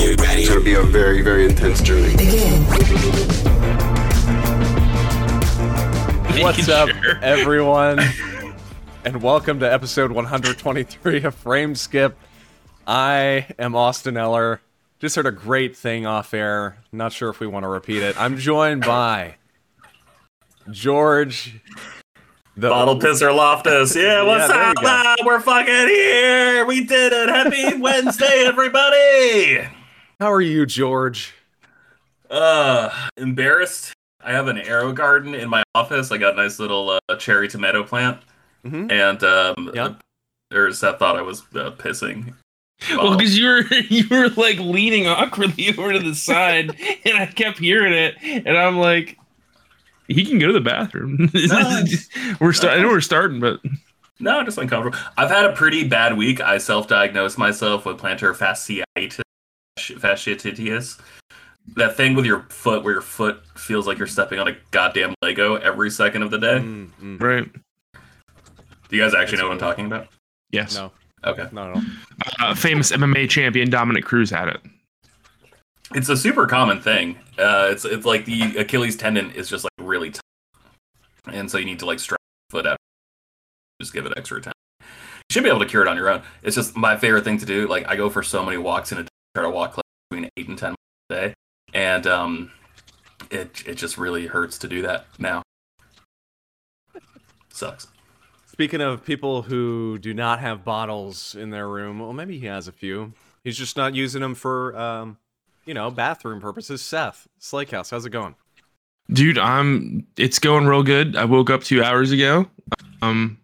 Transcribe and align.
Get 0.00 0.18
ready. 0.22 0.40
It's 0.40 0.48
going 0.48 0.60
to 0.60 0.64
be 0.64 0.72
a 0.72 0.82
very, 0.82 1.20
very 1.20 1.44
intense 1.44 1.82
journey. 1.82 2.16
Begin. 2.16 2.62
What's 6.42 6.70
up, 6.70 6.88
everyone? 7.22 8.00
And 9.04 9.22
welcome 9.22 9.60
to 9.60 9.70
episode 9.70 10.10
123 10.10 11.24
of 11.24 11.34
Frame 11.34 11.74
Skip. 11.74 12.16
I 12.86 13.46
am 13.58 13.76
Austin 13.76 14.16
Eller. 14.16 14.62
Just 15.00 15.16
heard 15.16 15.26
a 15.26 15.30
great 15.32 15.76
thing 15.76 16.06
off 16.06 16.32
air. 16.32 16.78
Not 16.92 17.12
sure 17.12 17.28
if 17.28 17.38
we 17.38 17.46
want 17.46 17.64
to 17.64 17.68
repeat 17.68 18.02
it. 18.02 18.18
I'm 18.18 18.38
joined 18.38 18.86
by 18.86 19.34
George. 20.70 21.60
The 22.56 22.70
Bottle 22.70 22.98
Pisser 22.98 23.36
Loftus. 23.36 23.94
Yeah, 23.96 24.22
what's 24.22 24.48
there 24.48 24.56
you 24.64 24.72
up? 24.72 25.18
go. 25.18 25.26
We're 25.26 25.40
fucking 25.40 25.88
here. 25.88 26.64
We 26.64 26.84
did 26.84 27.12
it. 27.12 27.28
Happy 27.28 27.78
Wednesday, 27.78 28.44
everybody. 28.46 29.68
How 30.20 30.30
are 30.32 30.40
you, 30.42 30.66
George? 30.66 31.32
Uh, 32.30 32.90
embarrassed. 33.16 33.92
I 34.22 34.32
have 34.32 34.48
an 34.48 34.58
AeroGarden 34.58 35.38
in 35.38 35.48
my 35.48 35.62
office. 35.74 36.12
I 36.12 36.18
got 36.18 36.34
a 36.34 36.36
nice 36.36 36.58
little 36.58 36.90
uh, 37.08 37.16
cherry 37.16 37.48
tomato 37.48 37.82
plant, 37.82 38.18
Mhm. 38.64 38.92
and 38.92 39.24
um, 39.24 39.70
Yeah. 39.74 39.94
there's 40.50 40.78
Seth 40.78 40.98
thought 40.98 41.16
I 41.16 41.22
was 41.22 41.40
uh, 41.54 41.70
pissing. 41.72 42.34
Well, 42.96 43.14
because 43.14 43.36
you 43.38 43.46
were 43.46 43.62
you 43.90 44.04
were 44.10 44.28
like 44.30 44.58
leaning 44.58 45.06
awkwardly 45.06 45.68
over 45.78 45.92
to 45.92 45.98
the 45.98 46.14
side, 46.14 46.74
and 47.04 47.14
I 47.18 47.26
kept 47.26 47.58
hearing 47.58 47.92
it, 47.92 48.14
and 48.22 48.56
I'm 48.56 48.78
like, 48.78 49.18
he 50.08 50.24
can 50.24 50.38
go 50.38 50.46
to 50.46 50.52
the 50.54 50.62
bathroom. 50.62 51.30
we're 52.40 52.52
starting. 52.54 52.80
I 52.80 52.82
know 52.82 52.88
we're 52.88 53.02
starting, 53.02 53.38
but 53.38 53.60
No, 54.18 54.38
I'm 54.38 54.46
just 54.46 54.56
uncomfortable. 54.56 54.98
I've 55.18 55.28
had 55.30 55.44
a 55.44 55.52
pretty 55.52 55.86
bad 55.88 56.16
week. 56.16 56.40
I 56.40 56.56
self-diagnosed 56.56 57.36
myself 57.36 57.84
with 57.84 57.98
plantar 57.98 58.34
fasciitis. 58.34 59.20
Fasciitis. 59.88 61.00
That 61.76 61.96
thing 61.96 62.14
with 62.14 62.24
your 62.26 62.42
foot 62.48 62.82
where 62.82 62.92
your 62.94 63.02
foot 63.02 63.42
feels 63.56 63.86
like 63.86 63.98
you're 63.98 64.06
stepping 64.06 64.38
on 64.38 64.48
a 64.48 64.56
goddamn 64.70 65.14
Lego 65.22 65.56
every 65.56 65.90
second 65.90 66.22
of 66.22 66.30
the 66.30 66.38
day. 66.38 66.58
Mm, 66.58 66.88
mm, 67.00 67.22
right. 67.22 67.48
Do 68.88 68.96
you 68.96 69.02
guys 69.02 69.14
actually 69.14 69.38
know 69.38 69.44
what 69.48 69.52
I'm 69.54 69.58
talking 69.58 69.86
about? 69.86 70.08
Yes. 70.50 70.74
no, 70.74 70.90
Okay. 71.24 71.46
no, 71.52 71.74
no. 71.74 71.82
Uh, 72.40 72.54
famous 72.54 72.90
MMA 72.90 73.28
champion 73.28 73.70
Dominick 73.70 74.04
Cruz 74.04 74.30
had 74.30 74.48
it. 74.48 74.60
It's 75.94 76.08
a 76.08 76.16
super 76.16 76.46
common 76.46 76.80
thing. 76.80 77.16
Uh, 77.38 77.68
it's 77.70 77.84
it's 77.84 78.06
like 78.06 78.24
the 78.24 78.56
Achilles 78.58 78.96
tendon 78.96 79.30
is 79.32 79.48
just 79.48 79.64
like 79.64 79.72
really 79.80 80.10
tight, 80.10 80.22
and 81.26 81.50
so 81.50 81.58
you 81.58 81.64
need 81.64 81.78
to 81.80 81.86
like 81.86 81.98
strap 81.98 82.18
your 82.52 82.60
foot 82.62 82.66
out. 82.68 82.78
Just 83.80 83.92
give 83.92 84.06
it 84.06 84.12
extra 84.16 84.40
time. 84.40 84.52
You 84.80 84.86
should 85.32 85.42
be 85.44 85.48
able 85.50 85.60
to 85.60 85.66
cure 85.66 85.82
it 85.82 85.88
on 85.88 85.96
your 85.96 86.08
own. 86.08 86.22
It's 86.42 86.54
just 86.56 86.76
my 86.76 86.96
favorite 86.96 87.24
thing 87.24 87.38
to 87.38 87.46
do. 87.46 87.66
Like 87.68 87.88
I 87.88 87.96
go 87.96 88.08
for 88.10 88.22
so 88.22 88.44
many 88.44 88.56
walks 88.56 88.92
in 88.92 88.98
a 88.98 89.02
day, 89.02 89.08
try 89.34 89.44
to 89.44 89.50
walk 89.50 89.76
like 89.76 89.84
between 90.10 90.30
eight 90.36 90.48
and 90.48 90.58
ten 90.58 90.70
miles 90.70 90.76
a 91.10 91.14
day, 91.14 91.34
and 91.74 92.06
um, 92.06 92.52
it 93.30 93.62
it 93.66 93.74
just 93.74 93.98
really 93.98 94.26
hurts 94.26 94.58
to 94.58 94.68
do 94.68 94.82
that 94.82 95.06
now. 95.18 95.42
Sucks. 97.52 97.88
Speaking 98.46 98.80
of 98.80 99.04
people 99.04 99.42
who 99.42 99.98
do 99.98 100.12
not 100.12 100.40
have 100.40 100.64
bottles 100.64 101.34
in 101.34 101.50
their 101.50 101.68
room, 101.68 101.98
well, 101.98 102.12
maybe 102.12 102.38
he 102.38 102.46
has 102.46 102.68
a 102.68 102.72
few. 102.72 103.12
He's 103.42 103.56
just 103.56 103.76
not 103.76 103.94
using 103.94 104.20
them 104.20 104.34
for, 104.34 104.76
um, 104.76 105.16
you 105.64 105.72
know, 105.72 105.90
bathroom 105.90 106.40
purposes. 106.40 106.82
Seth, 106.82 107.26
Slake 107.38 107.70
House, 107.70 107.88
how's 107.90 108.04
it 108.04 108.10
going? 108.10 108.34
Dude, 109.10 109.38
I'm. 109.38 110.06
It's 110.16 110.38
going 110.38 110.66
real 110.66 110.82
good. 110.82 111.16
I 111.16 111.24
woke 111.24 111.50
up 111.50 111.64
two 111.64 111.82
hours 111.82 112.12
ago. 112.12 112.46
Um, 113.02 113.38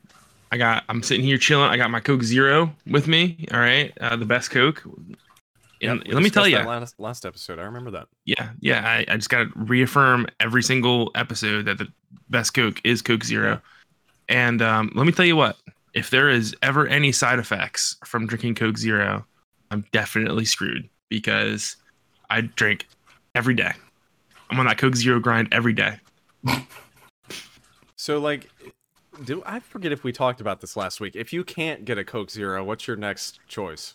I 0.52 0.58
got. 0.58 0.84
I'm 0.88 1.02
sitting 1.02 1.24
here 1.24 1.38
chilling. 1.38 1.70
I 1.70 1.76
got 1.76 1.90
my 1.90 2.00
Coke 2.00 2.22
Zero 2.22 2.72
with 2.86 3.08
me. 3.08 3.46
All 3.52 3.60
right, 3.60 3.96
uh, 4.00 4.16
the 4.16 4.26
best 4.26 4.50
Coke. 4.50 4.84
And 5.82 6.02
Yep, 6.04 6.14
let 6.14 6.22
me 6.22 6.30
tell 6.30 6.48
you, 6.48 6.58
last, 6.58 6.98
last 6.98 7.26
episode. 7.26 7.58
I 7.58 7.62
remember 7.62 7.90
that. 7.92 8.08
Yeah, 8.24 8.50
yeah. 8.60 8.82
I, 8.86 9.12
I 9.12 9.16
just 9.16 9.28
got 9.28 9.44
to 9.44 9.50
reaffirm 9.54 10.26
every 10.40 10.62
single 10.62 11.10
episode 11.14 11.66
that 11.66 11.78
the 11.78 11.88
best 12.30 12.54
Coke 12.54 12.80
is 12.84 13.02
Coke 13.02 13.24
Zero. 13.24 13.60
And 14.28 14.62
um, 14.62 14.90
let 14.94 15.06
me 15.06 15.12
tell 15.12 15.26
you 15.26 15.36
what, 15.36 15.56
if 15.94 16.10
there 16.10 16.30
is 16.30 16.54
ever 16.62 16.86
any 16.86 17.12
side 17.12 17.38
effects 17.38 17.96
from 18.04 18.26
drinking 18.26 18.54
Coke 18.54 18.78
Zero, 18.78 19.26
I'm 19.70 19.84
definitely 19.92 20.44
screwed 20.44 20.88
because 21.08 21.76
I 22.30 22.40
drink 22.42 22.86
every 23.34 23.54
day. 23.54 23.72
I'm 24.50 24.58
on 24.58 24.66
that 24.66 24.78
Coke 24.78 24.96
Zero 24.96 25.20
grind 25.20 25.48
every 25.52 25.72
day. 25.72 25.98
So, 27.96 28.18
like, 28.20 28.48
do 29.24 29.42
I 29.44 29.58
forget 29.60 29.90
if 29.90 30.04
we 30.04 30.12
talked 30.12 30.40
about 30.40 30.60
this 30.60 30.76
last 30.76 31.00
week? 31.00 31.16
If 31.16 31.32
you 31.32 31.42
can't 31.42 31.84
get 31.84 31.98
a 31.98 32.04
Coke 32.04 32.30
Zero, 32.30 32.62
what's 32.62 32.86
your 32.86 32.96
next 32.96 33.40
choice? 33.48 33.94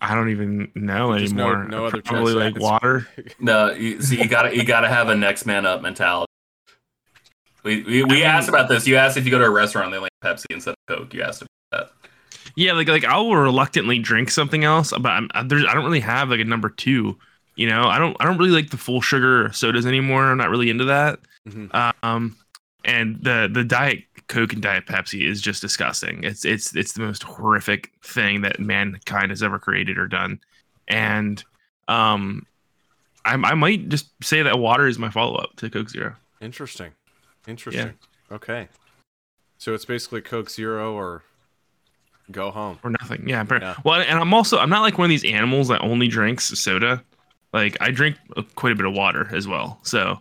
I 0.00 0.14
don't 0.14 0.28
even 0.30 0.70
know 0.74 1.16
Just 1.18 1.32
anymore. 1.32 1.64
no 1.64 1.86
other 1.86 2.02
Probably 2.02 2.34
choice. 2.34 2.52
like 2.52 2.58
water. 2.60 3.06
No, 3.40 3.72
you, 3.72 4.02
see, 4.02 4.18
you 4.20 4.28
gotta 4.28 4.54
you 4.54 4.64
gotta 4.64 4.88
have 4.88 5.08
a 5.08 5.14
next 5.14 5.46
man 5.46 5.64
up 5.66 5.80
mentality. 5.82 6.28
We 7.62 7.82
we, 7.82 8.04
we 8.04 8.22
asked 8.22 8.48
about 8.48 8.68
this. 8.68 8.86
You 8.86 8.96
asked 8.96 9.16
if 9.16 9.24
you 9.24 9.30
go 9.30 9.38
to 9.38 9.44
a 9.46 9.50
restaurant, 9.50 9.86
and 9.86 9.94
they 9.94 9.98
like 9.98 10.10
Pepsi 10.22 10.44
instead 10.50 10.72
of 10.72 10.96
Coke. 10.96 11.14
You 11.14 11.22
asked 11.22 11.42
about 11.42 11.48
that. 11.72 12.08
Yeah, 12.56 12.72
like 12.72 12.88
like 12.88 13.04
I 13.04 13.16
will 13.18 13.36
reluctantly 13.36 13.98
drink 13.98 14.30
something 14.30 14.64
else, 14.64 14.90
but 14.92 15.10
I'm, 15.10 15.28
I- 15.34 15.42
there's 15.44 15.64
I 15.66 15.72
don't 15.74 15.84
really 15.84 16.00
have 16.00 16.28
like 16.28 16.40
a 16.40 16.44
number 16.44 16.68
two. 16.68 17.18
You 17.56 17.68
know, 17.68 17.84
I 17.84 17.98
don't 17.98 18.16
I 18.20 18.24
don't 18.24 18.36
really 18.36 18.50
like 18.50 18.70
the 18.70 18.76
full 18.76 19.00
sugar 19.00 19.50
sodas 19.52 19.86
anymore. 19.86 20.24
I'm 20.24 20.36
not 20.38 20.50
really 20.50 20.68
into 20.70 20.84
that. 20.86 21.20
Mhm. 21.48 21.94
Um, 22.02 22.36
and 22.84 23.16
the 23.22 23.48
the 23.50 23.64
diet 23.64 24.04
Coke 24.28 24.52
and 24.52 24.62
diet 24.62 24.86
Pepsi 24.86 25.28
is 25.28 25.40
just 25.40 25.60
disgusting. 25.60 26.24
It's 26.24 26.44
it's 26.44 26.74
it's 26.74 26.92
the 26.92 27.02
most 27.02 27.22
horrific 27.22 27.92
thing 28.02 28.40
that 28.42 28.58
mankind 28.58 29.30
has 29.30 29.42
ever 29.42 29.58
created 29.58 29.98
or 29.98 30.06
done. 30.06 30.40
And 30.88 31.42
um, 31.88 32.46
I 33.24 33.34
I 33.34 33.54
might 33.54 33.88
just 33.88 34.08
say 34.22 34.42
that 34.42 34.58
water 34.58 34.86
is 34.86 34.98
my 34.98 35.10
follow 35.10 35.36
up 35.36 35.56
to 35.56 35.70
Coke 35.70 35.90
Zero. 35.90 36.14
Interesting. 36.40 36.92
Interesting. 37.46 37.94
Okay. 38.32 38.68
So 39.58 39.74
it's 39.74 39.84
basically 39.84 40.20
Coke 40.20 40.50
Zero 40.50 40.94
or 40.94 41.22
go 42.30 42.50
home. 42.50 42.78
or 42.82 42.90
nothing. 42.90 43.28
Yeah, 43.28 43.44
but, 43.44 43.62
Yeah. 43.62 43.74
Well, 43.84 44.00
and 44.00 44.18
I'm 44.18 44.32
also 44.34 44.58
I'm 44.58 44.70
not 44.70 44.80
like 44.80 44.98
one 44.98 45.06
of 45.06 45.10
these 45.10 45.24
animals 45.24 45.68
that 45.68 45.82
only 45.82 46.08
drinks 46.08 46.46
soda. 46.58 47.02
Like 47.52 47.76
I 47.80 47.90
drink 47.90 48.16
quite 48.56 48.72
a 48.72 48.76
bit 48.76 48.86
of 48.86 48.94
water 48.94 49.28
as 49.32 49.46
well. 49.46 49.78
So 49.82 50.20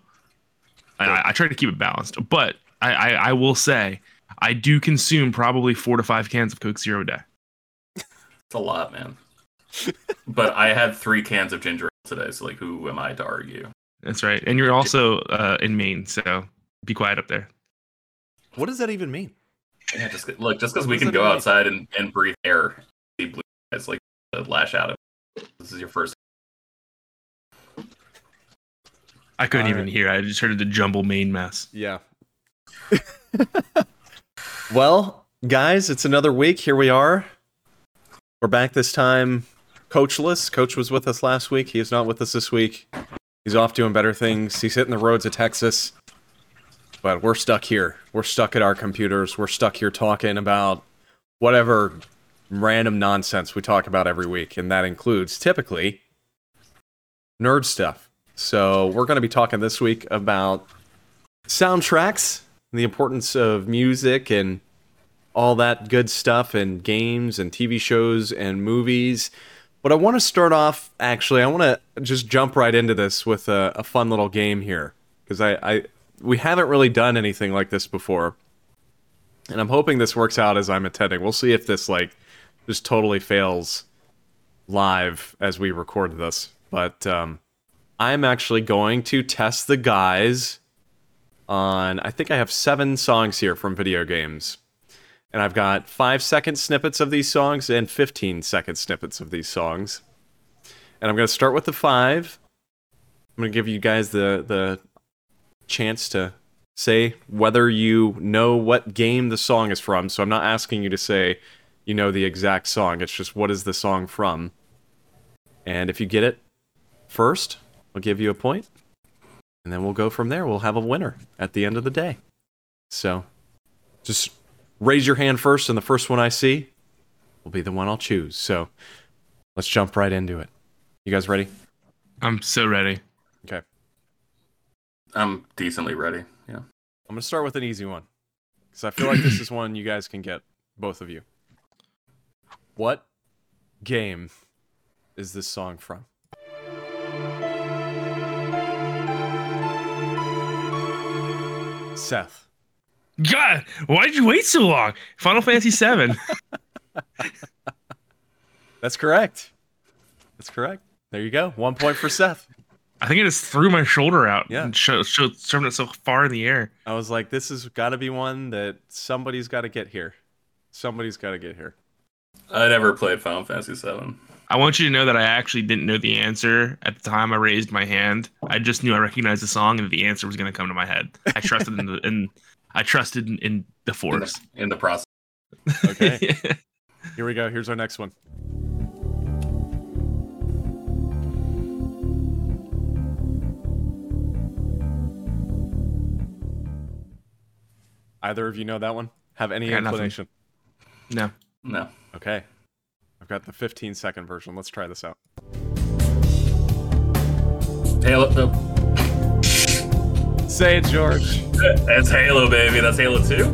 I, 1.00 1.24
I 1.26 1.32
try 1.32 1.48
to 1.48 1.56
keep 1.56 1.70
it 1.70 1.78
balanced. 1.78 2.18
But 2.30 2.58
I, 2.84 2.94
I 2.94 3.10
I 3.30 3.34
will 3.34 3.56
say 3.56 4.02
I 4.40 4.54
do 4.54 4.80
consume 4.80 5.32
probably 5.32 5.74
four 5.74 5.98
to 5.98 6.04
five 6.04 6.30
cans 6.30 6.54
of 6.54 6.60
Coke 6.60 6.80
Zero 6.80 7.02
a 7.02 7.06
day. 7.06 7.20
It's 7.96 8.06
a 8.54 8.60
lot, 8.60 8.92
man. 8.92 9.18
but 10.28 10.54
I 10.54 10.74
had 10.74 10.96
three 10.96 11.24
cans 11.24 11.54
of 11.54 11.62
ginger 11.62 11.86
ale 11.86 12.18
today, 12.18 12.32
so 12.32 12.46
like, 12.46 12.58
who 12.58 12.88
am 12.90 13.00
I 13.00 13.14
to 13.14 13.24
argue? 13.24 13.70
That's 14.02 14.22
right. 14.22 14.44
And 14.46 14.60
you're 14.60 14.74
also 14.74 15.20
uh, 15.20 15.58
in 15.62 15.78
Maine, 15.78 16.06
so 16.06 16.46
be 16.86 16.94
quiet 16.94 17.18
up 17.18 17.28
there. 17.28 17.48
What 18.56 18.68
does 18.68 18.78
that 18.80 18.90
even 18.90 19.10
mean? 19.12 19.32
Yeah, 19.96 20.10
just 20.10 20.28
look, 20.40 20.60
just 20.60 20.74
because 20.74 20.88
we 20.88 21.00
can 21.00 21.12
go 21.12 21.24
mean? 21.24 21.32
outside 21.32 21.68
and, 21.68 21.88
and 21.98 22.12
breathe 22.12 22.36
air, 22.44 22.84
see 23.20 23.28
blue 23.28 23.42
skies, 23.72 23.88
like 23.88 24.00
uh, 24.36 24.44
lash 24.48 24.76
out. 24.76 24.92
of. 24.92 24.98
me. 25.38 25.44
This 25.60 25.72
is 25.72 25.80
your 25.80 25.90
first. 25.90 26.14
I 29.40 29.48
couldn't 29.48 29.66
All 29.66 29.72
even 29.72 29.86
right. 29.86 29.92
hear. 29.94 30.10
I 30.10 30.22
just 30.22 30.40
heard 30.40 30.58
the 30.58 30.66
jumble 30.66 31.04
Maine 31.04 31.32
mess. 31.32 31.68
Yeah. 31.72 32.00
well, 34.74 35.26
guys, 35.48 35.90
it's 35.90 36.06
another 36.06 36.32
week. 36.32 36.60
Here 36.60 36.76
we 36.76 36.90
are. 36.90 37.26
We're 38.42 38.48
back 38.48 38.74
this 38.74 38.92
time 38.92 39.46
coachless. 39.90 40.52
Coach 40.52 40.76
was 40.76 40.90
with 40.90 41.08
us 41.08 41.22
last 41.22 41.52
week. 41.52 41.70
He 41.70 41.80
is 41.80 41.92
not 41.92 42.08
with 42.08 42.20
us 42.22 42.32
this 42.32 42.52
week. 42.52 42.88
He's 43.46 43.56
off 43.56 43.74
doing 43.74 43.94
better 43.94 44.14
things. 44.14 44.60
He's 44.60 44.74
hitting 44.74 44.92
the 44.92 44.98
roads 44.98 45.26
of 45.26 45.34
Texas. 45.34 45.92
But 47.04 47.22
we're 47.22 47.36
stuck 47.36 47.66
here. 47.66 47.98
We're 48.12 48.24
stuck 48.24 48.56
at 48.56 48.62
our 48.62 48.74
computers. 48.74 49.38
We're 49.38 49.48
stuck 49.48 49.76
here 49.76 49.92
talking 49.92 50.38
about 50.38 50.84
whatever 51.40 51.94
random 52.50 52.98
nonsense 52.98 53.54
we 53.54 53.62
talk 53.62 53.86
about 53.86 54.08
every 54.08 54.26
week. 54.26 54.58
And 54.58 54.72
that 54.72 54.86
includes 54.86 55.38
typically 55.38 56.02
nerd 57.42 57.66
stuff. 57.66 58.10
So 58.36 58.88
we're 58.88 59.06
going 59.06 59.18
to 59.18 59.22
be 59.22 59.30
talking 59.30 59.60
this 59.60 59.80
week 59.80 60.08
about 60.10 60.68
soundtracks, 61.48 62.42
the 62.78 62.84
importance 62.84 63.36
of 63.36 63.68
music 63.68 64.30
and 64.30 64.60
all 65.36 65.56
that 65.56 65.90
good 65.90 66.10
stuff 66.10 66.54
and 66.54 66.84
games 66.84 67.40
and 67.40 67.52
TV 67.52 67.80
shows 67.80 68.32
and 68.32 68.64
movies. 68.64 69.32
But 69.82 69.92
I 69.92 69.96
want 69.96 70.16
to 70.16 70.22
start 70.22 70.54
off 70.54 70.92
actually, 71.00 71.42
I 71.42 71.48
want 71.48 71.64
to 71.64 72.02
just 72.02 72.28
jump 72.28 72.56
right 72.56 72.74
into 72.74 72.94
this 72.94 73.26
with 73.26 73.50
a, 73.50 73.74
a 73.76 73.84
fun 73.84 74.10
little 74.10 74.30
game 74.30 74.62
here 74.62 74.94
because 75.24 75.42
I, 75.42 75.54
I 75.62 75.84
we 76.22 76.38
haven't 76.38 76.68
really 76.68 76.90
done 76.90 77.18
anything 77.18 77.52
like 77.52 77.70
this 77.70 77.88
before. 77.88 78.36
And 79.50 79.60
I'm 79.60 79.68
hoping 79.68 79.98
this 79.98 80.16
works 80.16 80.40
out 80.40 80.58
as 80.58 80.70
I'm 80.70 80.86
attending. 80.86 81.22
We'll 81.22 81.34
see 81.34 81.52
if 81.52 81.68
this 81.68 81.90
like 81.90 82.16
just 82.66 82.86
totally 82.86 83.20
fails 83.20 83.84
live 84.68 85.36
as 85.40 85.60
we 85.60 85.72
record 85.72 86.18
this. 86.18 86.54
But 86.72 87.06
um, 87.06 87.40
I'm 88.00 88.24
actually 88.24 88.62
going 88.62 89.04
to 89.04 89.22
test 89.22 89.68
the 89.68 89.78
guys 89.78 90.60
on 91.48 92.00
I 92.00 92.12
think 92.12 92.32
I 92.32 92.38
have 92.38 92.52
seven 92.52 92.98
songs 92.98 93.40
here 93.40 93.56
from 93.56 93.76
video 93.76 94.06
games. 94.06 94.58
And 95.32 95.42
I've 95.42 95.56
got 95.56 95.90
five 95.90 96.22
second 96.22 96.58
snippets 96.58 97.00
of 97.00 97.10
these 97.10 97.30
songs 97.30 97.70
and 97.70 97.90
15 97.90 98.44
second 98.44 98.76
snippets 98.76 99.20
of 99.20 99.32
these 99.32 99.48
songs. 99.48 100.02
and 101.02 101.10
I'm 101.10 101.16
going 101.16 101.28
to 101.28 101.34
start 101.34 101.54
with 101.54 101.66
the 101.66 101.74
five. 101.74 102.40
I'm 103.36 103.42
going 103.42 103.52
to 103.52 103.54
give 103.54 103.68
you 103.68 103.80
guys 103.80 104.12
the 104.12 104.44
the 104.48 104.80
chance 105.68 106.08
to 106.10 106.34
say 106.76 107.16
whether 107.28 107.70
you 107.70 108.16
know 108.20 108.56
what 108.56 108.94
game 108.94 109.30
the 109.30 109.38
song 109.38 109.72
is 109.72 109.80
from. 109.80 110.10
So 110.10 110.22
I'm 110.24 110.30
not 110.30 110.44
asking 110.44 110.84
you 110.84 110.90
to 110.90 110.98
say 110.98 111.40
you 111.86 111.94
know 111.94 112.12
the 112.12 112.26
exact 112.26 112.68
song. 112.68 113.02
It's 113.02 113.14
just 113.14 113.36
what 113.36 113.52
is 113.52 113.64
the 113.64 113.74
song 113.74 114.08
from. 114.08 114.52
And 115.66 115.90
if 115.90 116.00
you 116.00 116.06
get 116.06 116.24
it 116.24 116.40
first, 117.08 117.58
I'll 117.96 118.02
give 118.02 118.20
you 118.20 118.30
a 118.30 118.34
point, 118.36 118.70
and 119.64 119.72
then 119.72 119.84
we'll 119.84 119.94
go 119.94 120.10
from 120.10 120.30
there. 120.30 120.46
We'll 120.46 120.60
have 120.60 120.76
a 120.76 120.82
winner 120.82 121.18
at 121.40 121.54
the 121.54 121.66
end 121.66 121.78
of 121.78 121.84
the 121.84 121.90
day. 121.90 122.18
So 122.92 123.26
just 124.04 124.30
raise 124.80 125.08
your 125.08 125.16
hand 125.16 125.40
first, 125.40 125.70
and 125.70 125.78
the 125.78 125.82
first 125.82 126.10
one 126.10 126.20
I 126.20 126.30
see 126.30 126.70
will 127.44 127.52
be 127.52 127.62
the 127.62 127.72
one 127.72 127.88
I'll 127.88 127.98
choose. 127.98 128.36
So 128.36 128.70
let's 129.56 129.68
jump 129.68 129.96
right 129.96 130.12
into 130.12 130.40
it. 130.40 130.50
You 131.06 131.12
guys 131.12 131.28
ready? 131.28 131.48
I'm 132.22 132.42
so 132.42 132.66
ready. 132.66 133.00
Okay. 133.46 133.62
I'm 135.16 135.46
decently 135.56 135.96
ready. 135.96 136.24
Yeah. 136.48 136.58
I'm 136.58 137.16
going 137.16 137.20
to 137.20 137.22
start 137.22 137.44
with 137.44 137.56
an 137.56 137.64
easy 137.64 137.86
one 137.86 138.04
because 138.70 138.86
I 138.86 138.92
feel 138.92 139.08
like 139.08 139.20
this 139.20 139.40
is 139.40 139.52
one 139.52 139.76
you 139.76 139.84
guys 139.84 140.08
can 140.08 140.22
get, 140.22 140.42
both 140.78 141.02
of 141.02 141.10
you. 141.10 141.22
What 142.76 143.06
game 143.84 144.30
is 145.16 145.34
this 145.34 145.48
song 145.48 145.78
from? 145.78 146.06
Seth. 152.04 152.48
God, 153.32 153.66
why 153.88 154.06
did 154.06 154.16
you 154.16 154.26
wait 154.26 154.46
so 154.46 154.62
long? 154.62 154.94
Final 155.18 155.42
Fantasy 155.42 155.70
VII. 155.70 156.14
That's 158.82 158.98
correct. 158.98 159.52
That's 160.38 160.50
correct. 160.50 160.82
There 161.12 161.22
you 161.22 161.30
go. 161.32 161.52
One 161.56 161.76
point 161.76 161.96
for 161.98 162.10
Seth. 162.10 162.48
I 163.02 163.08
think 163.08 163.20
I 163.22 163.24
just 163.24 163.44
threw 163.46 163.70
my 163.70 163.84
shoulder 163.84 164.28
out 164.28 164.48
Yeah. 164.50 164.64
and 164.64 164.76
showed, 164.76 165.06
showed, 165.06 165.38
shoved 165.38 165.66
it 165.66 165.74
so 165.74 165.88
far 165.88 166.26
in 166.26 166.32
the 166.32 166.46
air. 166.48 166.72
I 166.86 166.94
was 166.94 167.10
like, 167.10 167.30
this 167.30 167.50
has 167.50 167.68
got 167.70 167.90
to 167.90 167.98
be 167.98 168.10
one 168.10 168.50
that 168.52 168.78
somebody's 168.88 169.48
got 169.48 169.62
to 169.62 169.70
get 169.70 169.90
here. 169.90 170.14
Somebody's 170.72 171.18
got 171.18 171.32
to 171.32 171.40
get 171.40 171.56
here. 171.56 171.76
I 172.50 172.68
never 172.68 172.94
played 172.94 173.22
Final 173.22 173.44
Fantasy 173.44 173.74
VII. 173.76 174.16
I 174.50 174.58
want 174.58 174.78
you 174.80 174.86
to 174.86 174.92
know 174.92 175.06
that 175.06 175.18
I 175.18 175.24
actually 175.24 175.64
didn't 175.64 175.86
know 175.86 175.98
the 175.98 176.20
answer 176.20 176.78
at 176.84 176.96
the 177.02 177.10
time 177.10 177.34
I 177.34 177.38
raised 177.38 177.72
my 177.72 177.86
hand. 177.86 178.30
I 178.48 178.60
just 178.60 178.84
knew 178.84 178.94
I 178.94 179.00
recognized 179.00 179.42
the 179.42 179.48
song 179.48 179.80
and 179.80 179.90
the 179.90 180.06
answer 180.06 180.28
was 180.28 180.36
going 180.36 180.52
to 180.52 180.56
come 180.56 180.68
to 180.68 180.74
my 180.74 180.86
head. 180.86 181.10
I 181.36 181.40
trusted 181.40 181.80
in 181.80 181.86
the 181.86 181.98
in 182.06 182.30
I 182.76 182.84
trusted 182.84 183.28
in, 183.28 183.38
in 183.40 183.66
the 183.86 183.92
In 183.92 183.96
force. 183.96 184.34
the, 184.54 184.62
in 184.64 184.70
the 184.70 184.76
process. 184.78 185.06
Okay. 185.86 186.18
Here 187.16 187.26
we 187.26 187.34
go. 187.34 187.50
Here's 187.50 187.70
our 187.70 187.76
next 187.76 188.00
one. 188.00 188.12
Either 198.22 198.48
of 198.48 198.58
you 198.58 198.66
know 198.66 198.80
that 198.80 198.96
one? 198.96 199.10
Have 199.36 199.52
any 199.52 199.68
I 199.68 199.72
got 199.72 199.84
nothing. 199.84 199.96
inclination? 200.06 200.28
no. 201.12 201.32
No. 201.64 201.88
Okay. 202.16 202.44
I've 203.24 203.30
got 203.30 203.46
the 203.46 203.54
15 203.54 203.94
second 203.94 204.26
version. 204.26 204.54
Let's 204.54 204.68
try 204.68 204.86
this 204.86 205.02
out. 205.06 205.18
Halo. 208.04 208.30
No. 208.32 209.42
Say 210.50 210.80
it, 210.80 210.84
George. 210.88 211.42
That's 211.86 212.10
Halo, 212.10 212.50
baby. 212.50 212.82
That's 212.82 212.98
Halo 212.98 213.26
2? 213.26 213.46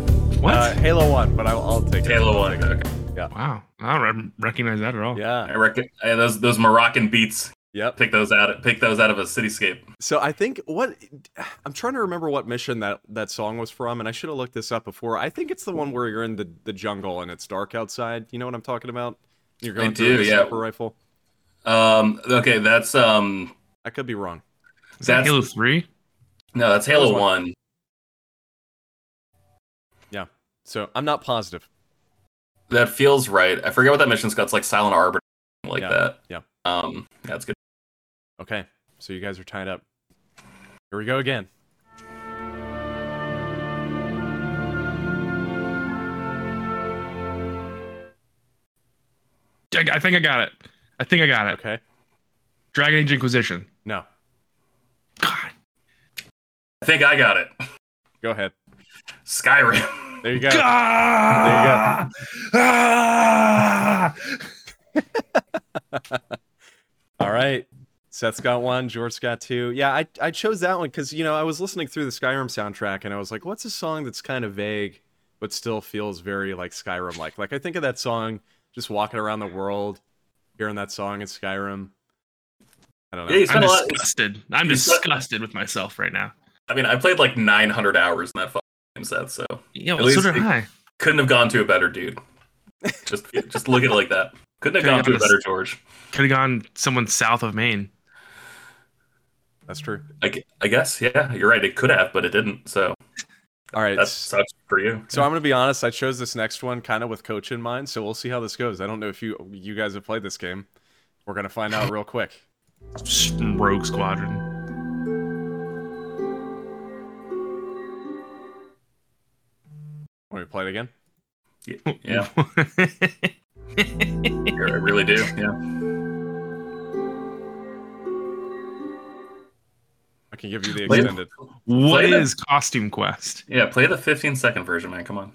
What? 0.41 0.55
Uh, 0.55 0.71
Halo 0.73 1.11
1, 1.11 1.35
but 1.35 1.45
I'll, 1.45 1.61
I'll 1.61 1.81
take 1.83 2.05
it. 2.05 2.11
Halo 2.13 2.31
I'll 2.31 2.39
1. 2.49 2.59
take 2.61 2.79
it. 2.79 2.87
Okay. 3.11 3.35
wow. 3.35 3.61
I 3.79 3.99
don't 3.99 4.17
re- 4.17 4.31
recognize 4.39 4.79
that 4.79 4.95
at 4.95 5.01
all. 5.03 5.15
I 5.17 5.19
Yeah. 5.19 5.51
reckon 5.53 5.87
uh, 6.01 6.15
those 6.15 6.39
those 6.39 6.57
Moroccan 6.57 7.09
beats. 7.09 7.53
Yep. 7.73 7.97
Pick 7.97 8.11
those 8.11 8.31
out. 8.31 8.63
Pick 8.63 8.79
those 8.79 8.99
out 8.99 9.11
of 9.11 9.19
a 9.19 9.23
cityscape. 9.25 9.81
So 9.99 10.19
I 10.19 10.31
think 10.31 10.59
what 10.65 10.95
I'm 11.63 11.73
trying 11.73 11.93
to 11.93 11.99
remember 12.01 12.27
what 12.31 12.47
mission 12.47 12.79
that 12.79 13.01
that 13.09 13.29
song 13.29 13.59
was 13.59 13.69
from, 13.69 13.99
and 13.99 14.09
I 14.09 14.11
should 14.13 14.29
have 14.29 14.37
looked 14.37 14.53
this 14.55 14.71
up 14.71 14.83
before. 14.83 15.19
I 15.19 15.29
think 15.29 15.51
it's 15.51 15.63
the 15.63 15.73
one 15.73 15.91
where 15.91 16.07
you're 16.07 16.23
in 16.23 16.37
the, 16.37 16.49
the 16.63 16.73
jungle 16.73 17.21
and 17.21 17.29
it's 17.29 17.45
dark 17.45 17.75
outside. 17.75 18.25
You 18.31 18.39
know 18.39 18.45
what 18.45 18.55
I'm 18.55 18.61
talking 18.63 18.89
about? 18.89 19.19
You're 19.61 19.73
going 19.73 19.91
I 19.91 19.93
through 19.93 20.05
do, 20.05 20.11
with 20.19 20.21
a 20.21 20.29
yeah. 20.29 20.37
sniper 20.41 20.57
rifle. 20.57 20.95
Um. 21.65 22.21
Okay. 22.29 22.59
That's 22.59 22.95
um. 22.95 23.55
I 23.85 23.89
could 23.89 24.05
be 24.05 24.15
wrong. 24.15 24.41
Is 24.99 25.07
that 25.07 25.25
Halo 25.25 25.41
3? 25.41 25.85
No, 26.55 26.69
that's 26.69 26.85
Halo 26.85 27.11
one. 27.13 27.19
One. 27.21 27.53
Yeah. 30.11 30.25
So 30.65 30.89
I'm 30.95 31.05
not 31.05 31.23
positive. 31.23 31.67
That 32.69 32.89
feels 32.89 33.29
right. 33.29 33.63
I 33.63 33.69
forget 33.71 33.91
what 33.91 33.97
that 33.97 34.09
mission's 34.09 34.35
called. 34.35 34.47
It's 34.47 34.53
like 34.53 34.63
Silent 34.63 34.93
Arbiter, 34.93 35.21
like 35.65 35.81
Yeah, 35.81 35.89
that. 35.89 36.19
yeah. 36.29 36.39
Um. 36.65 37.07
Yeah, 37.25 37.31
that's 37.31 37.45
good. 37.45 37.55
Okay. 38.41 38.65
So 38.99 39.13
you 39.13 39.19
guys 39.21 39.39
are 39.39 39.43
tied 39.43 39.67
up. 39.67 39.81
Here 40.91 40.99
we 40.99 41.05
go 41.05 41.17
again. 41.19 41.47
I, 49.75 49.85
I 49.93 49.99
think 49.99 50.15
I 50.15 50.19
got 50.19 50.41
it. 50.41 50.51
I 50.99 51.03
think 51.03 51.21
I 51.21 51.27
got 51.27 51.47
it. 51.47 51.59
Okay. 51.59 51.79
Dragon 52.73 52.99
Age 52.99 53.11
Inquisition. 53.11 53.65
No. 53.85 54.03
God. 55.19 55.51
I 56.81 56.85
think 56.85 57.03
I 57.03 57.15
got 57.15 57.37
it. 57.37 57.47
Go 58.21 58.31
ahead. 58.31 58.51
Skyrim. 59.25 60.23
There 60.23 60.33
you 60.33 60.39
go. 60.39 60.49
Ah! 60.53 62.09
Ah! 62.53 64.15
All 67.19 67.31
right. 67.31 67.65
Seth's 68.09 68.41
got 68.41 68.61
one. 68.61 68.89
George's 68.89 69.19
got 69.19 69.39
two. 69.39 69.71
Yeah, 69.71 69.93
I, 69.93 70.07
I 70.19 70.31
chose 70.31 70.59
that 70.59 70.77
one 70.77 70.89
because, 70.89 71.13
you 71.13 71.23
know, 71.23 71.35
I 71.35 71.43
was 71.43 71.61
listening 71.61 71.87
through 71.87 72.05
the 72.05 72.11
Skyrim 72.11 72.47
soundtrack 72.47 73.05
and 73.05 73.13
I 73.13 73.17
was 73.17 73.31
like, 73.31 73.45
what's 73.45 73.63
a 73.65 73.69
song 73.69 74.03
that's 74.03 74.21
kind 74.21 74.43
of 74.43 74.53
vague 74.53 75.01
but 75.39 75.53
still 75.53 75.79
feels 75.79 76.19
very 76.19 76.53
like 76.53 76.71
Skyrim 76.71 77.17
like? 77.17 77.37
Like, 77.37 77.53
I 77.53 77.59
think 77.59 77.77
of 77.77 77.81
that 77.83 77.97
song 77.97 78.41
just 78.75 78.89
walking 78.89 79.19
around 79.19 79.39
the 79.39 79.47
world, 79.47 79.99
hearing 80.57 80.75
that 80.75 80.91
song 80.91 81.21
in 81.21 81.27
Skyrim. 81.27 81.89
I 83.11 83.17
don't 83.17 83.27
know. 83.27 83.33
Yeah, 83.33 83.41
I'm 83.41 83.47
spent 83.47 83.65
a 83.65 83.67
lot. 83.67 83.87
disgusted. 83.89 84.43
I'm 84.51 84.69
you 84.69 84.75
spent- 84.75 85.01
disgusted 85.03 85.41
with 85.41 85.53
myself 85.53 85.97
right 85.99 86.13
now. 86.13 86.31
I 86.67 86.75
mean, 86.75 86.85
I 86.85 86.95
played 86.95 87.17
like 87.17 87.35
900 87.37 87.97
hours 87.97 88.31
in 88.35 88.39
that 88.41 88.51
fucking 88.51 88.61
game 88.95 89.03
set, 89.03 89.31
so 89.31 89.45
Yeah, 89.73 89.93
At 89.93 89.99
well, 90.01 90.09
so 90.09 90.21
least 90.21 90.33
did 90.35 90.43
I. 90.45 90.67
couldn't 90.99 91.17
have 91.19 91.27
gone 91.27 91.49
to 91.49 91.61
a 91.61 91.65
better 91.65 91.89
dude. 91.89 92.19
Just, 93.05 93.25
just 93.49 93.67
look 93.67 93.83
at 93.83 93.89
it 93.89 93.95
like 93.95 94.09
that. 94.09 94.33
Couldn't 94.61 94.83
have 94.83 94.83
Could've 94.83 94.95
gone 94.97 95.03
to 95.05 95.09
a 95.09 95.13
gone 95.13 95.19
to- 95.19 95.25
better 95.25 95.41
George. 95.43 95.81
Could 96.11 96.29
have 96.29 96.37
gone 96.37 96.63
someone 96.75 97.07
south 97.07 97.41
of 97.43 97.55
Maine. 97.55 97.89
That's 99.67 99.79
true. 99.79 100.01
I, 100.23 100.43
I 100.61 100.67
guess, 100.67 100.99
yeah, 101.01 101.31
you're 101.33 101.49
right. 101.49 101.63
It 101.63 101.75
could 101.75 101.89
have, 101.91 102.11
but 102.13 102.25
it 102.25 102.29
didn't. 102.29 102.67
So 102.69 102.93
All 103.73 103.83
right. 103.83 103.97
that 103.97 104.07
sucks 104.07 104.51
for 104.67 104.79
you. 104.79 105.05
So 105.09 105.21
I'm 105.21 105.29
gonna 105.29 105.41
be 105.41 105.53
honest. 105.53 105.83
I 105.83 105.91
chose 105.91 106.17
this 106.17 106.35
next 106.35 106.63
one 106.63 106.81
kind 106.81 107.03
of 107.03 107.09
with 107.09 107.23
coach 107.23 107.51
in 107.51 107.61
mind. 107.61 107.87
So 107.89 108.01
we'll 108.03 108.13
see 108.15 108.29
how 108.29 108.39
this 108.39 108.55
goes. 108.55 108.81
I 108.81 108.87
don't 108.87 108.99
know 108.99 109.09
if 109.09 109.21
you 109.21 109.35
you 109.51 109.75
guys 109.75 109.93
have 109.93 110.05
played 110.05 110.23
this 110.23 110.37
game. 110.37 110.67
We're 111.25 111.35
gonna 111.35 111.49
find 111.49 111.73
out 111.73 111.91
real 111.91 112.03
quick. 112.03 112.31
Rogue 113.39 113.85
Squadron. 113.85 114.35
Want 120.31 120.33
me 120.33 120.39
to 120.41 120.45
play 120.45 120.65
it 120.65 120.69
again? 120.69 120.89
Yeah, 122.03 122.27
I 123.77 124.79
really 124.81 125.03
do. 125.03 125.23
Yeah. 125.37 125.78
Can 130.39 130.49
give 130.49 130.65
you 130.65 130.73
the 130.73 130.87
Play- 130.87 130.99
extended. 130.99 131.27
what 131.65 131.99
Play 132.01 132.11
the- 132.11 132.35
Costume 132.47 132.89
Quest? 132.89 133.43
Yeah, 133.47 133.67
play 133.67 133.85
the 133.85 133.97
15 133.97 134.35
second 134.35 134.63
version, 134.63 134.89
man. 134.89 135.03
Come 135.03 135.17
on. 135.19 135.31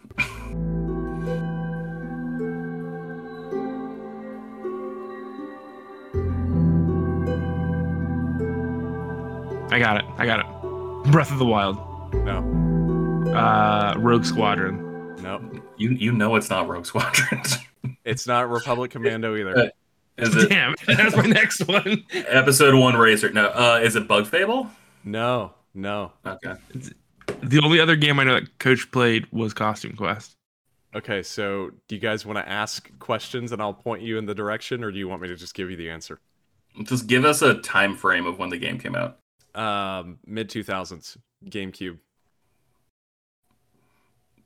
I 9.70 9.78
got 9.78 9.96
it. 9.98 10.04
I 10.18 10.26
got 10.26 10.40
it. 10.40 11.10
Breath 11.10 11.32
of 11.32 11.38
the 11.38 11.46
Wild. 11.46 11.76
No, 12.14 13.32
Uh, 13.34 13.94
Rogue 13.98 14.24
Squadron. 14.24 15.16
no, 15.22 15.40
You 15.76 15.90
you 15.90 16.12
know 16.12 16.36
it's 16.36 16.48
not 16.50 16.68
Rogue 16.68 16.86
Squadron. 16.86 17.40
it's 18.04 18.26
not 18.26 18.48
Republic 18.50 18.92
Commando 18.92 19.34
either. 19.36 19.56
Uh, 19.58 19.66
is 20.18 20.36
it 20.36 20.48
Damn, 20.48 20.76
that's 20.86 21.16
my 21.16 21.26
next 21.26 21.66
one. 21.66 22.04
episode 22.12 22.74
one 22.76 22.96
racer? 22.96 23.30
No. 23.30 23.46
Uh, 23.46 23.80
is 23.82 23.96
it 23.96 24.06
Bug 24.06 24.26
Fable? 24.26 24.70
No, 25.04 25.52
no. 25.74 26.12
Okay. 26.26 26.54
The 27.42 27.60
only 27.62 27.80
other 27.80 27.96
game 27.96 28.18
I 28.18 28.24
know 28.24 28.34
that 28.34 28.58
Coach 28.58 28.90
played 28.90 29.26
was 29.30 29.54
Costume 29.54 29.96
Quest. 29.96 30.36
Okay, 30.94 31.22
so 31.22 31.70
do 31.88 31.94
you 31.94 32.00
guys 32.00 32.24
want 32.24 32.38
to 32.38 32.48
ask 32.48 32.88
questions 33.00 33.52
and 33.52 33.60
I'll 33.60 33.74
point 33.74 34.02
you 34.02 34.16
in 34.16 34.26
the 34.26 34.34
direction, 34.34 34.84
or 34.84 34.92
do 34.92 34.98
you 34.98 35.08
want 35.08 35.22
me 35.22 35.28
to 35.28 35.36
just 35.36 35.54
give 35.54 35.70
you 35.70 35.76
the 35.76 35.90
answer? 35.90 36.20
Just 36.84 37.06
give 37.06 37.24
us 37.24 37.42
a 37.42 37.54
time 37.54 37.96
frame 37.96 38.26
of 38.26 38.38
when 38.38 38.48
the 38.48 38.58
game 38.58 38.78
came 38.78 38.94
out. 38.94 39.18
Um, 39.54 40.18
mid 40.26 40.48
two 40.48 40.62
thousands, 40.62 41.16
GameCube. 41.46 41.98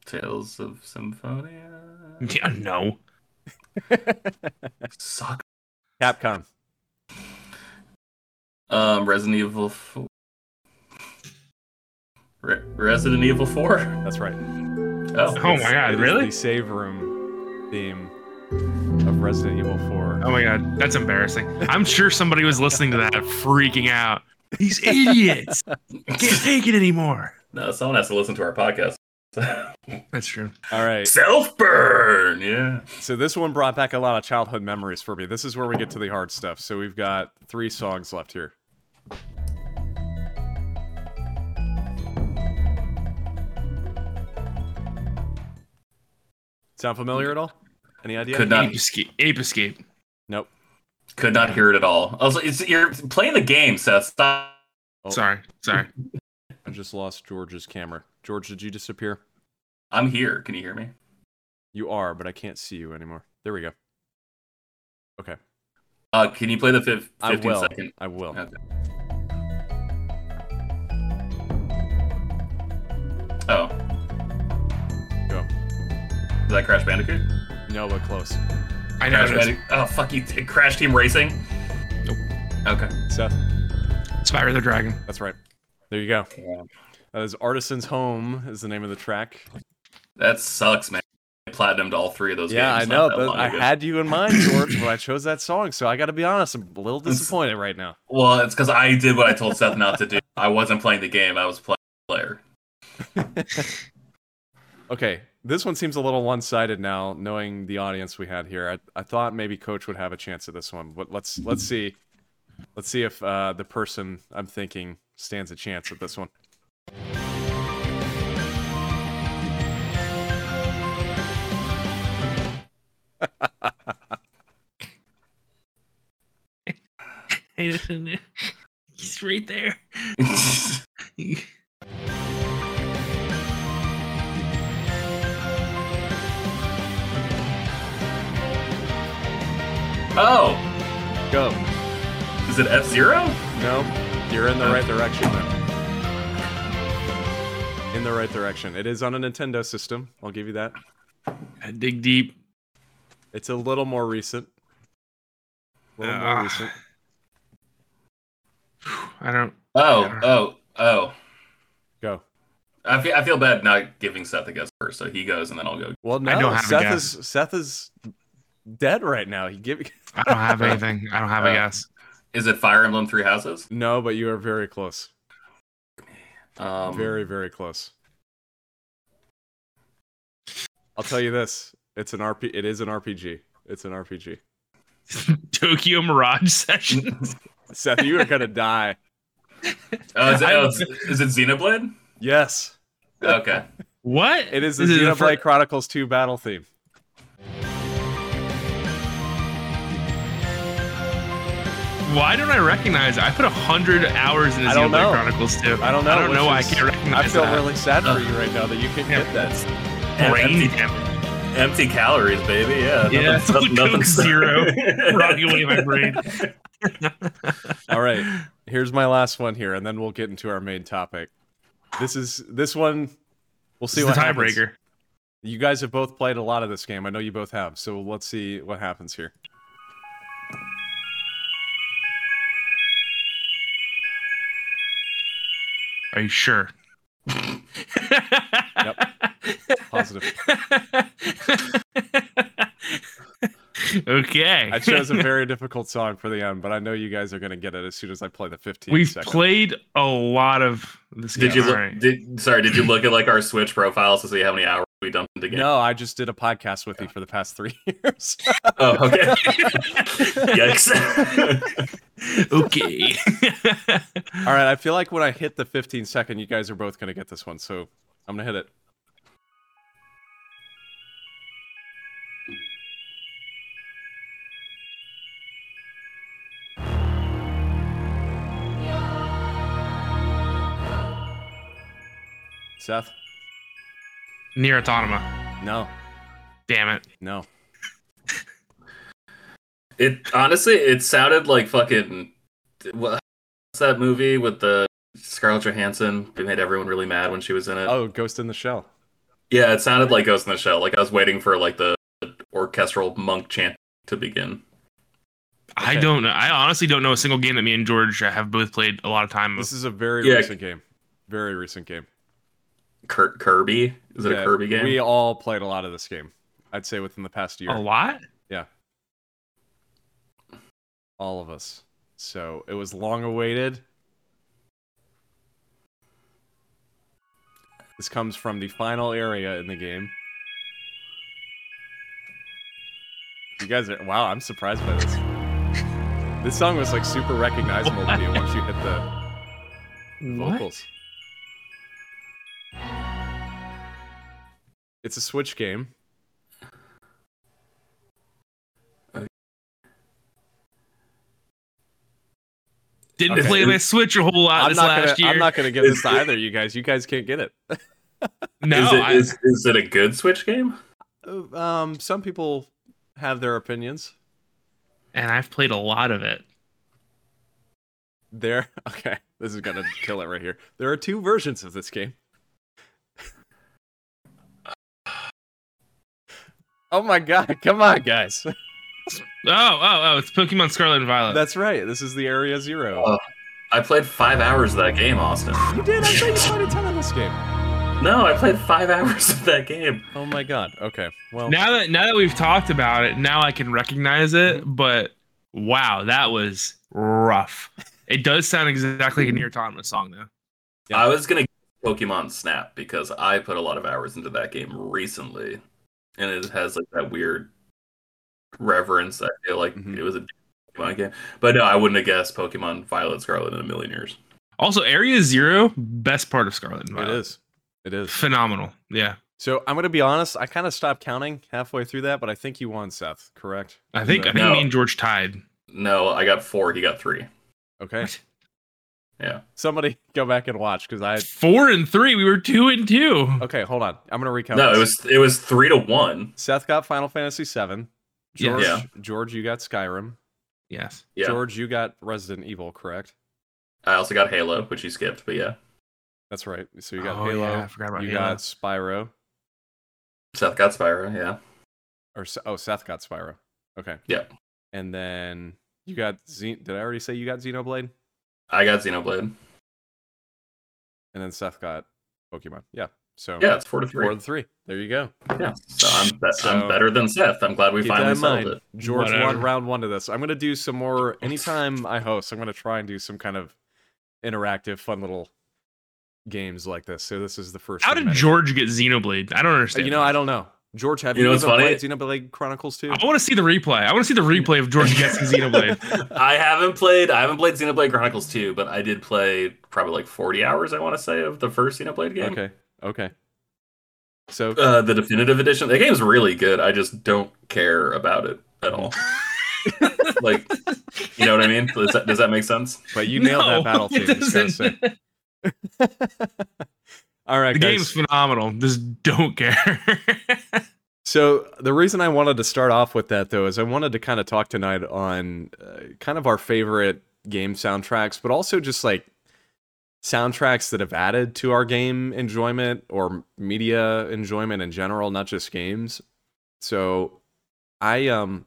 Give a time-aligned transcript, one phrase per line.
[0.05, 1.81] Tales of Symphonia.
[2.21, 2.99] Yeah, no.
[4.99, 5.41] Suck.
[6.03, 6.45] Capcom.
[8.69, 9.69] Um, Resident Evil.
[9.69, 10.08] 4.
[12.43, 13.79] Re- Resident Evil Four.
[14.05, 14.35] That's right.
[14.35, 16.27] Oh, Oh my God, It is really?
[16.27, 18.11] the save room theme
[19.09, 20.21] of Resident Evil 4.
[20.25, 21.47] Oh my god, that's embarrassing.
[21.69, 24.23] I'm sure somebody was listening to that freaking out.
[24.59, 25.63] These idiots
[26.07, 27.35] can't take it anymore.
[27.53, 28.97] no, someone has to listen to our podcast.
[30.11, 30.51] That's true.
[30.73, 31.07] All right.
[31.07, 32.41] Self burn.
[32.41, 32.81] Yeah.
[33.01, 35.27] So this one brought back a lot of childhood memories for me.
[35.27, 36.59] This is where we get to the hard stuff.
[36.59, 38.55] So we've got three songs left here.
[46.79, 47.53] Sound familiar at all?
[48.05, 48.37] Any idea?
[48.37, 49.11] Could not- Ape escape.
[49.19, 49.79] Ape escape.
[50.29, 50.49] Nope.
[51.17, 52.17] Could not hear it at all.
[52.21, 54.05] I was like, it's, you're playing the game, Seth.
[54.05, 54.55] Stop.
[55.05, 55.11] Oh.
[55.11, 55.87] Sorry, sorry.
[56.67, 58.05] I just lost George's camera.
[58.23, 59.21] George, did you disappear?
[59.91, 60.43] I'm here.
[60.43, 60.91] Can you hear me?
[61.73, 63.25] You are, but I can't see you anymore.
[63.43, 63.71] There we go.
[65.21, 65.37] Okay.
[66.13, 67.61] Uh, can you play the fif- I will.
[67.61, 67.93] second?
[67.99, 68.37] I will.
[68.37, 68.51] Okay.
[76.49, 77.21] Is that Crash Bandicoot?
[77.71, 78.35] No, but close.
[79.01, 79.19] I know.
[79.27, 79.47] Crash it is.
[79.47, 79.65] Bandicoot.
[79.71, 80.23] Oh, fuck you.
[80.23, 81.45] t- Crash Team Racing?
[82.05, 82.17] Nope.
[82.67, 82.89] Okay.
[83.11, 83.33] Seth,
[84.25, 84.95] Spyro the Dragon.
[85.07, 85.35] that's right.
[85.91, 86.27] There you go.
[87.13, 89.45] That is Artisan's Home is the name of the track.
[90.17, 91.03] That sucks, man.
[91.47, 93.59] I platinumed all three of those yeah, I know, but I ago.
[93.61, 95.73] had you in mind, George, when I chose that song.
[95.73, 97.97] So I got to be honest, I'm a little It's- disappointed right now.
[98.09, 100.19] Well, it's because I did what I told Seth not to do.
[100.37, 101.39] I wasn't playing the game.
[101.39, 101.77] I was playing
[102.09, 102.41] the player.
[104.91, 108.71] Okay, this one seems a little one-sided now, knowing the audience we had here.
[108.71, 111.63] I, I thought maybe Coach would have a chance at this one, but let's let's
[111.63, 111.95] see,
[112.75, 116.29] let's see if uh, the person I'm thinking stands a chance at this one.
[128.97, 129.77] He's right there.
[140.21, 141.49] oh, Go.
[142.51, 143.27] is it F Zero?
[143.61, 143.81] No,
[144.33, 145.31] you're in the right direction.
[145.33, 145.55] Though.
[147.97, 148.77] In the right direction.
[148.77, 150.09] It is on a Nintendo system.
[150.23, 150.73] I'll give you that.
[151.63, 152.35] I dig deep.
[153.33, 154.49] It's a little more recent.
[155.99, 156.43] A little more Ah.
[156.43, 156.71] recent.
[159.21, 159.53] I don't.
[159.75, 160.21] Oh, Yeah.
[160.23, 161.13] oh, oh.
[162.01, 162.23] Go.
[162.85, 165.59] I feel, I feel bad not giving Seth a guess first, so he goes and
[165.59, 165.93] then I'll go.
[166.03, 167.15] Well, no, I don't have a Seth guess.
[167.15, 167.91] is Seth is
[168.77, 169.49] dead right now.
[169.49, 169.81] He give
[170.15, 171.09] I don't have anything.
[171.13, 171.87] I don't have a Uh, guess.
[172.35, 173.67] Is it Fire Emblem Three Houses?
[173.71, 175.09] no, but you are very close.
[176.59, 177.93] Um, Very, very close.
[180.97, 182.51] I'll tell you this: it's an RP.
[182.53, 183.41] It is an RPG.
[183.67, 184.39] It's an RPG.
[185.53, 187.37] Tokyo Mirage Sessions.
[187.73, 188.97] Seth, you are gonna die.
[190.17, 191.95] Oh, is, it, I- oh, is, is it Xenoblade?
[192.21, 192.77] Yes,
[193.23, 193.65] Okay.
[194.03, 194.47] what?
[194.53, 196.67] it is the Is it Xenoblade fir- Chronicles 2 battle theme.
[202.15, 203.17] Why don't I recognize?
[203.19, 203.23] it?
[203.23, 204.99] I put a hundred hours in the I don't know.
[204.99, 205.83] Xenoblade Chronicles 2.
[205.83, 206.11] I don't know.
[206.13, 207.55] I don't know why is- I can't recognize I feel that.
[207.55, 209.25] really sad for you right now that you can't Yeah.
[209.25, 210.31] get that.
[210.31, 211.59] Brain empty, damage.
[211.59, 212.81] empty calories, baby.
[212.81, 213.11] Yeah.
[213.11, 214.65] Yeah, nothing- Coke nothing- Zero.
[215.15, 216.15] Rocking away my brain.
[217.91, 218.25] All right,
[218.67, 221.29] here's my last one here, and then we'll get into our main topic.
[222.01, 223.11] This is this one.
[223.81, 224.55] We'll see This what is the happens.
[224.57, 224.71] tiebreaker.
[225.43, 227.05] You guys have both played a lot of this game.
[227.07, 227.79] I know you both have.
[227.79, 229.33] So let's see what happens here.
[236.19, 236.69] Are you sure?
[237.29, 239.09] Yep.
[239.89, 240.25] Positive.
[244.09, 244.71] okay.
[244.73, 247.39] I chose a very difficult song for the end, but I know you guys are
[247.39, 249.31] going to get it as soon as I play the 15 We've second.
[249.31, 251.51] played a lot of this game.
[251.51, 251.77] Did you look?
[251.77, 252.01] Alright.
[252.01, 252.63] Did sorry?
[252.63, 255.31] Did you look at like our Switch profiles to see how many hours we dumped
[255.37, 255.61] into games?
[255.61, 258.37] No, I just did a podcast with you for the past three years.
[258.79, 259.19] Oh, okay.
[260.57, 261.95] Yikes.
[262.53, 263.17] okay.
[264.47, 266.99] All right, I feel like when I hit the 15 second, you guys are both
[266.99, 267.59] going to get this one.
[267.59, 267.89] So
[268.27, 268.69] I'm going to hit it.
[282.79, 283.11] Seth?
[284.57, 285.61] Nier Automata.
[285.63, 285.87] No,
[286.67, 287.07] Damn it.
[287.21, 287.45] no.
[289.99, 292.33] It honestly, it sounded like fucking.
[292.95, 293.21] What's
[293.79, 294.87] that movie with the
[295.17, 296.33] Scarlett Johansson?
[296.37, 297.87] It made everyone really mad when she was in it.
[297.87, 298.87] Oh, Ghost in the Shell.
[299.51, 300.81] Yeah, it sounded like Ghost in the Shell.
[300.81, 301.95] Like I was waiting for like the
[302.53, 303.77] orchestral monk chant
[304.07, 304.63] to begin.
[305.77, 306.31] I don't know.
[306.31, 309.09] I honestly don't know a single game that me and George have both played a
[309.09, 309.57] lot of time.
[309.57, 310.37] This is a very Yeah.
[310.37, 310.83] recent game.
[311.29, 312.07] Very recent game.
[313.07, 313.95] Kir- Kirby?
[314.17, 314.85] Is it Yeah, a Kirby game?
[314.85, 316.33] We all played a lot of this game.
[316.73, 317.71] I'd say within the past year.
[317.71, 318.21] A lot?
[321.19, 321.83] All of us.
[322.17, 323.81] So it was long awaited.
[327.97, 330.09] This comes from the final area in the game.
[333.61, 335.15] You guys are wow, I'm surprised by this.
[336.45, 340.85] This song was like super recognizable to you once you hit the vocals.
[345.03, 345.89] It's a Switch game.
[353.19, 353.49] Didn't Okay.
[353.49, 355.29] play my Switch a whole lot I'm this not last gonna year.
[355.29, 356.75] I'm not gonna give this to either you guys.
[356.75, 357.53] You guys can't get it.
[358.65, 360.75] no, is, it, I- is, is it a good Switch game?
[361.27, 362.69] Uh, Um, some people
[363.17, 364.15] have their opinions.
[365.15, 366.43] and I've played a lot of it.
[368.31, 370.59] There, okay, this is gonna kill it right here.
[370.79, 372.15] There are two versions of this game.
[376.93, 377.57] oh my god!
[377.63, 378.47] Come on, guys.
[379.11, 380.19] Oh, oh, oh!
[380.19, 381.35] It's Pokemon Scarlet and Violet.
[381.35, 381.87] That's right.
[381.87, 383.03] This is the Area Zero.
[383.07, 383.19] Oh.
[383.71, 385.55] I played five hours of that game, Austin.
[385.77, 386.03] you did.
[386.03, 387.33] I thought you played a ton of this game.
[388.03, 390.03] No, I played five hours of that game.
[390.15, 390.73] Oh my god.
[390.81, 391.09] Okay.
[391.33, 394.63] Well, now that now that we've talked about it, now I can recognize it.
[394.65, 395.11] But
[395.53, 397.71] wow, that was rough.
[398.07, 400.25] It does sound exactly like a Nier Automata song, though.
[400.89, 400.97] Yeah.
[401.05, 401.51] I was gonna get
[401.85, 405.61] Pokemon Snap because I put a lot of hours into that game recently,
[406.17, 407.51] and it has like that weird
[408.59, 409.21] reverence.
[409.23, 409.97] I feel like Mhm.
[409.97, 410.27] it was a
[410.77, 414.17] Pokemon game, but no, I wouldn't have guessed Pokemon Violet Scarlet in a million years.
[414.59, 417.15] Also, Area Zero, best part of Scarlet and it Violet.
[417.15, 417.39] is.
[417.85, 418.11] It is.
[418.11, 418.73] phenomenal.
[418.91, 420.37] Yeah, So I'm gonna be honest.
[420.37, 423.31] I kind of stopped counting halfway through that, but I think you won, Seth.
[423.35, 423.79] Correct?
[423.95, 424.53] I think I Is think No.
[424.55, 425.41] me and George tied.
[425.69, 426.73] No, I got four.
[426.73, 427.25] He got three.
[427.81, 428.03] okay.
[428.03, 428.21] What?
[429.21, 429.41] Yeah.
[429.57, 431.19] Somebody go back and watch because I.
[431.19, 432.15] Four and three.
[432.15, 433.29] We were two and two.
[433.43, 433.99] Okay, hold on.
[434.13, 434.59] I'm gonna recount.
[434.59, 436.33] No, it was it was three to one.
[436.37, 437.89] Seth got Final Fantasy VII.
[438.41, 438.51] Yeah.
[438.51, 438.83] George, Yeah.
[439.01, 440.15] George, you got Skyrim.
[440.71, 441.05] Yes.
[441.15, 441.27] Yeah.
[441.29, 443.15] George, you got Resident Evil, correct?
[443.85, 445.55] I also got Halo, which you skipped, but yeah.
[446.31, 446.67] That's right.
[446.81, 447.43] So you got Oh, Halo.
[447.51, 448.21] yeah, I forgot about you Halo.
[448.21, 449.09] got Spyro.
[450.35, 451.39] Seth got Spyro, yeah.
[452.15, 453.37] Or oh, Seth got Spyro.
[453.79, 453.97] Okay.
[454.07, 454.25] Yeah.
[454.73, 455.55] And then
[455.87, 457.89] you got Xen- Did I already say you got Xenoblade?
[458.51, 459.21] I got Xenoblade.
[461.15, 461.87] And then Seth got
[462.33, 462.63] Pokemon.
[462.73, 462.89] Yeah.
[463.21, 464.05] So Yeah, it's four to three.
[464.05, 464.45] four to three.
[464.67, 465.11] There you go.
[465.41, 465.55] Yeah.
[465.67, 467.43] So I'm be- So- I'm better than Seth.
[467.43, 468.63] I'm glad we Keep finally that in it.
[468.77, 470.09] George won round one to this.
[470.09, 471.17] I'm gonna do some more.
[471.21, 473.53] Anytime I host, I'm gonna try and do some kind of
[474.25, 475.29] interactive, fun little
[476.29, 477.03] games like this.
[477.03, 477.85] So this is the first.
[477.85, 478.17] How did many.
[478.17, 479.33] George get Xenoblade?
[479.35, 479.87] I don't Uh, understand.
[479.87, 480.47] You know, I don't know.
[480.77, 481.75] George, have You you, know what's even funny?
[481.77, 482.93] played Xenoblade Chronicles 2?
[482.93, 483.85] I want to see the replay.
[483.87, 486.13] I want to see the replay of George guessing Xenoblade.
[486.13, 490.07] I haven't played I haven't played Xenoblade Chronicles 2, but I did play probably like
[490.07, 492.33] 40 hours, I want to say, of the first Xenoblade game.
[492.33, 492.51] Okay.
[492.83, 493.11] Okay.
[494.29, 495.69] So Uh, the definitive edition.
[495.69, 496.61] The game's really good.
[496.61, 498.93] I just don't care about it at all.
[500.23, 500.47] like,
[501.17, 501.67] you know what I mean?
[501.75, 502.79] Does that, does that make sense?
[502.95, 504.07] but you nailed No, that battle it team.
[504.21, 504.77] Just gotta say.
[504.81, 504.99] doesn't.
[507.27, 507.77] All right, The guys.
[507.77, 508.53] game's phenomenal.
[508.53, 509.81] Just don't care.
[511.05, 513.99] So the reason I wanted to start off with that though is I wanted to
[513.99, 518.85] kind of talk tonight on uh, kind of our favorite game soundtracks, but also just
[518.85, 519.07] like
[520.03, 525.51] soundtracks that have added to our game enjoyment or media enjoyment in general, not just
[525.51, 526.01] games.
[526.61, 527.21] So
[527.81, 528.47] I um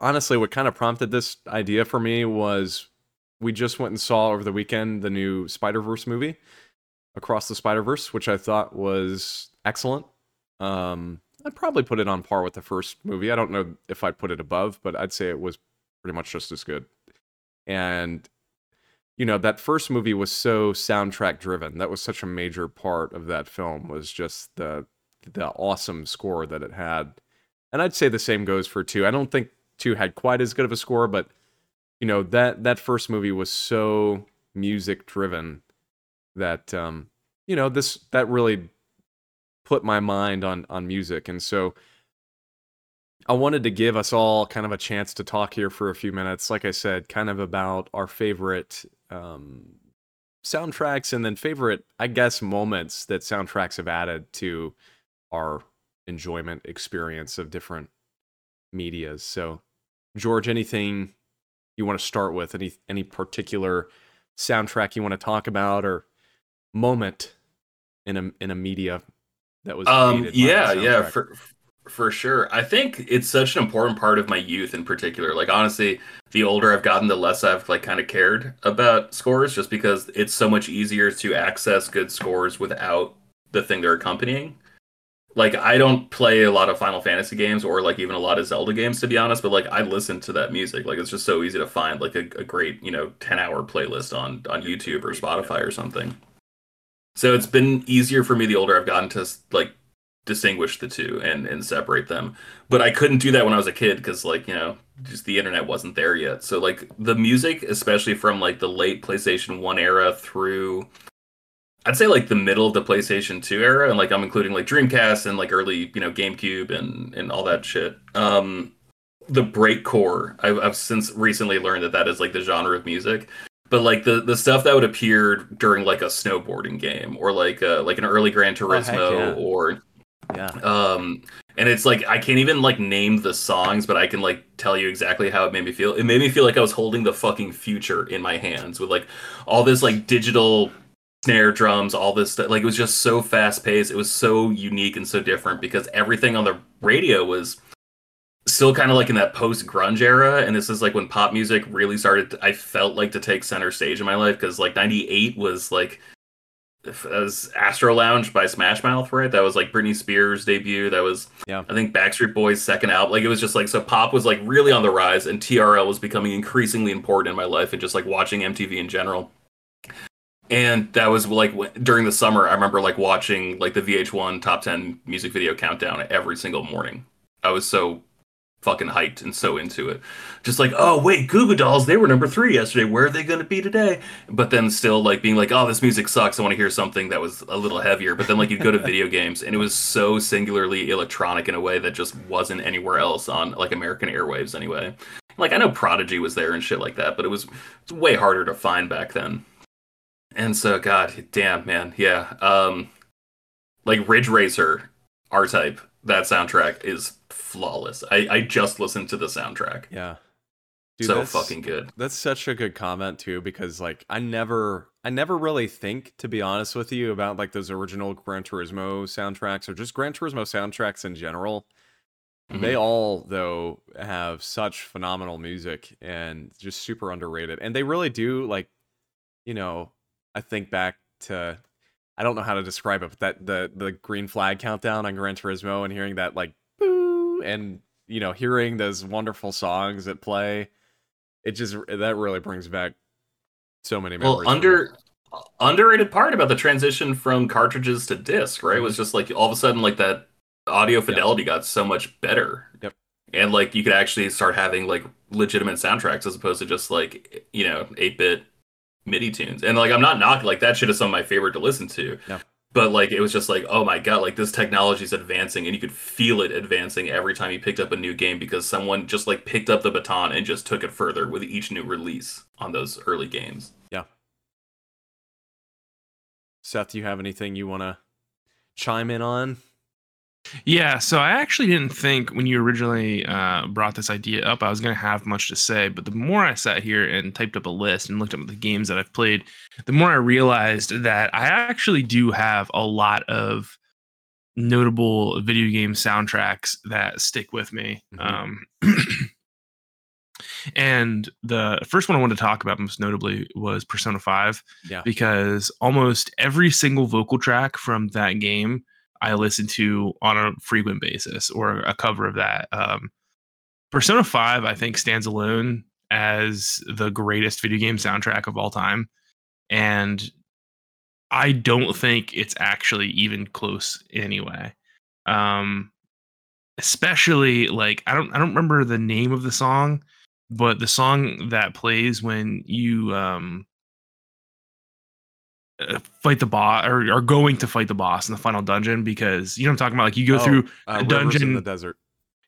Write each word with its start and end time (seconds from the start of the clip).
honestly 0.00 0.36
what 0.36 0.50
kind 0.50 0.68
of 0.68 0.74
prompted 0.74 1.10
this 1.10 1.38
idea 1.46 1.84
for 1.84 2.00
me 2.00 2.24
was 2.24 2.88
we 3.40 3.52
just 3.52 3.78
went 3.78 3.92
and 3.92 4.00
saw 4.00 4.30
over 4.30 4.44
the 4.44 4.52
weekend 4.52 5.02
the 5.02 5.10
new 5.10 5.48
Spider-Verse 5.48 6.06
movie, 6.06 6.36
Across 7.16 7.48
the 7.48 7.54
Spider-Verse, 7.54 8.12
which 8.12 8.28
I 8.28 8.36
thought 8.36 8.76
was 8.76 9.48
excellent. 9.64 10.06
Um 10.60 11.20
I'd 11.46 11.56
probably 11.56 11.82
put 11.82 12.00
it 12.00 12.08
on 12.08 12.22
par 12.22 12.42
with 12.42 12.52
the 12.52 12.62
first 12.62 12.98
movie. 13.04 13.32
I 13.32 13.36
don't 13.36 13.50
know 13.50 13.74
if 13.88 14.04
I'd 14.04 14.18
put 14.18 14.30
it 14.30 14.40
above, 14.40 14.78
but 14.82 14.94
I'd 14.94 15.12
say 15.14 15.30
it 15.30 15.40
was 15.40 15.58
pretty 16.02 16.14
much 16.14 16.30
just 16.30 16.52
as 16.52 16.64
good. 16.64 16.84
And 17.66 18.28
you 19.20 19.26
know, 19.26 19.36
that 19.36 19.60
first 19.60 19.90
movie 19.90 20.14
was 20.14 20.32
so 20.32 20.72
soundtrack 20.72 21.40
driven. 21.40 21.76
That 21.76 21.90
was 21.90 22.00
such 22.00 22.22
a 22.22 22.26
major 22.26 22.68
part 22.68 23.12
of 23.12 23.26
that 23.26 23.46
film 23.46 23.86
was 23.86 24.10
just 24.10 24.48
the 24.56 24.86
the 25.30 25.48
awesome 25.48 26.06
score 26.06 26.46
that 26.46 26.62
it 26.62 26.72
had. 26.72 27.12
And 27.70 27.82
I'd 27.82 27.94
say 27.94 28.08
the 28.08 28.18
same 28.18 28.46
goes 28.46 28.66
for 28.66 28.82
2. 28.82 29.06
I 29.06 29.10
don't 29.10 29.30
think 29.30 29.50
2 29.76 29.96
had 29.96 30.14
quite 30.14 30.40
as 30.40 30.54
good 30.54 30.64
of 30.64 30.72
a 30.72 30.76
score, 30.76 31.06
but 31.06 31.28
you 32.00 32.06
know, 32.06 32.22
that 32.22 32.64
that 32.64 32.78
first 32.78 33.10
movie 33.10 33.30
was 33.30 33.50
so 33.50 34.24
music 34.54 35.04
driven 35.04 35.60
that 36.34 36.72
um 36.72 37.08
you 37.46 37.54
know, 37.54 37.68
this 37.68 37.98
that 38.12 38.26
really 38.26 38.70
put 39.66 39.84
my 39.84 40.00
mind 40.00 40.44
on 40.44 40.64
on 40.70 40.86
music 40.86 41.28
and 41.28 41.42
so 41.42 41.74
i 43.30 43.32
wanted 43.32 43.62
to 43.62 43.70
give 43.70 43.96
us 43.96 44.12
all 44.12 44.44
kind 44.44 44.66
of 44.66 44.72
a 44.72 44.76
chance 44.76 45.14
to 45.14 45.22
talk 45.22 45.54
here 45.54 45.70
for 45.70 45.88
a 45.88 45.94
few 45.94 46.10
minutes 46.10 46.50
like 46.50 46.64
i 46.64 46.72
said 46.72 47.08
kind 47.08 47.30
of 47.30 47.38
about 47.38 47.88
our 47.94 48.08
favorite 48.08 48.84
um, 49.10 49.76
soundtracks 50.44 51.12
and 51.12 51.24
then 51.24 51.36
favorite 51.36 51.84
i 52.00 52.08
guess 52.08 52.42
moments 52.42 53.06
that 53.06 53.20
soundtracks 53.22 53.76
have 53.76 53.86
added 53.86 54.32
to 54.32 54.74
our 55.30 55.60
enjoyment 56.08 56.60
experience 56.64 57.38
of 57.38 57.50
different 57.50 57.88
medias 58.72 59.22
so 59.22 59.60
george 60.16 60.48
anything 60.48 61.14
you 61.76 61.86
want 61.86 61.96
to 61.98 62.04
start 62.04 62.34
with 62.34 62.52
any 62.54 62.72
any 62.88 63.04
particular 63.04 63.86
soundtrack 64.36 64.96
you 64.96 65.02
want 65.02 65.12
to 65.12 65.18
talk 65.18 65.46
about 65.46 65.84
or 65.84 66.04
moment 66.74 67.36
in 68.06 68.16
a 68.16 68.30
in 68.40 68.50
a 68.50 68.56
media 68.56 69.02
that 69.64 69.76
was 69.76 69.86
Um, 69.86 70.22
created 70.22 70.32
by 70.32 70.74
the 70.74 70.80
yeah, 70.82 70.90
yeah. 70.90 71.02
For 71.02 71.32
for 71.90 72.10
sure. 72.10 72.48
I 72.54 72.62
think 72.62 73.04
it's 73.08 73.28
such 73.28 73.56
an 73.56 73.62
important 73.62 73.98
part 73.98 74.18
of 74.18 74.28
my 74.28 74.36
youth 74.36 74.74
in 74.74 74.84
particular. 74.84 75.34
Like 75.34 75.48
honestly, 75.48 76.00
the 76.30 76.44
older 76.44 76.72
I've 76.72 76.82
gotten, 76.82 77.08
the 77.08 77.16
less 77.16 77.44
I've 77.44 77.68
like 77.68 77.82
kind 77.82 78.00
of 78.00 78.06
cared 78.06 78.54
about 78.62 79.12
scores 79.12 79.54
just 79.54 79.68
because 79.68 80.08
it's 80.14 80.34
so 80.34 80.48
much 80.48 80.68
easier 80.68 81.10
to 81.10 81.34
access 81.34 81.88
good 81.88 82.10
scores 82.10 82.60
without 82.60 83.14
the 83.52 83.62
thing 83.62 83.80
they're 83.80 83.94
accompanying. 83.94 84.56
Like 85.34 85.54
I 85.54 85.78
don't 85.78 86.10
play 86.10 86.42
a 86.44 86.50
lot 86.50 86.68
of 86.68 86.78
Final 86.78 87.00
Fantasy 87.00 87.36
games 87.36 87.64
or 87.64 87.82
like 87.82 87.98
even 87.98 88.14
a 88.14 88.20
lot 88.20 88.38
of 88.38 88.46
Zelda 88.46 88.72
games 88.72 89.00
to 89.00 89.08
be 89.08 89.18
honest, 89.18 89.42
but 89.42 89.52
like 89.52 89.66
I 89.66 89.82
listen 89.82 90.20
to 90.20 90.32
that 90.34 90.52
music. 90.52 90.86
Like 90.86 90.98
it's 90.98 91.10
just 91.10 91.26
so 91.26 91.42
easy 91.42 91.58
to 91.58 91.66
find 91.66 92.00
like 92.00 92.14
a, 92.14 92.26
a 92.36 92.44
great, 92.44 92.82
you 92.82 92.90
know, 92.90 93.12
10 93.20 93.38
hour 93.38 93.62
playlist 93.62 94.16
on 94.16 94.44
on 94.48 94.62
YouTube 94.62 95.04
or 95.04 95.12
Spotify 95.12 95.60
or 95.60 95.70
something. 95.70 96.16
So 97.16 97.34
it's 97.34 97.46
been 97.46 97.84
easier 97.86 98.24
for 98.24 98.34
me 98.34 98.46
the 98.46 98.56
older 98.56 98.78
I've 98.78 98.86
gotten 98.86 99.08
to 99.10 99.26
like 99.52 99.72
distinguish 100.26 100.78
the 100.78 100.88
two 100.88 101.20
and 101.22 101.46
and 101.46 101.64
separate 101.64 102.08
them. 102.08 102.36
But 102.68 102.82
I 102.82 102.90
couldn't 102.90 103.18
do 103.18 103.32
that 103.32 103.44
when 103.44 103.54
I 103.54 103.56
was 103.56 103.66
a 103.66 103.72
kid 103.72 103.96
because 103.96 104.24
like 104.24 104.46
you 104.48 104.54
know 104.54 104.76
just 105.02 105.24
the 105.24 105.38
internet 105.38 105.66
wasn't 105.66 105.94
there 105.94 106.14
yet. 106.16 106.44
So 106.44 106.58
like 106.58 106.88
the 106.98 107.14
music, 107.14 107.62
especially 107.62 108.14
from 108.14 108.40
like 108.40 108.58
the 108.58 108.68
late 108.68 109.02
PlayStation 109.02 109.60
One 109.60 109.78
era 109.78 110.14
through. 110.14 110.86
I'd 111.86 111.96
say 111.96 112.06
like 112.06 112.28
the 112.28 112.34
middle 112.34 112.66
of 112.66 112.74
the 112.74 112.82
PlayStation 112.82 113.42
2 113.42 113.62
era, 113.62 113.88
and 113.88 113.96
like 113.96 114.12
I'm 114.12 114.22
including 114.22 114.52
like 114.52 114.66
Dreamcast 114.66 115.24
and 115.24 115.38
like 115.38 115.50
early, 115.50 115.90
you 115.94 116.00
know, 116.02 116.12
GameCube 116.12 116.70
and 116.70 117.14
and 117.14 117.32
all 117.32 117.42
that 117.44 117.64
shit. 117.64 117.96
Um, 118.14 118.72
the 119.30 119.42
breakcore, 119.42 120.36
I've, 120.40 120.58
I've 120.58 120.76
since 120.76 121.10
recently 121.12 121.58
learned 121.58 121.82
that 121.84 121.92
that 121.92 122.06
is 122.08 122.20
like 122.20 122.32
the 122.34 122.40
genre 122.42 122.76
of 122.76 122.84
music 122.84 123.28
but 123.70 123.82
like 123.82 124.02
the 124.02 124.20
the 124.20 124.36
stuff 124.36 124.64
that 124.64 124.74
would 124.74 124.82
appear 124.84 125.36
during 125.56 125.84
like 125.84 126.02
a 126.02 126.06
snowboarding 126.06 126.76
game 126.78 127.16
or 127.20 127.30
like 127.30 127.62
uh 127.62 127.80
like 127.84 127.98
an 127.98 128.04
early 128.04 128.30
Gran 128.32 128.54
Turismo 128.56 128.96
Oh, 128.98 129.12
yeah. 129.18 129.34
or 129.38 129.80
Yeah. 130.34 130.50
um 130.62 131.22
and 131.56 131.68
it's 131.68 131.84
like 131.84 132.06
I 132.06 132.18
can't 132.18 132.38
even 132.38 132.62
like 132.62 132.78
name 132.78 133.20
the 133.20 133.34
songs, 133.34 133.86
but 133.86 133.96
I 133.96 134.06
can 134.06 134.20
like 134.20 134.44
tell 134.56 134.76
you 134.76 134.88
exactly 134.88 135.30
how 135.30 135.44
it 135.46 135.52
made 135.52 135.64
me 135.64 135.72
feel. 135.72 135.94
It 135.94 136.04
made 136.04 136.20
me 136.20 136.30
feel 136.30 136.44
like 136.44 136.56
I 136.56 136.60
was 136.60 136.72
holding 136.72 137.02
the 137.02 137.12
fucking 137.12 137.52
future 137.52 138.06
in 138.06 138.22
my 138.22 138.36
hands 138.36 138.80
with 138.80 138.90
like 138.90 139.06
all 139.46 139.62
this 139.62 139.82
like 139.82 140.06
digital 140.06 140.70
snare 141.24 141.52
drums, 141.52 141.92
all 141.92 142.14
this 142.14 142.32
stuff. 142.32 142.48
Like 142.48 142.62
it 142.62 142.66
was 142.66 142.76
just 142.76 142.98
so 142.98 143.20
fast 143.20 143.64
paced. 143.64 143.90
It 143.90 143.96
was 143.96 144.10
so 144.10 144.50
unique 144.50 144.96
and 144.96 145.06
so 145.06 145.20
different 145.20 145.60
because 145.60 145.88
everything 145.92 146.34
on 146.34 146.44
the 146.44 146.58
radio 146.80 147.24
was 147.24 147.60
still 148.46 148.74
kind 148.74 148.90
of 148.90 148.96
like 148.96 149.10
in 149.10 149.16
that 149.16 149.34
post 149.34 149.66
grunge 149.66 150.00
era 150.00 150.42
and 150.42 150.56
this 150.56 150.70
is 150.70 150.80
like 150.80 150.94
when 150.94 151.06
pop 151.06 151.32
music 151.32 151.62
really 151.68 151.98
started 151.98 152.30
to, 152.30 152.44
i 152.44 152.52
felt 152.52 152.96
like 152.96 153.12
to 153.12 153.20
take 153.20 153.44
center 153.44 153.70
stage 153.70 154.00
in 154.00 154.06
my 154.06 154.14
life 154.14 154.34
because 154.34 154.58
like 154.58 154.74
98 154.74 155.36
was 155.36 155.70
like 155.70 156.00
was 157.04 157.50
astro 157.54 157.94
lounge 157.94 158.32
by 158.32 158.46
smash 158.46 158.82
mouth 158.82 159.12
right? 159.12 159.30
That 159.30 159.42
was 159.42 159.54
like 159.54 159.70
britney 159.72 159.94
spears 159.94 160.44
debut. 160.46 160.88
That 160.90 161.02
was 161.02 161.28
Yeah. 161.46 161.64
i 161.68 161.74
think 161.74 161.92
backstreet 161.94 162.32
boys 162.34 162.62
second 162.62 162.90
album. 162.90 163.12
Like 163.12 163.22
it 163.22 163.28
was 163.28 163.40
just 163.40 163.54
like 163.54 163.68
so 163.68 163.80
pop 163.80 164.12
was 164.12 164.24
like 164.24 164.40
really 164.44 164.72
on 164.72 164.82
the 164.82 164.90
rise 164.90 165.26
and 165.26 165.40
trl 165.40 165.86
was 165.86 165.98
becoming 165.98 166.32
increasingly 166.32 166.90
important 166.92 167.30
in 167.32 167.36
my 167.36 167.44
life 167.44 167.72
and 167.72 167.80
just 167.80 167.94
like 167.94 168.06
watching 168.06 168.40
mtv 168.40 168.72
in 168.72 168.88
general. 168.88 169.30
And 170.50 170.92
that 170.94 171.06
was 171.06 171.26
like 171.28 171.52
w- 171.52 171.70
during 171.82 172.04
the 172.06 172.12
summer 172.12 172.48
i 172.48 172.54
remember 172.54 172.80
like 172.80 172.98
watching 172.98 173.58
like 173.58 173.74
the 173.74 173.82
vh1 173.82 174.40
top 174.42 174.62
10 174.62 175.00
music 175.06 175.32
video 175.32 175.54
countdown 175.54 176.06
every 176.10 176.36
single 176.36 176.64
morning. 176.64 177.04
I 177.42 177.50
was 177.50 177.68
so 177.68 178.02
fucking 178.62 178.88
hyped 178.88 179.22
and 179.22 179.34
so 179.34 179.56
into 179.56 179.88
it. 179.88 180.00
Just 180.42 180.58
like, 180.58 180.72
oh 180.76 181.00
wait, 181.00 181.28
Goo 181.28 181.46
Goo 181.46 181.54
Dolls, 181.54 181.86
they 181.86 181.96
were 181.96 182.08
number 182.08 182.26
three 182.26 182.54
yesterday. 182.54 182.84
Where 182.84 183.06
are 183.06 183.10
they 183.10 183.22
going 183.22 183.38
to 183.38 183.44
be 183.44 183.62
today? 183.62 184.00
But 184.28 184.50
then 184.50 184.70
still 184.70 185.02
like 185.02 185.22
being 185.22 185.36
like, 185.36 185.50
oh, 185.50 185.66
this 185.66 185.82
music 185.82 186.08
sucks. 186.08 186.38
I 186.38 186.42
want 186.42 186.52
to 186.52 186.56
hear 186.56 186.70
something 186.70 187.08
that 187.08 187.20
was 187.20 187.42
a 187.42 187.56
little 187.56 187.80
heavier. 187.80 188.14
But 188.14 188.28
then 188.28 188.38
like 188.38 188.50
you'd 188.50 188.60
go 188.60 188.70
to 188.70 188.78
video 188.90 189.08
games 189.08 189.42
and 189.42 189.54
it 189.54 189.58
was 189.58 189.74
so 189.74 190.18
singularly 190.18 190.90
electronic 190.90 191.48
in 191.48 191.54
a 191.54 191.60
way 191.60 191.78
that 191.78 191.92
just 191.92 192.16
wasn't 192.28 192.60
anywhere 192.60 192.98
else 192.98 193.28
on 193.28 193.52
like 193.52 193.72
American 193.72 194.08
airwaves 194.08 194.54
anyway. 194.54 194.94
Like 195.38 195.52
I 195.52 195.56
know 195.56 195.70
Prodigy 195.70 196.18
was 196.18 196.34
there 196.34 196.52
and 196.52 196.62
shit 196.62 196.80
like 196.80 196.96
that, 196.96 197.16
but 197.16 197.24
it 197.24 197.28
was, 197.28 197.44
it 197.44 197.50
was 197.90 197.92
way 197.92 198.14
harder 198.14 198.44
to 198.44 198.54
find 198.54 198.88
back 198.88 199.14
then. 199.14 199.44
And 200.36 200.56
so, 200.56 200.78
God 200.78 201.26
damn, 201.32 201.66
man, 201.66 201.94
yeah. 201.96 202.34
Um, 202.40 202.90
like 203.84 204.06
Ridge 204.08 204.28
Racer, 204.28 204.90
R 205.30 205.46
Type, 205.46 205.80
that 206.04 206.24
soundtrack 206.24 206.84
is 206.84 207.18
flawless. 207.30 208.02
I, 208.10 208.26
I 208.30 208.40
just 208.42 208.80
listened 208.80 209.08
to 209.10 209.16
the 209.16 209.26
soundtrack. 209.26 209.84
Yeah. 209.90 210.16
so 211.00 211.08
that's- 211.14 211.32
fucking 211.32 211.60
good. 211.62 211.92
That's 211.96 212.14
such 212.14 212.46
a 212.48 212.54
good 212.54 212.74
comment 212.74 213.18
too, 213.18 213.40
because 213.40 213.80
like 213.80 214.04
I 214.08 214.18
never, 214.18 214.88
I 215.04 215.10
never 215.10 215.36
really 215.38 215.66
think, 215.68 216.12
to 216.18 216.28
be 216.28 216.42
honest 216.42 216.74
with 216.74 216.92
you, 216.92 217.10
about 217.12 217.36
like 217.36 217.52
those 217.52 217.70
original 217.70 218.14
Gran 218.14 218.42
Turismo 218.42 219.04
soundtracks 219.04 219.68
or 219.68 219.74
just 219.74 219.94
Gran 219.94 220.12
Turismo 220.12 220.42
soundtracks 220.42 221.04
in 221.04 221.14
general. 221.14 221.66
They 222.50 222.72
Mhm. 222.74 222.80
all 222.80 223.20
though 223.28 223.80
have 223.96 224.42
such 224.42 224.82
phenomenal 224.82 225.38
music 225.38 225.96
and 226.00 226.50
just 226.58 226.82
super 226.82 227.12
underrated, 227.12 227.60
and 227.60 227.76
they 227.76 227.84
really 227.84 228.08
do 228.10 228.44
like, 228.46 228.68
you 229.46 229.54
know, 229.54 229.92
I 230.34 230.40
think 230.40 230.68
back 230.70 230.96
to. 231.20 231.58
I 232.20 232.22
don't 232.22 232.34
know 232.34 232.42
how 232.42 232.52
to 232.52 232.62
describe 232.62 233.02
it, 233.02 233.08
but 233.08 233.18
that 233.20 233.46
the 233.46 233.72
the 233.74 233.92
green 233.92 234.28
flag 234.28 234.58
countdown 234.58 235.06
on 235.06 235.14
Gran 235.14 235.36
Turismo 235.36 235.84
and 235.84 235.92
hearing 235.92 236.16
that 236.16 236.36
like 236.36 236.52
boo 236.78 237.40
and 237.42 237.80
you 238.08 238.20
know 238.20 238.32
hearing 238.32 238.76
those 238.76 239.02
wonderful 239.02 239.52
songs 239.52 240.04
that 240.04 240.20
play 240.20 240.68
it 241.44 241.52
just 241.52 241.74
that 241.88 242.16
really 242.16 242.38
brings 242.38 242.68
back 242.68 242.92
so 243.84 244.02
many 244.02 244.18
memories. 244.18 244.44
Well, 244.44 244.54
under 244.54 244.98
underrated 245.60 246.10
part 246.10 246.34
about 246.34 246.48
the 246.48 246.56
transition 246.56 247.14
from 247.14 247.48
cartridges 247.48 248.04
to 248.08 248.16
disc, 248.16 248.62
right, 248.62 248.74
mm-hmm. 248.74 248.84
was 248.84 248.98
just 248.98 249.14
like 249.14 249.30
all 249.34 249.46
of 249.46 249.52
a 249.52 249.56
sudden 249.56 249.80
like 249.80 249.96
that 249.96 250.28
audio 250.66 251.00
fidelity 251.00 251.42
got 251.42 251.64
so 251.64 251.86
much 251.86 252.20
better. 252.20 252.66
Yep. 252.82 252.92
And 253.32 253.50
like 253.50 253.74
you 253.74 253.82
could 253.82 253.94
actually 253.94 254.28
start 254.28 254.56
having 254.56 254.86
like 254.86 255.04
legitimate 255.30 255.76
soundtracks 255.76 256.26
as 256.26 256.34
opposed 256.34 256.58
to 256.58 256.66
just 256.66 256.90
like 256.90 257.46
you 257.54 257.64
know 257.64 257.88
eight 257.96 258.18
bit 258.18 258.42
MIDI 259.10 259.30
tunes. 259.30 259.62
And 259.62 259.76
like 259.76 259.92
I'm 259.92 260.00
not 260.00 260.18
knocking 260.18 260.46
like 260.46 260.60
that 260.60 260.76
shit 260.76 260.90
is 260.90 260.98
some 260.98 261.06
of 261.06 261.12
my 261.12 261.22
favorite 261.22 261.52
to 261.52 261.58
listen 261.58 261.88
to. 261.88 262.18
Yeah. 262.28 262.40
But 262.72 262.92
like 262.92 263.10
it 263.10 263.20
was 263.20 263.32
just 263.32 263.48
like 263.48 263.64
oh 263.68 263.84
my 263.84 263.98
god 263.98 264.22
like 264.22 264.36
this 264.36 264.52
technology 264.52 265.04
is 265.04 265.12
advancing 265.12 265.66
and 265.66 265.74
you 265.74 265.80
could 265.80 265.92
feel 265.92 266.40
it 266.40 266.52
advancing 266.52 267.10
every 267.10 267.34
time 267.34 267.50
you 267.50 267.58
picked 267.58 267.80
up 267.80 267.90
a 267.92 267.96
new 267.96 268.14
game 268.14 268.38
because 268.38 268.64
someone 268.64 269.08
just 269.08 269.26
like 269.26 269.44
picked 269.44 269.68
up 269.68 269.82
the 269.82 269.90
baton 269.90 270.32
and 270.32 270.46
just 270.46 270.66
took 270.66 270.84
it 270.84 270.92
further 270.92 271.28
with 271.28 271.42
each 271.42 271.72
new 271.72 271.82
release 271.82 272.44
on 272.58 272.72
those 272.72 273.00
early 273.06 273.26
games. 273.26 273.72
Yeah. 273.90 274.04
Seth, 276.62 276.92
do 276.92 276.98
you 276.98 277.04
have 277.04 277.18
anything 277.18 277.56
you 277.56 277.66
want 277.66 277.82
to 277.82 277.98
chime 278.76 279.10
in 279.10 279.20
on? 279.20 279.56
Yeah, 280.64 280.98
so 280.98 281.18
I 281.18 281.30
actually 281.30 281.68
didn't 281.68 281.90
think 281.94 282.30
when 282.30 282.46
you 282.46 282.60
originally 282.60 283.24
uh, 283.26 283.66
brought 283.68 283.94
this 283.94 284.10
idea 284.10 284.44
up, 284.44 284.62
I 284.62 284.70
was 284.70 284.80
going 284.80 284.94
to 284.94 285.00
have 285.00 285.26
much 285.26 285.48
to 285.48 285.56
say. 285.56 285.88
But 285.88 286.06
the 286.06 286.10
more 286.10 286.44
I 286.44 286.54
sat 286.54 286.82
here 286.82 287.08
and 287.08 287.34
typed 287.34 287.56
up 287.56 287.66
a 287.66 287.70
list 287.70 288.08
and 288.08 288.18
looked 288.18 288.34
up 288.34 288.46
the 288.46 288.54
games 288.56 288.88
that 288.88 288.98
I've 288.98 289.12
played, 289.12 289.44
the 289.86 289.92
more 289.92 290.10
I 290.10 290.14
realized 290.14 291.02
that 291.02 291.32
I 291.34 291.46
actually 291.46 292.02
do 292.02 292.30
have 292.32 292.70
a 292.74 292.84
lot 292.84 293.22
of 293.24 293.76
notable 294.56 295.40
video 295.42 295.70
game 295.70 295.92
soundtracks 295.92 296.76
that 296.88 297.20
stick 297.20 297.52
with 297.52 297.72
me. 297.72 298.02
Mhm. 298.14 298.32
Um, 298.32 298.66
and 300.76 301.28
the 301.42 301.78
first 301.86 302.08
one 302.08 302.16
I 302.16 302.20
wanted 302.20 302.36
to 302.36 302.40
talk 302.40 302.62
about 302.62 302.78
most 302.78 302.98
notably 303.00 303.46
was 303.54 303.84
Persona 303.84 304.18
5 304.18 304.62
Yeah. 304.88 305.02
because 305.04 305.70
almost 305.80 306.30
every 306.38 306.70
single 306.70 307.06
vocal 307.06 307.38
track 307.38 307.76
from 307.76 308.08
that 308.08 308.34
game 308.34 308.84
I 309.22 309.34
listen 309.34 309.66
to 309.68 310.12
on 310.22 310.36
a 310.36 310.52
frequent 310.60 311.00
basis 311.00 311.50
or 311.50 311.80
a 311.80 311.94
cover 311.94 312.26
of 312.26 312.36
that. 312.36 312.68
Um, 312.72 313.10
Persona 313.90 314.24
5, 314.24 314.64
I 314.64 314.74
think, 314.74 314.96
stands 314.96 315.26
alone 315.26 315.84
as 316.10 316.82
the 316.86 317.10
greatest 317.10 317.60
video 317.60 317.78
game 317.78 317.96
soundtrack 317.96 318.46
of 318.46 318.56
all 318.56 318.70
time. 318.70 319.08
And 319.68 320.30
I 321.30 321.52
don't 321.52 321.96
think 321.96 322.34
it's 322.34 322.54
actually 322.58 323.08
even 323.08 323.46
close 323.46 324.02
anyway. 324.12 324.74
Um, 325.26 325.92
especially 326.78 327.68
like 327.68 328.02
I 328.06 328.14
don't 328.14 328.34
I 328.34 328.38
don't 328.38 328.48
remember 328.48 328.84
the 328.84 328.98
name 328.98 329.32
of 329.32 329.42
the 329.42 329.52
song, 329.52 330.02
but 330.50 330.78
the 330.78 330.86
song 330.86 331.50
that 331.50 331.74
plays 331.74 332.22
when 332.22 332.62
you 332.66 333.14
um 333.14 333.66
fight 336.22 336.38
the 336.38 336.46
boss 336.46 336.86
or 336.86 337.10
are 337.12 337.20
going 337.20 337.56
to 337.58 337.66
fight 337.66 337.88
the 337.88 337.94
boss 337.94 338.28
in 338.28 338.34
the 338.34 338.40
final 338.40 338.62
dungeon 338.62 339.02
because 339.02 339.58
you 339.58 339.64
know 339.66 339.70
I'm 339.72 339.76
talking 339.76 339.94
about 339.96 340.04
like 340.04 340.16
you 340.16 340.26
go 340.26 340.36
Oh, 340.36 340.38
through 340.38 340.68
uh, 340.86 341.02
a 341.02 341.04
Rivers 341.04 341.42
in 341.42 341.54
the 341.54 341.60
desert. 341.60 341.96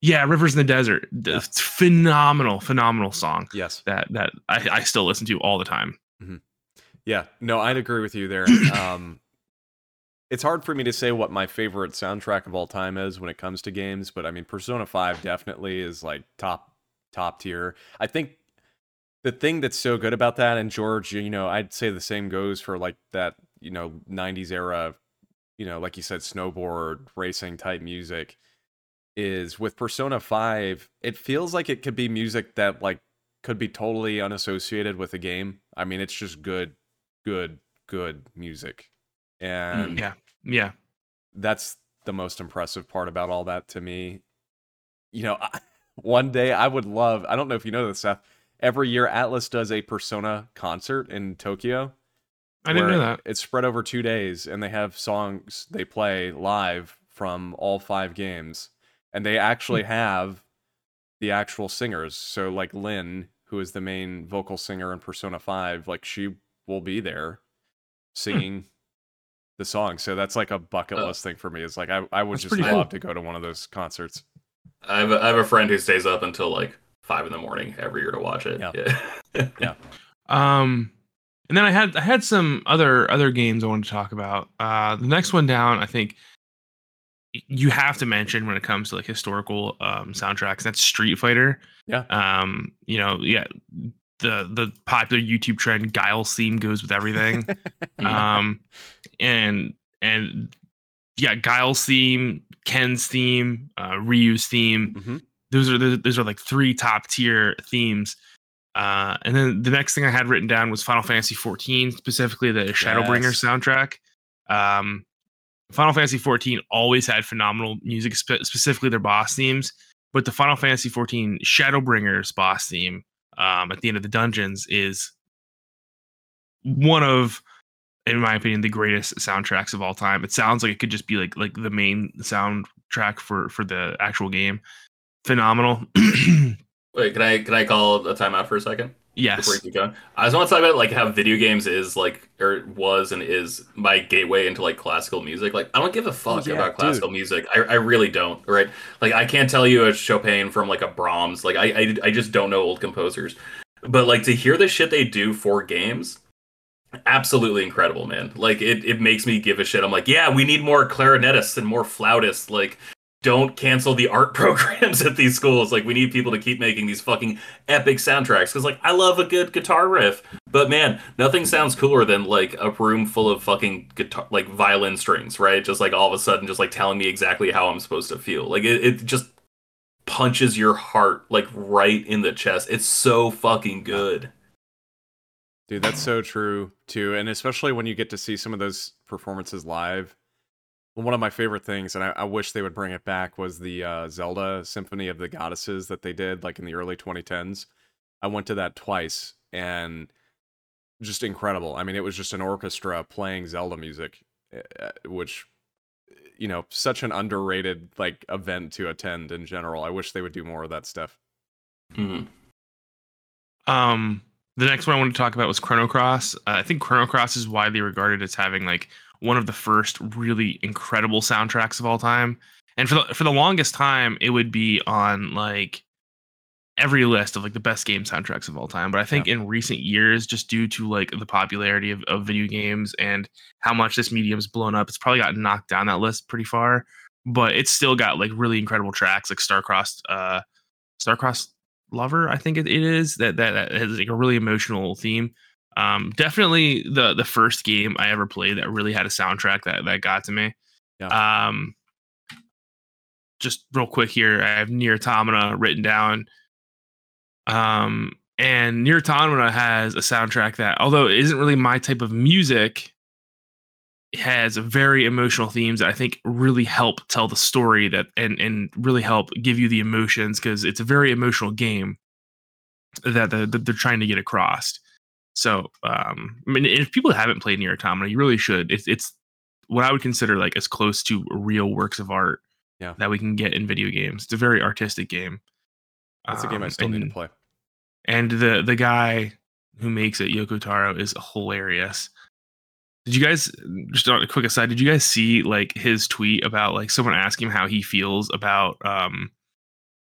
yeah 0.01 0.25
rivers 0.25 0.55
in 0.55 0.59
the 0.59 0.65
desert 0.65 1.09
Yeah. 1.13 1.39
it's 1.39 1.61
phenomenal 1.61 2.61
phenomenal 2.61 3.11
song 3.13 3.49
Yes. 3.53 3.83
that 3.87 4.07
that 4.11 4.31
I, 4.49 4.69
I 4.71 4.81
still 4.85 5.05
listen 5.05 5.27
to 5.27 5.39
all 5.41 5.59
the 5.59 5.65
time 5.65 5.99
Yeah. 7.05 7.25
No, 7.41 7.59
I'd 7.59 7.77
agree 7.77 8.01
with 8.01 8.15
you 8.15 8.29
there. 8.29 8.47
um, 8.75 9.19
it's 10.31 10.43
hard 10.43 10.65
for 10.65 10.73
me 10.75 10.85
to 10.85 10.93
say 10.93 11.11
what 11.13 11.31
my 11.33 11.47
favorite 11.49 11.93
soundtrack 11.93 12.47
of 12.47 12.55
all 12.55 12.67
time 12.69 12.97
is 12.97 13.19
when 13.21 13.29
it 13.29 13.37
comes 13.39 13.61
to 13.63 13.71
games, 13.73 14.11
but 14.13 14.25
I 14.25 14.31
mean, 14.31 14.45
Persona 14.45 14.87
Five 14.87 15.21
definitely 15.21 15.81
is 15.81 16.03
like 16.05 16.23
top 16.39 16.71
top 17.13 17.41
tier. 17.41 17.75
I 18.01 18.07
think 18.07 18.37
the 19.25 19.33
thing 19.33 19.61
that's 19.61 19.79
so 19.79 19.97
good 19.99 20.13
about 20.13 20.37
that, 20.37 20.57
and 20.59 20.71
George, 20.71 21.13
you 21.13 21.31
know, 21.31 21.49
I'd 21.49 21.73
say 21.73 21.91
the 21.91 22.01
same 22.01 22.29
goes 22.29 22.61
for 22.61 22.79
like 22.79 22.97
that, 23.13 23.35
you 23.61 23.71
know, 23.71 24.01
'90s 24.09 24.53
era, 24.53 24.95
you 25.59 25.67
know, 25.67 25.79
like 25.81 25.97
you 25.97 26.03
said, 26.03 26.21
snowboard 26.21 27.09
racing 27.17 27.57
type 27.59 27.83
music. 27.83 28.39
is 29.17 29.59
with 29.61 29.77
Persona 29.77 30.21
5, 30.21 30.89
it 31.03 31.17
feels 31.19 31.53
like 31.55 31.69
it 31.69 31.83
could 31.83 31.97
be 31.97 32.09
music 32.09 32.55
that 32.57 32.83
like 32.83 33.01
could 33.43 33.59
be 33.59 33.69
totally 33.69 34.21
unassociated 34.21 34.97
with 34.97 35.11
the 35.13 35.19
game. 35.19 35.61
I 35.77 35.85
mean, 35.85 36.01
it's 36.01 36.15
just 36.15 36.43
good, 36.43 36.75
good, 37.25 37.59
good 37.89 38.27
music. 38.35 38.91
Mm, 39.75 39.99
and 39.99 39.99
Yeah. 39.99 40.15
Yeah. 40.45 40.73
that's 41.35 41.77
the 42.05 42.13
most 42.13 42.41
impressive 42.41 42.89
part 42.89 43.09
about 43.09 43.31
all 43.31 43.45
that 43.45 43.69
to 43.69 43.81
me. 43.81 44.23
You 45.13 45.25
know, 45.25 45.39
I, 45.41 45.61
one 45.97 46.33
day 46.33 46.53
I 46.53 46.69
would 46.69 46.87
love, 46.87 47.25
I 47.29 47.37
don't 47.37 47.49
know 47.49 47.55
if 47.55 47.65
you 47.67 47.73
know 47.73 47.87
this, 47.89 48.01
Seth, 48.01 48.21
every 48.63 48.89
year 48.89 49.07
Atlus 49.09 49.51
does 49.51 49.71
a 49.73 49.83
Persona 49.83 50.49
concert 50.55 51.11
in 51.11 51.37
Tokyo. 51.37 51.93
I 52.65 52.73
didn't 52.73 52.91
know 52.91 52.99
that. 53.01 53.21
It's 53.27 53.41
spread 53.41 53.65
over 53.65 53.83
two 53.83 54.03
days, 54.03 54.47
and 54.47 54.63
they 54.63 54.69
have 54.69 54.97
songs 54.97 55.67
they 55.71 55.85
play 55.85 56.31
live 56.33 56.97
from 57.11 57.55
all 57.59 57.79
five 57.81 58.15
games, 58.15 58.71
and 59.13 59.27
they 59.27 59.35
Hmm. 59.35 59.41
actually 59.43 59.83
have 59.83 60.45
the 61.21 61.31
actual 61.33 61.69
singers. 61.69 62.17
So, 62.17 62.49
like 62.51 62.73
Lyn, 62.73 63.29
who 63.47 63.59
is 63.61 63.73
the 63.73 63.81
main 63.81 64.27
vocal 64.27 64.57
singer 64.57 64.93
in 64.93 65.01
Persona 65.01 65.39
Five, 65.41 65.89
like 65.89 66.05
she 66.05 66.37
will 66.69 66.81
be 66.81 67.01
there 67.01 67.41
singing 68.15 68.67
the 69.59 69.65
song. 69.65 69.99
So 69.99 70.15
that's 70.15 70.37
like 70.37 70.51
a 70.51 70.59
bucket 70.59 70.99
Oh. 70.99 71.07
list 71.07 71.23
thing 71.23 71.37
for 71.37 71.51
me. 71.51 71.63
It's 71.63 71.77
like 71.77 71.91
I, 71.91 72.07
I 72.13 72.23
would 72.23 72.39
just 72.39 72.57
love 72.57 72.71
cool. 72.71 72.85
to 72.87 72.99
go 72.99 73.13
to 73.13 73.21
one 73.21 73.37
of 73.37 73.43
those 73.43 73.67
concerts. 73.67 74.25
I 74.83 75.01
have 75.01 75.11
a, 75.11 75.23
I 75.23 75.27
have 75.29 75.37
a 75.37 75.45
friend 75.45 75.69
who 75.69 75.79
stays 75.79 76.07
up 76.07 76.23
until 76.23 76.49
like 76.51 76.79
five 77.03 77.27
in 77.27 77.33
the 77.33 77.39
morning 77.39 77.75
every 77.79 78.03
year 78.03 78.11
to 78.11 78.19
watch 78.19 78.47
it. 78.47 78.61
Yeah. 78.61 79.01
Yeah. 79.59 79.75
Um, 80.29 80.91
and 81.49 81.57
then 81.57 81.65
I 81.65 81.71
had 81.71 81.97
I 81.97 82.03
had 82.03 82.23
some 82.23 82.63
other 82.67 83.11
other 83.11 83.31
games 83.31 83.65
I 83.65 83.67
wanted 83.67 83.85
to 83.85 83.91
talk 83.91 84.13
about. 84.13 84.51
Uh, 84.61 84.97
the 84.97 85.07
next 85.07 85.33
one 85.33 85.47
down, 85.47 85.79
I 85.79 85.87
think 85.87 86.17
you 87.33 87.71
have 87.71 87.97
to 87.99 88.07
mention 88.07 88.47
when 88.47 88.57
it 88.57 88.63
comes 88.63 88.91
to 88.91 88.97
like 88.97 89.07
historical 89.07 89.77
um 89.81 90.13
soundtracks. 90.13 90.63
That's 90.63 90.83
Street 90.83 91.19
Fighter. 91.19 91.61
Yeah. 91.87 92.05
Um, 92.11 92.73
you 92.85 92.99
know, 92.99 93.19
yeah, 93.23 93.45
the 94.19 94.49
the 94.53 94.71
popular 94.85 95.23
YouTube 95.23 95.59
trend 95.59 95.93
Guile's 95.95 96.35
theme 96.35 96.59
goes 96.59 96.83
with 96.83 96.93
everything. 96.93 97.47
um, 97.99 98.61
and 99.19 99.75
and 100.03 100.55
yeah, 101.17 101.35
Guile's 101.35 101.85
theme, 101.85 102.43
Ken's 102.67 103.07
theme, 103.07 103.71
uh, 103.79 103.97
Ryu's 103.99 104.47
theme 104.47 104.95
hmm 104.95 105.17
those 105.53 105.71
are 105.71 105.79
the, 105.79 105.97
those 105.97 106.19
are 106.19 106.25
like 106.25 106.41
three 106.41 106.75
top 106.75 107.07
tier 107.07 107.55
themes. 107.71 108.17
Uh, 108.75 109.17
and 109.23 109.37
then 109.37 109.63
the 109.63 109.71
next 109.71 109.95
thing 109.95 110.05
I 110.05 110.11
had 110.11 110.29
written 110.29 110.49
down 110.49 110.71
was 110.71 110.83
Final 110.83 111.03
Fantasy 111.03 111.35
14, 111.35 111.93
specifically 111.93 112.51
the 112.53 112.65
Shadowbringer 112.73 113.25
Yes. 113.25 113.41
soundtrack. 113.45 113.95
Um, 114.49 115.05
Final 115.73 115.93
Fantasy 115.93 116.19
14 116.19 116.61
always 116.71 117.07
had 117.07 117.25
phenomenal 117.25 117.77
music, 117.83 118.17
spe- 118.17 118.43
specifically 118.43 118.89
their 118.89 118.99
boss 118.99 119.35
themes. 119.37 119.73
But 120.15 120.25
the 120.25 120.33
Final 120.33 120.57
Fantasy 120.57 120.89
14 120.89 121.39
Shadowbringers 121.45 122.35
boss 122.35 122.69
theme 122.69 123.05
um, 123.39 123.73
at 123.73 123.81
the 123.81 123.89
end 123.89 123.97
of 123.97 124.03
the 124.03 124.09
dungeons 124.11 124.67
is 124.69 125.13
one 126.65 127.03
of, 127.03 127.43
in 128.07 128.19
my 128.21 128.35
opinion, 128.35 128.61
the 128.61 128.69
greatest 128.69 129.17
soundtracks 129.17 129.73
of 129.75 129.83
all 129.83 129.95
time. 129.95 130.25
It 130.25 130.33
sounds 130.33 130.63
like 130.63 130.73
it 130.73 130.79
could 130.79 130.91
just 130.91 131.07
be 131.07 131.17
like 131.17 131.37
like 131.37 131.55
the 131.55 131.71
main 131.71 132.13
soundtrack 132.19 133.19
for 133.21 133.49
for 133.49 133.65
the 133.65 133.97
actual 134.01 134.29
game. 134.29 134.61
Phenomenal. 135.25 135.87
Wait, 136.95 137.13
can 137.13 137.23
I 137.23 137.43
can 137.43 137.55
I 137.55 137.65
call 137.65 138.07
a 138.07 138.15
timeout 138.15 138.49
for 138.49 138.57
a 138.57 138.61
second? 138.61 138.95
yes. 139.15 139.39
before 139.39 139.55
you 139.55 139.61
keep 139.61 139.75
going. 139.75 139.95
I 140.17 140.25
just 140.25 140.37
want 140.37 140.49
to 140.49 140.55
talk 140.55 140.63
about 140.63 140.77
like 140.77 140.91
how 140.91 141.11
video 141.11 141.37
games 141.37 141.67
is 141.67 141.97
like 141.97 142.29
or 142.41 142.65
was 142.75 143.13
and 143.13 143.23
is 143.23 143.65
my 143.75 143.99
gateway 143.99 144.47
into 144.47 144.63
like 144.63 144.77
classical 144.77 145.23
music. 145.23 145.53
Like 145.53 145.71
I 145.75 145.79
don't 145.81 145.93
give 145.93 146.07
a 146.07 146.13
fuck 146.13 146.47
yeah, 146.47 146.55
about 146.55 146.77
classical 146.77 147.11
music. 147.11 147.47
I, 147.55 147.61
I 147.61 147.75
really 147.75 148.09
don't. 148.09 148.47
Right? 148.47 148.69
Like 149.01 149.13
I 149.13 149.25
can't 149.25 149.51
tell 149.51 149.67
you 149.67 149.87
a 149.87 149.93
Chopin 149.93 150.51
from 150.51 150.69
like 150.69 150.83
a 150.83 150.89
Brahms. 150.89 151.45
Like 151.45 151.57
I, 151.57 151.67
I 151.67 151.97
I 152.05 152.11
just 152.11 152.33
don't 152.33 152.51
know 152.51 152.63
old 152.63 152.81
composers. 152.81 153.37
But 153.83 154.07
like 154.07 154.23
to 154.25 154.35
hear 154.35 154.57
the 154.57 154.69
shit 154.69 154.91
they 154.91 155.05
do 155.05 155.33
for 155.33 155.63
games, 155.63 156.21
absolutely 157.07 157.65
incredible, 157.65 158.07
man. 158.07 158.33
Like 158.37 158.63
it 158.63 158.85
it 158.85 159.01
makes 159.01 159.27
me 159.27 159.41
give 159.41 159.59
a 159.59 159.65
shit. 159.65 159.85
I'm 159.85 159.91
like, 159.91 160.09
yeah, 160.09 160.33
we 160.33 160.45
need 160.45 160.63
more 160.63 160.89
clarinetists 160.89 161.59
and 161.59 161.67
more 161.67 161.85
flautists. 161.85 162.49
Like 162.49 162.79
don't 163.23 163.57
cancel 163.57 163.95
the 163.95 164.09
art 164.09 164.35
programs 164.35 165.01
at 165.03 165.17
these 165.17 165.35
schools. 165.35 165.73
Like 165.73 165.85
we 165.85 165.95
need 165.95 166.13
people 166.13 166.33
to 166.33 166.39
keep 166.39 166.61
making 166.61 166.87
these 166.87 167.01
fucking 167.01 167.39
epic 167.69 167.99
soundtracks 167.99 168.49
because 168.49 168.65
like 168.65 168.79
I 168.83 168.93
love 168.93 169.19
a 169.19 169.25
good 169.25 169.53
guitar 169.53 169.89
riff, 169.89 170.23
but 170.51 170.69
man, 170.69 171.01
nothing 171.19 171.47
sounds 171.47 171.75
cooler 171.75 172.05
than 172.05 172.25
like 172.25 172.55
a 172.61 172.71
room 172.71 173.07
full 173.07 173.31
of 173.31 173.43
fucking 173.43 173.93
guitar 173.95 174.27
like 174.31 174.49
violin 174.49 174.97
strings, 174.97 175.41
right? 175.41 175.65
Just 175.65 175.81
like 175.81 175.93
all 175.93 176.09
of 176.09 176.13
a 176.13 176.19
sudden, 176.19 176.47
just 176.47 176.61
like 176.61 176.71
telling 176.71 176.99
me 176.99 177.09
exactly 177.09 177.51
how 177.53 177.69
I'm 177.69 177.81
supposed 177.81 178.09
to 178.11 178.19
feel. 178.19 178.49
Like 178.49 178.65
it, 178.65 178.85
it 178.85 179.05
just 179.05 179.27
punches 180.05 180.59
your 180.59 180.75
heart 180.75 181.25
like 181.31 181.47
right 181.55 182.05
in 182.07 182.23
the 182.23 182.33
chest. 182.33 182.69
It's 182.71 182.85
so 182.85 183.31
fucking 183.31 183.85
good. 183.85 184.33
Dude, 185.69 185.83
that's 185.83 186.03
so 186.03 186.21
true 186.21 186.73
too, 186.87 187.15
and 187.15 187.29
especially 187.29 187.73
when 187.73 187.87
you 187.87 187.95
get 187.95 188.11
to 188.11 188.19
see 188.19 188.37
some 188.37 188.53
of 188.53 188.59
those 188.59 188.93
performances 189.07 189.65
live. 189.65 190.15
One 190.95 191.15
of 191.15 191.21
my 191.21 191.31
favorite 191.31 191.65
things, 191.65 191.95
and 191.95 192.05
I, 192.05 192.11
I 192.11 192.25
wish 192.25 192.53
they 192.53 192.63
would 192.63 192.75
bring 192.75 192.93
it 192.93 193.05
back, 193.05 193.39
was 193.39 193.59
the 193.59 193.83
uh, 193.83 194.09
Zelda 194.09 194.65
Symphony 194.65 195.09
of 195.09 195.19
the 195.19 195.29
Goddesses 195.29 195.89
that 195.89 196.03
they 196.03 196.13
did 196.13 196.45
like 196.45 196.59
in 196.59 196.67
the 196.67 196.75
early 196.75 196.97
2010s. 196.97 197.67
I 198.21 198.27
went 198.27 198.47
to 198.49 198.55
that 198.57 198.77
twice, 198.77 199.35
and 199.53 200.09
just 201.01 201.23
incredible. 201.23 201.77
I 201.77 201.83
mean, 201.83 201.97
it 201.97 202.05
was 202.05 202.17
just 202.17 202.35
an 202.35 202.43
orchestra 202.43 203.03
playing 203.05 203.47
Zelda 203.47 203.77
music, 203.77 204.23
uh, 204.55 204.91
which 205.07 205.47
you 206.39 206.49
know, 206.49 206.65
such 206.71 207.03
an 207.03 207.13
underrated 207.13 207.89
like 207.99 208.25
event 208.29 208.73
to 208.73 208.89
attend 208.89 209.31
in 209.31 209.47
general. 209.47 209.85
I 209.85 209.91
wish 209.91 210.13
they 210.13 210.23
would 210.23 210.33
do 210.33 210.45
more 210.45 210.65
of 210.65 210.71
that 210.71 210.87
stuff. 210.87 211.19
Mhm. 211.95 212.27
Um, 213.67 214.23
the 214.57 214.67
next 214.67 214.87
one 214.87 214.97
I 214.97 214.99
wanted 214.99 215.15
to 215.15 215.19
talk 215.19 215.35
about 215.35 215.49
was 215.49 215.61
Chrono 215.61 215.87
Cross. 215.87 216.35
Uh, 216.35 216.39
I 216.47 216.63
think 216.63 216.81
Chrono 216.81 217.07
Cross 217.07 217.37
is 217.37 217.49
widely 217.49 217.81
regarded 217.81 218.23
as 218.23 218.35
having 218.35 218.65
like 218.65 218.89
one 219.23 219.37
of 219.37 219.47
the 219.47 219.53
first 219.53 219.99
really 220.01 220.59
incredible 220.63 221.21
soundtracks 221.21 221.81
of 221.81 221.87
all 221.87 221.99
time. 221.99 222.39
And 222.77 222.89
for 222.89 222.97
the 222.97 223.15
for 223.15 223.25
the 223.25 223.33
longest 223.33 223.75
time, 223.75 224.19
it 224.21 224.31
would 224.31 224.51
be 224.51 224.81
on 224.87 225.33
like 225.35 225.83
every 226.79 227.05
list 227.05 227.37
of 227.37 227.43
like 227.43 227.53
the 227.53 227.61
best 227.61 227.87
game 227.87 228.03
soundtracks 228.03 228.49
of 228.49 228.57
all 228.57 228.67
time. 228.67 228.91
But 228.91 229.01
I 229.01 229.05
think 229.05 229.29
in 229.29 229.47
recent 229.47 229.81
years, 229.81 230.27
just 230.27 230.49
due 230.49 230.67
to 230.69 230.89
like 230.89 231.11
the 231.17 231.27
popularity 231.27 231.91
of, 231.91 232.03
of 232.05 232.27
video 232.27 232.47
games 232.47 232.95
and 232.99 233.29
how 233.61 233.75
much 233.75 233.95
this 233.95 234.11
medium's 234.11 234.47
blown 234.47 234.75
up, 234.75 234.89
it's 234.89 234.99
probably 234.99 235.21
gotten 235.21 235.43
knocked 235.43 235.69
down 235.69 235.87
that 235.87 236.01
list 236.01 236.29
pretty 236.29 236.45
far. 236.45 236.85
But 237.27 237.55
it's 237.55 237.71
still 237.71 237.95
got 237.95 238.19
like 238.19 238.31
really 238.35 238.59
incredible 238.59 238.91
tracks 238.91 239.31
like 239.31 239.39
Starcrossed, 239.39 240.01
uh, 240.09 240.41
Starcrossed 241.01 241.49
Lover, 241.93 242.29
I 242.29 242.39
think 242.39 242.57
it, 242.57 242.67
it 242.67 242.83
is 242.83 243.17
that, 243.17 243.37
that 243.37 243.53
that 243.53 243.73
has 243.73 243.91
like 243.99 244.09
a 244.09 244.15
really 244.15 244.37
emotional 244.37 244.95
theme. 244.97 245.35
Um, 245.77 246.13
definitely 246.17 246.83
the 246.83 247.15
the 247.15 247.25
first 247.25 247.65
game 247.65 247.97
I 247.99 248.11
ever 248.11 248.27
played 248.27 248.59
that 248.59 248.71
really 248.71 248.93
had 248.93 249.07
a 249.07 249.11
soundtrack 249.11 249.63
that 249.65 249.85
that 249.85 250.01
got 250.01 250.25
to 250.25 250.33
me. 250.33 250.55
Um, 251.09 251.75
just 253.41 253.65
real 253.73 253.87
quick 253.87 254.11
here, 254.11 254.43
I 254.43 254.59
have 254.59 254.71
Nier 254.71 254.95
Automata 254.95 255.57
written 255.57 255.83
down. 255.83 256.27
Um, 257.47 258.13
and 258.39 258.85
Nier 258.85 258.99
Automata 258.99 259.51
has 259.51 259.95
a 259.95 259.99
soundtrack 259.99 260.57
that, 260.57 260.81
although 260.81 261.09
it 261.09 261.19
isn't 261.19 261.39
really 261.39 261.57
my 261.57 261.79
type 261.79 262.03
of 262.03 262.13
music, 262.13 262.93
has 264.15 264.57
very 264.57 265.07
emotional 265.07 265.49
themes 265.49 265.81
that 265.81 265.89
I 265.89 265.93
think 265.93 266.21
really 266.25 266.65
help 266.65 267.01
tell 267.09 267.29
the 267.29 267.37
story 267.37 267.89
that 267.89 268.07
and 268.17 268.39
and 268.41 268.71
really 268.77 269.03
help 269.03 269.31
give 269.43 269.59
you 269.59 269.69
the 269.69 269.81
emotions 269.81 270.39
because 270.39 270.65
it's 270.65 270.81
a 270.81 270.85
very 270.85 271.11
emotional 271.11 271.51
game 271.51 271.97
that, 273.05 273.31
the, 273.31 273.47
that 273.47 273.65
they're 273.65 273.75
trying 273.75 274.01
to 274.01 274.07
get 274.07 274.19
across. 274.19 274.79
So, 275.35 275.71
um, 275.83 276.43
I 276.47 276.51
mean, 276.51 276.67
if 276.67 276.93
people 276.93 277.13
haven't 277.13 277.41
played 277.43 277.59
Nier 277.59 277.73
Automata, 277.73 278.11
you 278.11 278.19
really 278.19 278.37
should. 278.37 278.71
It's 278.71 278.87
it's 278.87 279.13
what 279.69 279.85
I 279.85 279.93
would 279.93 280.03
consider 280.03 280.37
like 280.37 280.57
as 280.57 280.69
close 280.69 281.03
to 281.05 281.25
real 281.31 281.71
works 281.75 281.99
of 281.99 282.11
art 282.11 282.41
Yeah. 282.81 282.95
that 282.99 283.09
we 283.11 283.19
can 283.19 283.37
get 283.37 283.55
in 283.55 283.67
video 283.67 283.89
games. 283.91 284.25
It's 284.25 284.33
a 284.33 284.37
very 284.37 284.61
artistic 284.61 285.09
game. 285.09 285.41
That's 286.27 286.45
a 286.45 286.49
game 286.49 286.63
I 286.63 286.67
Um, 286.67 286.71
still 286.71 286.89
need 286.89 287.01
to 287.05 287.11
play. 287.11 287.29
and 288.05 288.31
the 288.31 288.63
the 288.63 288.77
guy 288.77 289.33
who 289.79 289.89
makes 289.89 290.21
it, 290.21 290.31
Yoko 290.33 290.61
Taro, 290.61 290.95
is 290.95 291.15
hilarious. 291.33 292.11
Did 293.07 293.17
you 293.17 293.25
guys 293.25 293.51
just 293.93 294.09
on 294.09 294.23
a 294.23 294.27
quick 294.29 294.45
aside? 294.45 294.69
Did 294.69 294.79
you 294.79 294.89
guys 294.89 295.05
see 295.05 295.43
like 295.43 295.73
his 295.77 296.07
tweet 296.07 296.45
about 296.45 296.75
like 296.75 296.91
someone 296.91 297.15
asking 297.15 297.49
him 297.49 297.53
how 297.53 297.67
he 297.67 297.83
feels 297.83 298.31
about 298.35 298.77
um 298.85 299.31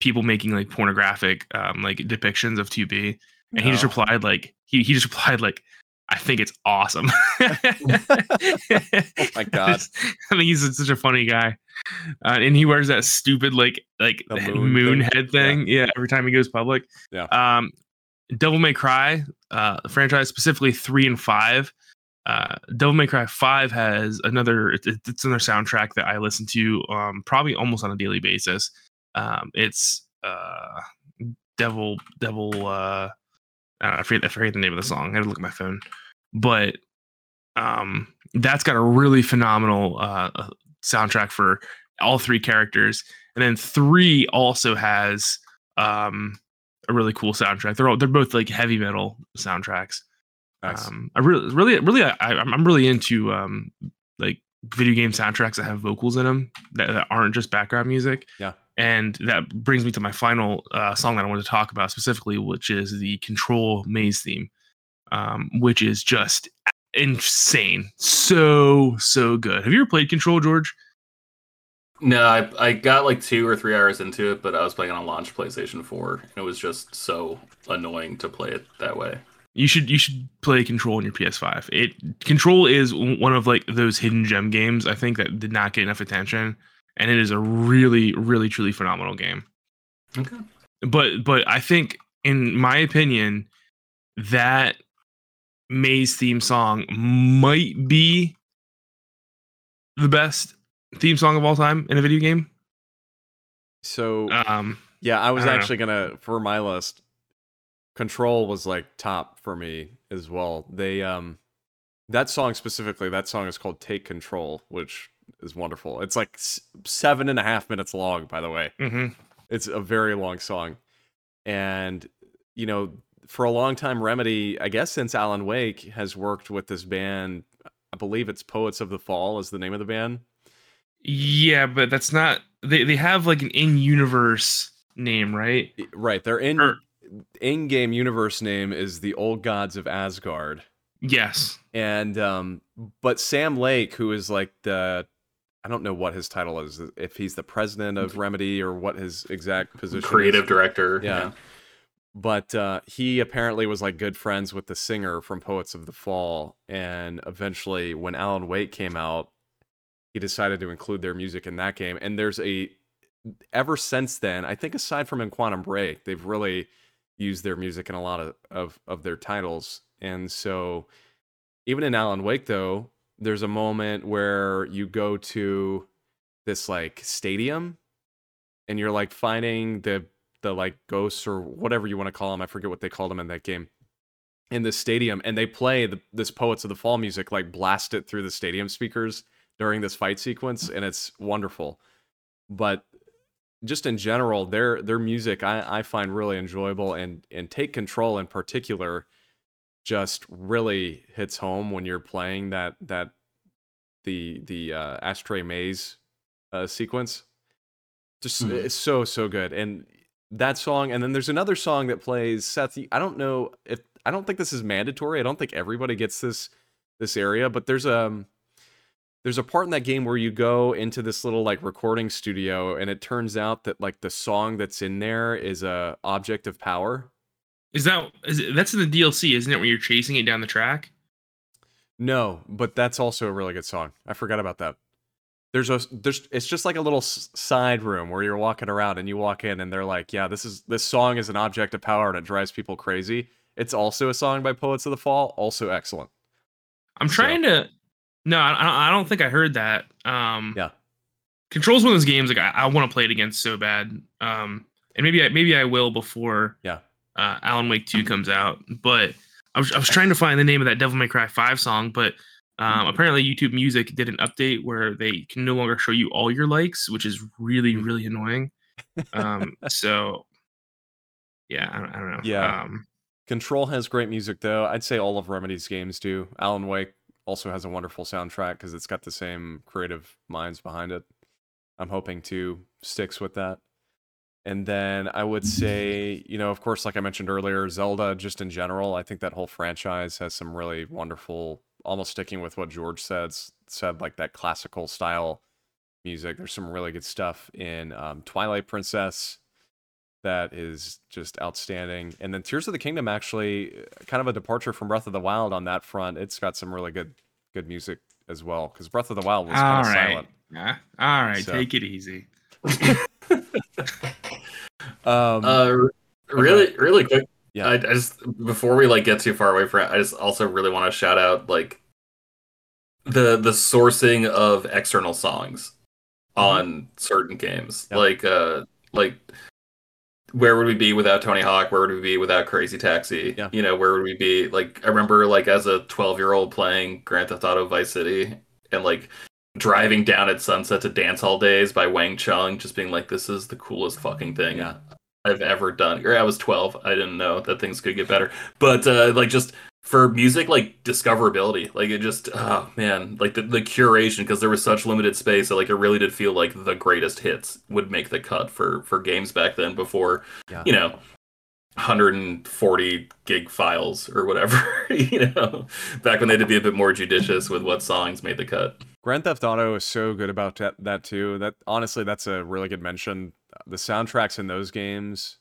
people 0.01 0.23
making 0.23 0.53
like 0.53 0.71
pornographic 0.71 1.47
um 1.55 1.83
like 1.83 1.99
depictions 1.99 2.59
of 2.59 2.71
2B, 2.71 3.19
and 3.53 3.65
he 3.65 3.71
just 3.71 3.83
replied 3.83 4.23
like 4.23 4.55
he 4.67 4.83
he 4.83 4.95
just 4.95 5.07
replied 5.13 5.41
like 5.41 5.63
I 6.11 6.19
think 6.19 6.41
it's 6.41 6.53
awesome. 6.65 7.09
oh 7.41 7.57
my 9.37 9.45
God. 9.45 9.81
I 9.81 10.31
think 10.31 10.43
he's 10.43 10.77
such 10.77 10.89
a 10.89 10.97
funny 10.97 11.25
guy, 11.25 11.57
uh, 12.25 12.39
and 12.41 12.57
he 12.57 12.65
wears 12.65 12.89
that 12.89 13.05
stupid 13.05 13.55
like 13.55 13.81
like 14.01 14.25
moon 14.29 14.73
moon, 14.73 14.99
thing? 15.01 15.11
head 15.15 15.31
thing. 15.31 15.69
Yeah. 15.69 15.87
every 15.97 16.09
time 16.09 16.27
he 16.27 16.33
goes 16.33 16.49
public. 16.49 16.83
Yeah. 17.13 17.25
Um, 17.27 17.71
Devil 18.37 18.59
May 18.59 18.73
Cry, 18.73 19.25
uh, 19.53 19.79
franchise 19.89 20.29
specifically 20.29 20.73
three 20.73 21.07
and 21.07 21.19
five. 21.19 21.73
Uh, 22.27 22.57
Devil 22.77 22.93
May 22.93 23.07
Cry 23.07 23.27
five 23.27 23.71
has 23.71 24.21
another. 24.25 24.71
It's, 24.71 24.87
it's 24.87 25.25
another 25.25 25.39
soundtrack 25.39 25.95
that 25.95 26.07
I 26.07 26.19
listen 26.19 26.45
to 26.47 26.83
um 26.89 27.23
probably 27.25 27.55
almost 27.55 27.85
on 27.85 27.93
a 27.93 27.97
daily 27.97 28.19
basis. 28.19 28.71
Um, 29.15 29.51
it's 29.55 30.03
uh, 30.25 30.81
Devil 31.57 31.99
Devil. 32.19 32.67
Uh, 32.67 33.11
I, 33.81 34.01
I 34.01 34.03
forget 34.03 34.25
I 34.25 34.29
forget 34.29 34.53
the 34.53 34.59
name 34.61 34.73
of 34.73 34.77
the 34.77 34.83
song. 34.83 35.11
I 35.11 35.15
had 35.15 35.23
to 35.23 35.29
look 35.29 35.39
at 35.39 35.43
my 35.43 35.51
phone, 35.51 35.81
but 36.33 36.77
um, 37.57 38.13
that's 38.35 38.65
got 38.65 38.77
a 38.77 38.81
really 38.81 39.23
phenomenal 39.23 39.99
uh, 39.99 40.31
uh, 40.35 40.49
soundtrack 40.83 41.31
for 41.31 41.61
all 42.01 42.19
three 42.19 42.41
characters, 42.41 43.05
and 43.35 43.43
then 43.43 43.57
three 43.57 44.27
also 44.29 44.75
has 44.75 45.39
um, 45.77 46.39
a 46.89 46.93
really 46.93 47.13
cool 47.13 47.33
soundtrack. 47.33 47.77
They're 47.77 47.89
all 47.89 47.97
they're 47.97 48.09
both 48.09 48.35
like 48.35 48.49
heavy 48.49 48.79
metal 48.79 49.17
soundtracks. 49.37 50.01
Nice. 50.63 50.87
Um, 50.87 51.11
I 51.15 51.21
really, 51.21 51.55
really, 51.55 51.79
really, 51.81 52.03
I, 52.03 52.15
I'm 52.21 52.53
I'm 52.53 52.65
really 52.65 52.87
into 52.87 53.33
um, 53.33 53.73
like 54.19 54.39
video 54.65 54.95
game 54.95 55.13
soundtracks 55.13 55.57
that 55.57 55.65
have 55.65 55.81
vocals 55.81 56.17
in 56.17 56.27
them 56.27 56.51
that, 56.73 56.89
that 56.89 57.07
aren't 57.11 57.35
just 57.35 57.51
background 57.51 57.89
music. 57.89 58.27
Yeah. 58.39 58.53
And 58.81 59.15
that 59.27 59.47
brings 59.51 59.85
me 59.85 59.93
to 59.93 60.01
my 60.01 60.11
final 60.11 60.65
uh, 60.71 60.95
song 60.95 61.17
that 61.17 61.27
I 61.27 61.29
wanted 61.29 61.43
to 61.43 61.49
talk 61.49 61.71
about 61.71 61.91
specifically, 61.91 62.39
which 62.39 62.71
is 62.71 62.99
the 62.99 63.19
Control 63.19 63.85
Maze 63.87 64.23
theme, 64.23 64.49
um, 65.13 65.51
which 65.57 65.83
is 65.83 66.03
just 66.03 66.49
insane, 66.95 67.91
so 67.99 68.97
so 68.97 69.37
good. 69.37 69.65
Have 69.65 69.73
you 69.75 69.83
ever 69.83 69.89
played 69.89 70.09
Control, 70.09 70.41
George? 70.41 70.75
No, 72.01 72.23
I, 72.23 72.49
I 72.59 72.73
got 72.73 73.05
like 73.05 73.21
two 73.21 73.47
or 73.47 73.55
three 73.55 73.75
hours 73.75 74.01
into 74.01 74.33
it, 74.33 74.41
but 74.41 74.55
I 74.55 74.65
was 74.65 74.73
playing 74.73 74.93
on 74.93 75.03
a 75.03 75.07
launch 75.07 75.37
PlayStation 75.37 75.85
4, 75.85 76.15
and 76.15 76.33
it 76.39 76.41
was 76.41 76.59
just 76.59 76.95
so 76.95 77.39
annoying 77.69 78.17
to 78.17 78.31
play 78.31 78.49
it 78.49 78.65
that 78.79 78.97
way. 78.97 79.19
You 79.53 79.67
should 79.67 79.91
you 79.91 79.99
should 79.99 80.27
play 80.41 80.65
Control 80.65 80.97
on 80.97 81.03
your 81.03 81.13
PS5. 81.13 81.69
It 81.71 82.21
Control 82.21 82.67
is 82.67 82.95
one 82.95 83.35
of 83.35 83.47
like 83.47 83.67
those 83.67 83.99
hidden 83.99 84.25
gem 84.25 84.49
games 84.49 84.87
I 84.87 84.95
think 84.95 85.19
that 85.19 85.39
did 85.39 85.53
not 85.53 85.75
get 85.75 85.83
enough 85.83 86.01
attention, 86.01 86.57
and 87.01 87.11
it 87.11 87.19
is 87.19 87.33
a 87.33 87.39
really 87.39 88.13
really 88.13 88.49
truly 88.49 88.71
phenomenal 88.71 89.17
game. 89.17 89.43
Okay. 90.17 90.37
But 90.83 91.25
but 91.25 91.49
I 91.49 91.59
think 91.59 91.99
in 92.23 92.55
my 92.57 92.77
opinion 92.77 93.49
that 94.17 94.77
Maze 95.71 96.17
theme 96.17 96.41
song 96.41 96.85
might 96.91 97.89
be 97.89 98.37
the 99.97 100.09
best 100.09 100.55
theme 100.97 101.17
song 101.17 101.37
of 101.37 101.45
all 101.45 101.57
time 101.57 101.87
in 101.91 101.97
a 101.97 102.03
video 102.03 102.21
game. 102.21 102.51
So 103.83 104.31
Um 104.31 104.79
yeah, 105.01 105.19
I 105.19 105.31
was 105.31 105.45
I 105.45 105.47
don't 105.47 105.55
know. 105.55 105.61
actually 105.61 105.77
gonna 105.79 106.17
for 106.21 106.39
my 106.39 106.61
list. 106.61 107.03
Control 107.97 108.47
was 108.47 108.67
like 108.67 108.87
top 108.99 109.41
for 109.41 109.57
me 109.57 109.93
as 110.11 110.29
well. 110.29 110.67
They 110.71 111.03
um 111.03 111.39
that 112.11 112.29
song 112.29 112.55
specifically, 112.55 113.09
that 113.09 113.29
song 113.29 113.47
is 113.47 113.57
called 113.57 113.81
"Take 113.81 114.05
Control," 114.05 114.63
which 114.69 115.11
is 115.43 115.55
wonderful. 115.55 116.01
It's 116.01 116.17
like 116.17 116.39
seven 116.85 117.29
and 117.29 117.39
a 117.39 117.43
half 117.43 117.69
minutes 117.71 117.95
long, 117.95 118.27
by 118.27 118.41
the 118.41 118.51
way. 118.51 118.73
mhm. 118.79 119.15
It's 119.49 119.67
a 119.67 119.81
very 119.81 120.15
long 120.15 120.39
song. 120.39 120.77
And, 121.45 122.07
you 122.55 122.67
know, 122.67 122.93
for 123.27 123.45
a 123.45 123.51
long 123.51 123.75
time, 123.77 124.03
Remedy, 124.03 124.61
I 124.61 124.69
guess 124.69 124.91
since 124.93 125.15
Alan 125.15 125.45
Wake, 125.47 125.81
has 125.95 126.17
worked 126.17 126.51
with 126.51 126.67
this 126.69 126.85
band. 126.85 127.45
I 127.93 127.97
believe 127.97 128.29
it's 128.29 128.43
Poets 128.43 128.81
of 128.81 128.91
the 128.91 128.99
Fall 128.99 129.39
is 129.39 129.51
the 129.51 129.59
name 129.59 129.73
of 129.73 129.79
the 129.81 129.85
band. 129.85 130.21
Yeah, 131.03 131.67
but 131.67 131.91
that's 131.91 132.13
not 132.13 132.41
they 132.63 132.85
they 132.85 132.97
have 132.97 133.27
like 133.27 133.41
an 133.43 133.51
in-universe 133.51 134.71
name, 134.97 135.35
right? 135.35 135.73
Right. 135.95 136.23
Their 136.23 136.39
in 136.39 136.61
Or- 136.61 136.79
in 137.41 137.67
game 137.69 137.93
universe 137.93 138.43
name 138.43 138.73
is 138.73 139.01
the 139.01 139.15
Old 139.15 139.43
Gods 139.43 139.77
of 139.77 139.87
Asgard. 139.87 140.63
Yes. 141.01 141.59
And 141.73 142.19
um 142.19 142.61
but 143.03 143.19
Sam 143.19 143.57
Lake, 143.57 143.95
who 143.95 144.13
is 144.13 144.29
like 144.31 144.53
the 144.63 145.07
I 145.65 145.69
don't 145.69 145.83
know 145.83 145.95
what 145.95 146.15
his 146.15 146.29
title 146.29 146.59
is, 146.61 146.81
if 146.97 147.17
he's 147.17 147.35
the 147.35 147.43
president 147.43 147.99
of 147.99 148.17
Remedy 148.17 148.63
or 148.63 148.73
what 148.73 148.97
his 148.97 149.25
exact 149.27 149.77
position 149.77 149.99
is. 149.99 150.05
Creative 150.05 150.47
director. 150.47 151.01
Yeah. 151.03 151.33
but 152.15 152.55
uh, 152.55 152.81
he 152.87 153.21
apparently 153.21 153.67
was 153.67 153.83
like 153.83 153.99
good 153.99 154.17
friends 154.17 154.55
with 154.55 154.67
the 154.67 154.75
singer 154.75 155.21
from 155.21 155.41
Poets 155.41 155.75
of 155.75 155.87
the 155.87 155.93
Fall, 155.93 156.57
and 156.69 157.21
eventually, 157.27 157.95
when 157.95 158.15
Alan 158.15 158.49
Wake 158.49 158.73
came 158.73 158.97
out, 158.97 159.31
he 160.15 160.19
decided 160.19 160.61
to 160.61 160.71
include 160.71 161.03
their 161.03 161.15
music 161.15 161.47
in 161.47 161.57
that 161.57 161.77
game. 161.77 161.99
And 162.01 162.19
there's 162.19 162.41
a 162.41 162.71
ever 163.53 163.77
since 163.77 164.19
then, 164.19 164.45
I 164.45 164.55
think 164.55 164.75
aside 164.75 165.09
from 165.09 165.21
in 165.21 165.31
Quantum 165.31 165.63
Break, 165.63 166.05
they've 166.05 166.25
really 166.25 166.69
used 167.19 167.45
their 167.45 167.57
music 167.57 167.89
in 167.91 167.95
a 167.95 168.03
lot 168.03 168.21
of 168.21 168.35
of, 168.51 168.81
of 168.89 169.03
their 169.03 169.17
titles. 169.17 169.83
And 170.01 170.33
so, 170.33 170.87
even 171.67 171.85
in 171.85 171.95
Alan 171.95 172.23
Wake, 172.23 172.47
though, 172.47 172.91
there's 173.21 173.43
a 173.43 173.49
moment 173.49 174.07
where 174.07 174.65
you 174.67 174.87
go 174.87 175.17
to 175.17 175.87
this 176.47 176.69
like 176.69 177.01
stadium 177.03 177.77
and 178.67 178.79
you're 178.79 178.91
like 178.91 179.13
finding 179.13 179.83
the 179.83 180.07
the 180.43 180.55
like 180.55 180.77
ghosts 180.89 181.27
or 181.27 181.41
whatever 181.41 181.87
you 181.87 181.99
want 181.99 182.09
to 182.09 182.13
call 182.13 182.31
them. 182.31 182.41
I 182.41 182.47
forget 182.47 182.71
what 182.71 182.81
they 182.81 182.89
called 182.89 183.11
them 183.11 183.21
in 183.21 183.27
that 183.29 183.43
game. 183.43 183.69
In 184.51 184.63
the 184.63 184.73
stadium, 184.73 185.21
and 185.25 185.39
they 185.39 185.47
play 185.47 185.87
the, 185.87 186.01
this 186.13 186.31
Poets 186.31 186.65
of 186.65 186.71
the 186.71 186.75
Fall 186.75 186.99
music, 186.99 187.31
like 187.31 187.53
blast 187.53 187.95
it 187.95 188.09
through 188.09 188.23
the 188.23 188.31
stadium 188.31 188.69
speakers 188.69 189.23
during 189.59 189.81
this 189.81 189.95
fight 189.95 190.19
sequence, 190.19 190.69
and 190.69 190.85
it's 190.85 191.13
wonderful. 191.21 191.79
But 192.49 192.85
just 193.65 193.87
in 193.87 193.97
general, 193.99 194.47
their 194.47 194.83
their 194.83 194.99
music 194.99 195.43
I, 195.43 195.65
I 195.67 195.83
find 195.83 196.15
really 196.15 196.39
enjoyable, 196.39 196.95
and 196.95 197.25
and 197.31 197.51
Take 197.51 197.73
Control 197.73 198.19
in 198.19 198.27
particular 198.27 199.07
just 199.85 200.25
really 200.29 201.05
hits 201.15 201.37
home 201.39 201.71
when 201.71 201.85
you're 201.87 202.01
playing 202.01 202.51
that 202.51 202.75
that 202.83 203.11
the 204.05 204.41
the 204.45 204.73
uh, 204.75 204.99
ashtray 205.03 205.43
maze 205.43 205.97
uh, 206.53 206.67
sequence. 206.67 207.25
Just 208.23 208.43
Mhm. 208.47 208.65
it's 208.65 208.75
so 208.75 209.05
so 209.05 209.29
good, 209.29 209.53
and 209.53 209.87
that 210.31 210.59
song, 210.59 210.93
and 210.93 211.03
then 211.03 211.13
there's 211.13 211.29
another 211.29 211.57
song 211.57 211.87
that 211.89 212.01
plays. 212.03 212.45
Seth, 212.45 212.79
I 212.93 212.99
don't 212.99 213.17
know 213.19 213.53
if 213.65 213.81
I 214.05 214.11
don't 214.11 214.27
think 214.27 214.39
this 214.39 214.53
is 214.53 214.63
mandatory. 214.63 215.21
I 215.21 215.23
don't 215.23 215.39
think 215.39 215.53
everybody 215.55 215.95
gets 215.97 216.21
this 216.21 216.51
this 216.99 217.17
area, 217.17 217.49
but 217.49 217.67
there's 217.67 217.87
a 217.87 218.25
there's 219.25 219.39
a 219.39 219.43
part 219.43 219.67
in 219.67 219.71
that 219.71 219.81
game 219.81 220.05
where 220.05 220.17
you 220.17 220.31
go 220.31 220.73
into 220.73 221.03
this 221.03 221.25
little 221.25 221.43
like 221.43 221.63
recording 221.63 222.09
studio, 222.11 222.75
and 222.77 222.91
it 222.91 223.01
turns 223.01 223.37
out 223.37 223.65
that 223.65 223.81
like 223.81 224.01
the 224.01 224.11
song 224.11 224.57
that's 224.57 224.83
in 224.83 224.99
there 224.99 225.35
is 225.35 225.63
a 225.63 225.97
object 226.05 226.47
of 226.47 226.59
power. 226.59 227.11
Is 227.73 227.85
that 227.85 228.11
is 228.25 228.41
it, 228.41 228.55
that's 228.55 228.75
in 228.75 228.81
the 228.81 229.01
DLC, 229.01 229.37
isn't 229.37 229.53
it? 229.53 229.57
When 229.61 229.69
you're 229.69 229.79
chasing 229.79 230.17
it 230.17 230.25
down 230.27 230.41
the 230.41 230.47
track. 230.47 230.91
No, 231.99 232.41
but 232.49 232.75
that's 232.75 232.99
also 232.99 233.27
a 233.29 233.33
really 233.33 233.53
good 233.53 233.65
song. 233.65 233.93
I 234.07 234.15
forgot 234.15 234.41
about 234.41 234.59
that. 234.59 234.77
There's 235.53 235.69
a 235.71 235.81
there's 235.93 236.27
it's 236.31 236.47
just 236.47 236.65
like 236.65 236.77
a 236.77 236.81
little 236.81 236.99
s- 236.99 237.29
side 237.35 237.83
room 237.83 238.09
where 238.09 238.23
you're 238.23 238.37
walking 238.37 238.69
around 238.71 238.99
and 238.99 239.09
you 239.09 239.17
walk 239.17 239.45
in 239.45 239.61
and 239.61 239.73
they're 239.73 239.85
like, 239.85 240.13
"Yeah, 240.13 240.29
this 240.29 240.45
is 240.45 240.63
this 240.63 240.85
song 240.85 241.19
is 241.19 241.29
an 241.29 241.37
object 241.37 241.75
of 241.75 241.81
power 241.81 242.09
and 242.09 242.17
it 242.19 242.25
drives 242.25 242.53
people 242.53 242.77
crazy." 242.77 243.29
It's 243.57 243.75
also 243.75 244.09
a 244.09 244.15
song 244.15 244.43
by 244.43 244.53
Poets 244.53 244.87
of 244.87 244.91
the 244.91 244.97
Fall, 244.97 245.35
also 245.37 245.69
excellent. 245.71 246.09
I'm 246.99 247.09
So- 247.09 247.15
trying 247.17 247.43
to. 247.43 247.69
No, 248.25 248.39
I, 248.39 248.89
I 248.89 248.91
don't 248.91 249.09
think 249.09 249.21
I 249.23 249.29
heard 249.29 249.55
that. 249.55 249.87
Um, 250.05 250.55
Yeah. 250.57 250.71
Control's 251.51 251.83
one 251.83 251.93
of 251.93 251.97
those 251.97 252.05
games 252.05 252.29
like 252.29 252.39
I, 252.39 252.51
I 252.51 252.67
want 252.67 252.89
to 252.89 252.93
play 252.95 253.05
it 253.05 253.11
again 253.11 253.33
so 253.33 253.57
bad. 253.57 254.01
Um, 254.21 254.67
and 254.95 255.03
maybe 255.05 255.23
I 255.25 255.29
maybe 255.31 255.55
I 255.57 255.65
will 255.65 255.91
before 255.91 256.57
Yeah. 256.63 256.79
Uh, 257.21 257.39
Alan 257.43 257.69
Wake 257.69 257.87
Two 257.87 258.05
comes 258.05 258.29
out. 258.29 258.59
But 258.83 259.15
I 259.55 259.59
was 259.61 259.73
I 259.73 259.79
was 259.79 259.89
trying 259.89 260.09
to 260.09 260.15
find 260.15 260.39
the 260.39 260.45
name 260.45 260.61
of 260.61 260.67
that 260.67 260.79
Devil 260.79 260.97
May 260.97 261.09
Cry 261.09 261.27
Five 261.27 261.61
song, 261.61 261.91
but 261.91 262.15
um, 262.59 262.87
apparently 262.87 263.25
YouTube 263.25 263.53
Music 263.53 263.95
did 263.95 264.09
an 264.09 264.17
update 264.19 264.63
where 264.65 264.95
they 264.95 265.27
can 265.31 265.45
no 265.45 265.55
longer 265.55 265.79
show 265.79 265.93
you 265.93 266.09
all 266.11 266.31
your 266.31 266.47
likes, 266.47 266.91
which 266.91 267.07
is 267.07 267.23
really 267.39 267.75
Mm. 267.75 267.85
really 267.85 268.07
annoying. 268.07 268.51
Um, 269.15 269.55
so 269.69 270.27
yeah, 271.49 271.69
I 271.73 271.79
don't, 271.81 271.91
I 271.95 271.99
don't 271.99 272.11
know. 272.13 272.21
Yeah. 272.23 272.63
Um, 272.63 272.87
Control 273.27 273.67
has 273.67 273.87
great 273.89 274.09
music 274.09 274.41
though. 274.41 274.65
I'd 274.67 274.85
say 274.85 274.99
all 274.99 275.17
of 275.17 275.29
Remedy's 275.29 275.69
games 275.69 276.01
do. 276.01 276.29
Alan 276.39 276.67
Wake 276.67 276.93
also 277.27 277.51
has 277.51 277.65
a 277.65 277.69
wonderful 277.69 278.05
soundtrack 278.05 278.53
because 278.55 278.75
it's 278.75 278.87
got 278.89 279.03
the 279.03 279.11
same 279.13 279.63
creative 279.67 280.17
minds 280.29 280.61
behind 280.61 280.91
it. 280.93 281.03
I'm 281.79 281.89
hoping 281.89 282.23
to 282.23 282.61
sticks 282.83 283.21
with 283.21 283.35
that. 283.35 283.59
And 284.45 284.65
then 284.67 285.09
I 285.13 285.23
would 285.23 285.47
say, 285.47 286.23
you 286.27 286.39
know, 286.39 286.51
of 286.51 286.61
course, 286.61 286.85
like 286.85 286.97
I 286.97 287.01
mentioned 287.01 287.29
earlier, 287.29 287.69
Zelda, 287.69 288.15
just 288.15 288.41
in 288.41 288.49
general, 288.49 288.95
I 288.95 289.03
think 289.03 289.21
that 289.21 289.35
whole 289.35 289.47
franchise 289.47 290.19
has 290.19 290.35
some 290.35 290.57
really 290.57 290.87
wonderful, 290.87 291.61
almost 291.85 292.13
sticking 292.13 292.41
with 292.41 292.57
what 292.57 292.71
George 292.71 293.03
said, 293.03 293.33
said 293.67 294.01
like 294.01 294.17
that 294.17 294.33
classical 294.33 294.87
style 294.89 295.43
music. 296.05 296.39
There's 296.39 296.55
some 296.55 296.71
really 296.71 296.91
good 296.91 297.05
stuff 297.05 297.51
in 297.53 297.93
um, 297.93 298.23
Twilight 298.23 298.67
Princess 298.67 299.39
that 300.23 300.53
is 300.55 301.01
just 301.11 301.39
outstanding. 301.41 302.15
And 302.21 302.33
then 302.33 302.43
Tears 302.43 302.67
of 302.67 302.73
the 302.73 302.79
Kingdom 302.79 303.09
actually 303.09 303.75
uh, 303.77 304.05
kind 304.07 304.21
of 304.23 304.27
a 304.27 304.33
departure 304.33 304.73
from 304.73 304.89
Breath 304.89 305.07
of 305.07 305.13
the 305.13 305.21
Wild 305.21 305.53
on 305.53 305.65
that 305.65 305.85
front. 305.85 306.19
It's 306.19 306.39
got 306.39 306.57
some 306.57 306.75
really 306.75 306.93
good 306.93 307.15
good 307.53 307.67
music 307.69 307.99
as 308.29 308.45
well 308.45 308.69
because 308.69 308.89
Breath 308.89 309.11
of 309.11 309.17
the 309.17 309.27
Wild 309.27 309.49
was 309.49 309.57
kind 309.57 309.87
of 309.87 309.93
right. 309.93 310.09
silent. 310.09 310.29
Yeah. 310.53 310.77
All 310.99 311.23
right. 311.25 311.45
So- 311.45 311.53
Take 311.53 311.75
it 311.75 311.83
easy. 311.83 312.29
Um, 315.05 315.45
Uh, 315.45 315.77
really, 316.33 316.77
really 316.77 317.05
quick. 317.05 317.29
Yeah. 317.55 317.67
I, 317.69 317.75
I 317.75 317.79
just 317.79 318.21
before 318.45 318.77
we 318.77 318.87
like 318.87 319.05
get 319.05 319.21
too 319.21 319.35
far 319.35 319.51
away 319.53 319.67
from 319.67 319.81
it, 319.83 319.91
I 319.91 319.99
just 319.99 320.15
also 320.15 320.47
really 320.49 320.71
want 320.71 320.91
to 320.93 320.97
shout 320.97 321.19
out 321.19 321.49
like 321.49 321.81
the 323.05 323.37
the 323.37 323.51
sourcing 323.51 324.29
of 324.29 324.67
external 324.67 325.15
songs 325.15 325.73
on 326.37 326.89
certain 326.97 327.37
games. 327.37 327.89
Yeah. 327.91 327.97
Like 327.99 328.25
uh, 328.25 328.65
Like, 328.93 329.15
where 330.33 330.57
would 330.57 330.67
we 330.67 330.75
be 330.75 330.93
without 330.93 331.23
Tony 331.23 331.41
Hawk? 331.41 331.73
Where 331.73 331.81
would 331.81 331.91
we 331.91 332.01
be 332.01 332.17
without 332.17 332.47
Crazy 332.47 332.79
Taxi? 332.79 333.35
Yeah. 333.37 333.49
You 333.53 333.63
know, 333.63 333.75
where 333.77 333.93
would 333.95 334.03
we 334.03 334.17
be? 334.17 334.49
Like, 334.49 334.85
I 334.85 334.89
remember 334.89 335.27
like 335.27 335.49
as 335.49 335.67
a 335.67 335.81
12 335.85 336.19
year 336.19 336.33
old 336.33 336.53
playing 336.53 337.03
Grand 337.05 337.29
Theft 337.29 337.45
Auto 337.45 337.67
Vice 337.67 337.91
City 337.91 338.37
and 338.71 338.85
like 338.85 339.09
driving 339.59 340.05
down 340.05 340.29
at 340.29 340.41
sunset 340.41 340.81
to 340.83 340.89
Dance 340.89 341.21
Hall 341.21 341.39
Days 341.39 341.73
by 341.73 341.87
Wang 341.87 342.17
Chung, 342.17 342.59
just 342.59 342.77
being 342.77 342.91
like, 342.91 343.09
this 343.09 343.29
is 343.29 343.49
the 343.49 343.57
coolest 343.57 344.01
fucking 344.01 344.35
thing 344.35 344.59
Yeah. 344.59 344.75
I've 345.25 345.43
ever 345.43 345.71
done. 345.71 346.07
Or 346.07 346.17
I 346.17 346.23
was 346.23 346.39
12. 346.39 346.79
I 346.83 346.91
didn't 346.91 347.19
know 347.19 347.41
that 347.41 347.61
things 347.61 347.81
could 347.83 347.95
get 347.97 348.09
better. 348.09 348.31
But 348.59 348.87
uh, 348.87 349.13
like 349.15 349.29
just 349.29 349.53
for 349.83 350.09
music, 350.09 350.49
like 350.49 350.83
discoverability, 350.83 351.75
like 351.75 351.91
it 351.91 351.99
just, 351.99 352.31
oh 352.33 352.71
man, 352.77 353.19
like 353.21 353.35
the, 353.35 353.43
the 353.43 353.61
curation, 353.61 354.19
because 354.19 354.41
there 354.41 354.49
was 354.49 354.63
such 354.65 354.87
limited 354.87 355.15
space 355.17 355.49
that 355.51 355.57
like 355.57 355.69
it 355.69 355.75
really 355.75 355.99
did 355.99 356.15
feel 356.15 356.33
like 356.33 356.65
the 356.65 356.75
greatest 356.75 357.19
hits 357.19 357.59
would 357.69 357.91
make 357.91 358.09
the 358.09 358.19
cut 358.21 358.51
for 358.51 358.83
for 358.85 358.99
games 358.99 359.31
back 359.31 359.57
then 359.57 359.75
before, 359.75 360.25
Yeah. 360.51 360.63
you 360.65 360.73
know, 360.73 360.99
140 361.75 363.09
gig 363.27 363.51
files 363.51 364.09
or 364.09 364.25
whatever, 364.25 364.63
you 364.91 365.27
know, 365.35 365.67
back 366.03 366.21
when 366.21 366.29
they 366.29 366.35
had 366.35 366.41
to 366.41 366.47
be 366.47 366.57
a 366.57 366.61
bit 366.63 366.75
more 366.75 366.93
judicious 366.95 367.51
with 367.51 367.63
what 367.63 367.83
songs 367.83 368.23
made 368.23 368.37
the 368.39 368.45
cut. 368.45 368.81
Grand 369.03 369.25
Theft 369.25 369.45
Auto 369.45 369.75
is 369.77 369.85
so 369.85 370.13
good 370.15 370.29
about 370.31 370.57
that, 370.57 370.75
that 370.79 371.05
too. 371.05 371.39
That 371.39 371.55
honestly, 371.67 372.05
that's 372.05 372.27
a 372.27 372.45
really 372.45 372.69
good 372.69 372.83
mention. 372.83 373.33
The 373.67 373.77
soundtracks 373.77 374.39
in 374.39 374.47
those 374.47 374.71
games, 374.71 375.39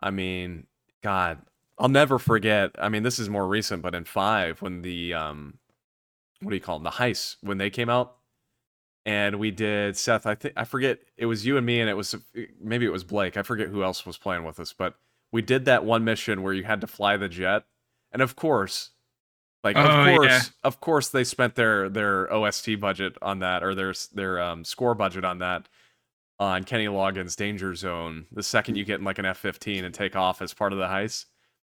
I 0.00 0.10
mean, 0.10 0.66
God, 1.02 1.38
I'll 1.78 1.88
never 1.88 2.18
forget. 2.18 2.72
I 2.78 2.90
mean, 2.90 3.02
this 3.02 3.18
is 3.18 3.30
more 3.30 3.46
recent, 3.48 3.82
but 3.82 3.94
in 3.94 4.04
five, 4.04 4.60
when 4.60 4.82
the 4.82 5.14
um, 5.14 5.58
what 6.40 6.50
do 6.50 6.56
you 6.56 6.60
call 6.60 6.78
them? 6.78 6.84
The 6.84 6.90
heists 6.90 7.36
when 7.40 7.58
they 7.58 7.70
came 7.70 7.88
out, 7.88 8.16
and 9.06 9.36
we 9.36 9.50
did 9.50 9.96
Seth. 9.96 10.26
I 10.26 10.34
think 10.34 10.54
I 10.56 10.64
forget. 10.64 10.98
It 11.16 11.26
was 11.26 11.46
you 11.46 11.56
and 11.56 11.64
me, 11.64 11.80
and 11.80 11.88
it 11.88 11.96
was 11.96 12.14
maybe 12.60 12.84
it 12.84 12.92
was 12.92 13.04
Blake. 13.04 13.38
I 13.38 13.42
forget 13.42 13.68
who 13.68 13.82
else 13.82 14.04
was 14.04 14.18
playing 14.18 14.44
with 14.44 14.60
us, 14.60 14.74
but 14.74 14.96
we 15.32 15.40
did 15.40 15.64
that 15.64 15.84
one 15.84 16.04
mission 16.04 16.42
where 16.42 16.52
you 16.52 16.64
had 16.64 16.82
to 16.82 16.86
fly 16.86 17.16
the 17.16 17.28
jet, 17.28 17.64
and 18.12 18.20
of 18.20 18.36
course. 18.36 18.90
Like 19.62 19.76
Oh, 19.76 19.80
of 19.80 20.06
yeah. 20.06 20.16
course, 20.16 20.52
of 20.64 20.80
course, 20.80 21.08
they 21.10 21.24
spent 21.24 21.54
their 21.54 21.88
their 21.88 22.32
OST 22.32 22.80
budget 22.80 23.16
on 23.20 23.40
that, 23.40 23.62
or 23.62 23.74
their 23.74 23.92
their 24.14 24.40
um, 24.40 24.64
score 24.64 24.94
budget 24.94 25.24
on 25.24 25.38
that, 25.40 25.68
on 26.38 26.64
Kenny 26.64 26.86
Loggins' 26.86 27.36
Danger 27.36 27.74
Zone. 27.74 28.26
The 28.32 28.42
second 28.42 28.76
you 28.76 28.84
get 28.84 29.00
in 29.00 29.04
like 29.04 29.18
an 29.18 29.26
F 29.26 29.36
fifteen 29.38 29.84
and 29.84 29.94
take 29.94 30.16
off 30.16 30.40
as 30.40 30.54
part 30.54 30.72
of 30.72 30.78
the 30.78 30.86
heist, 30.86 31.26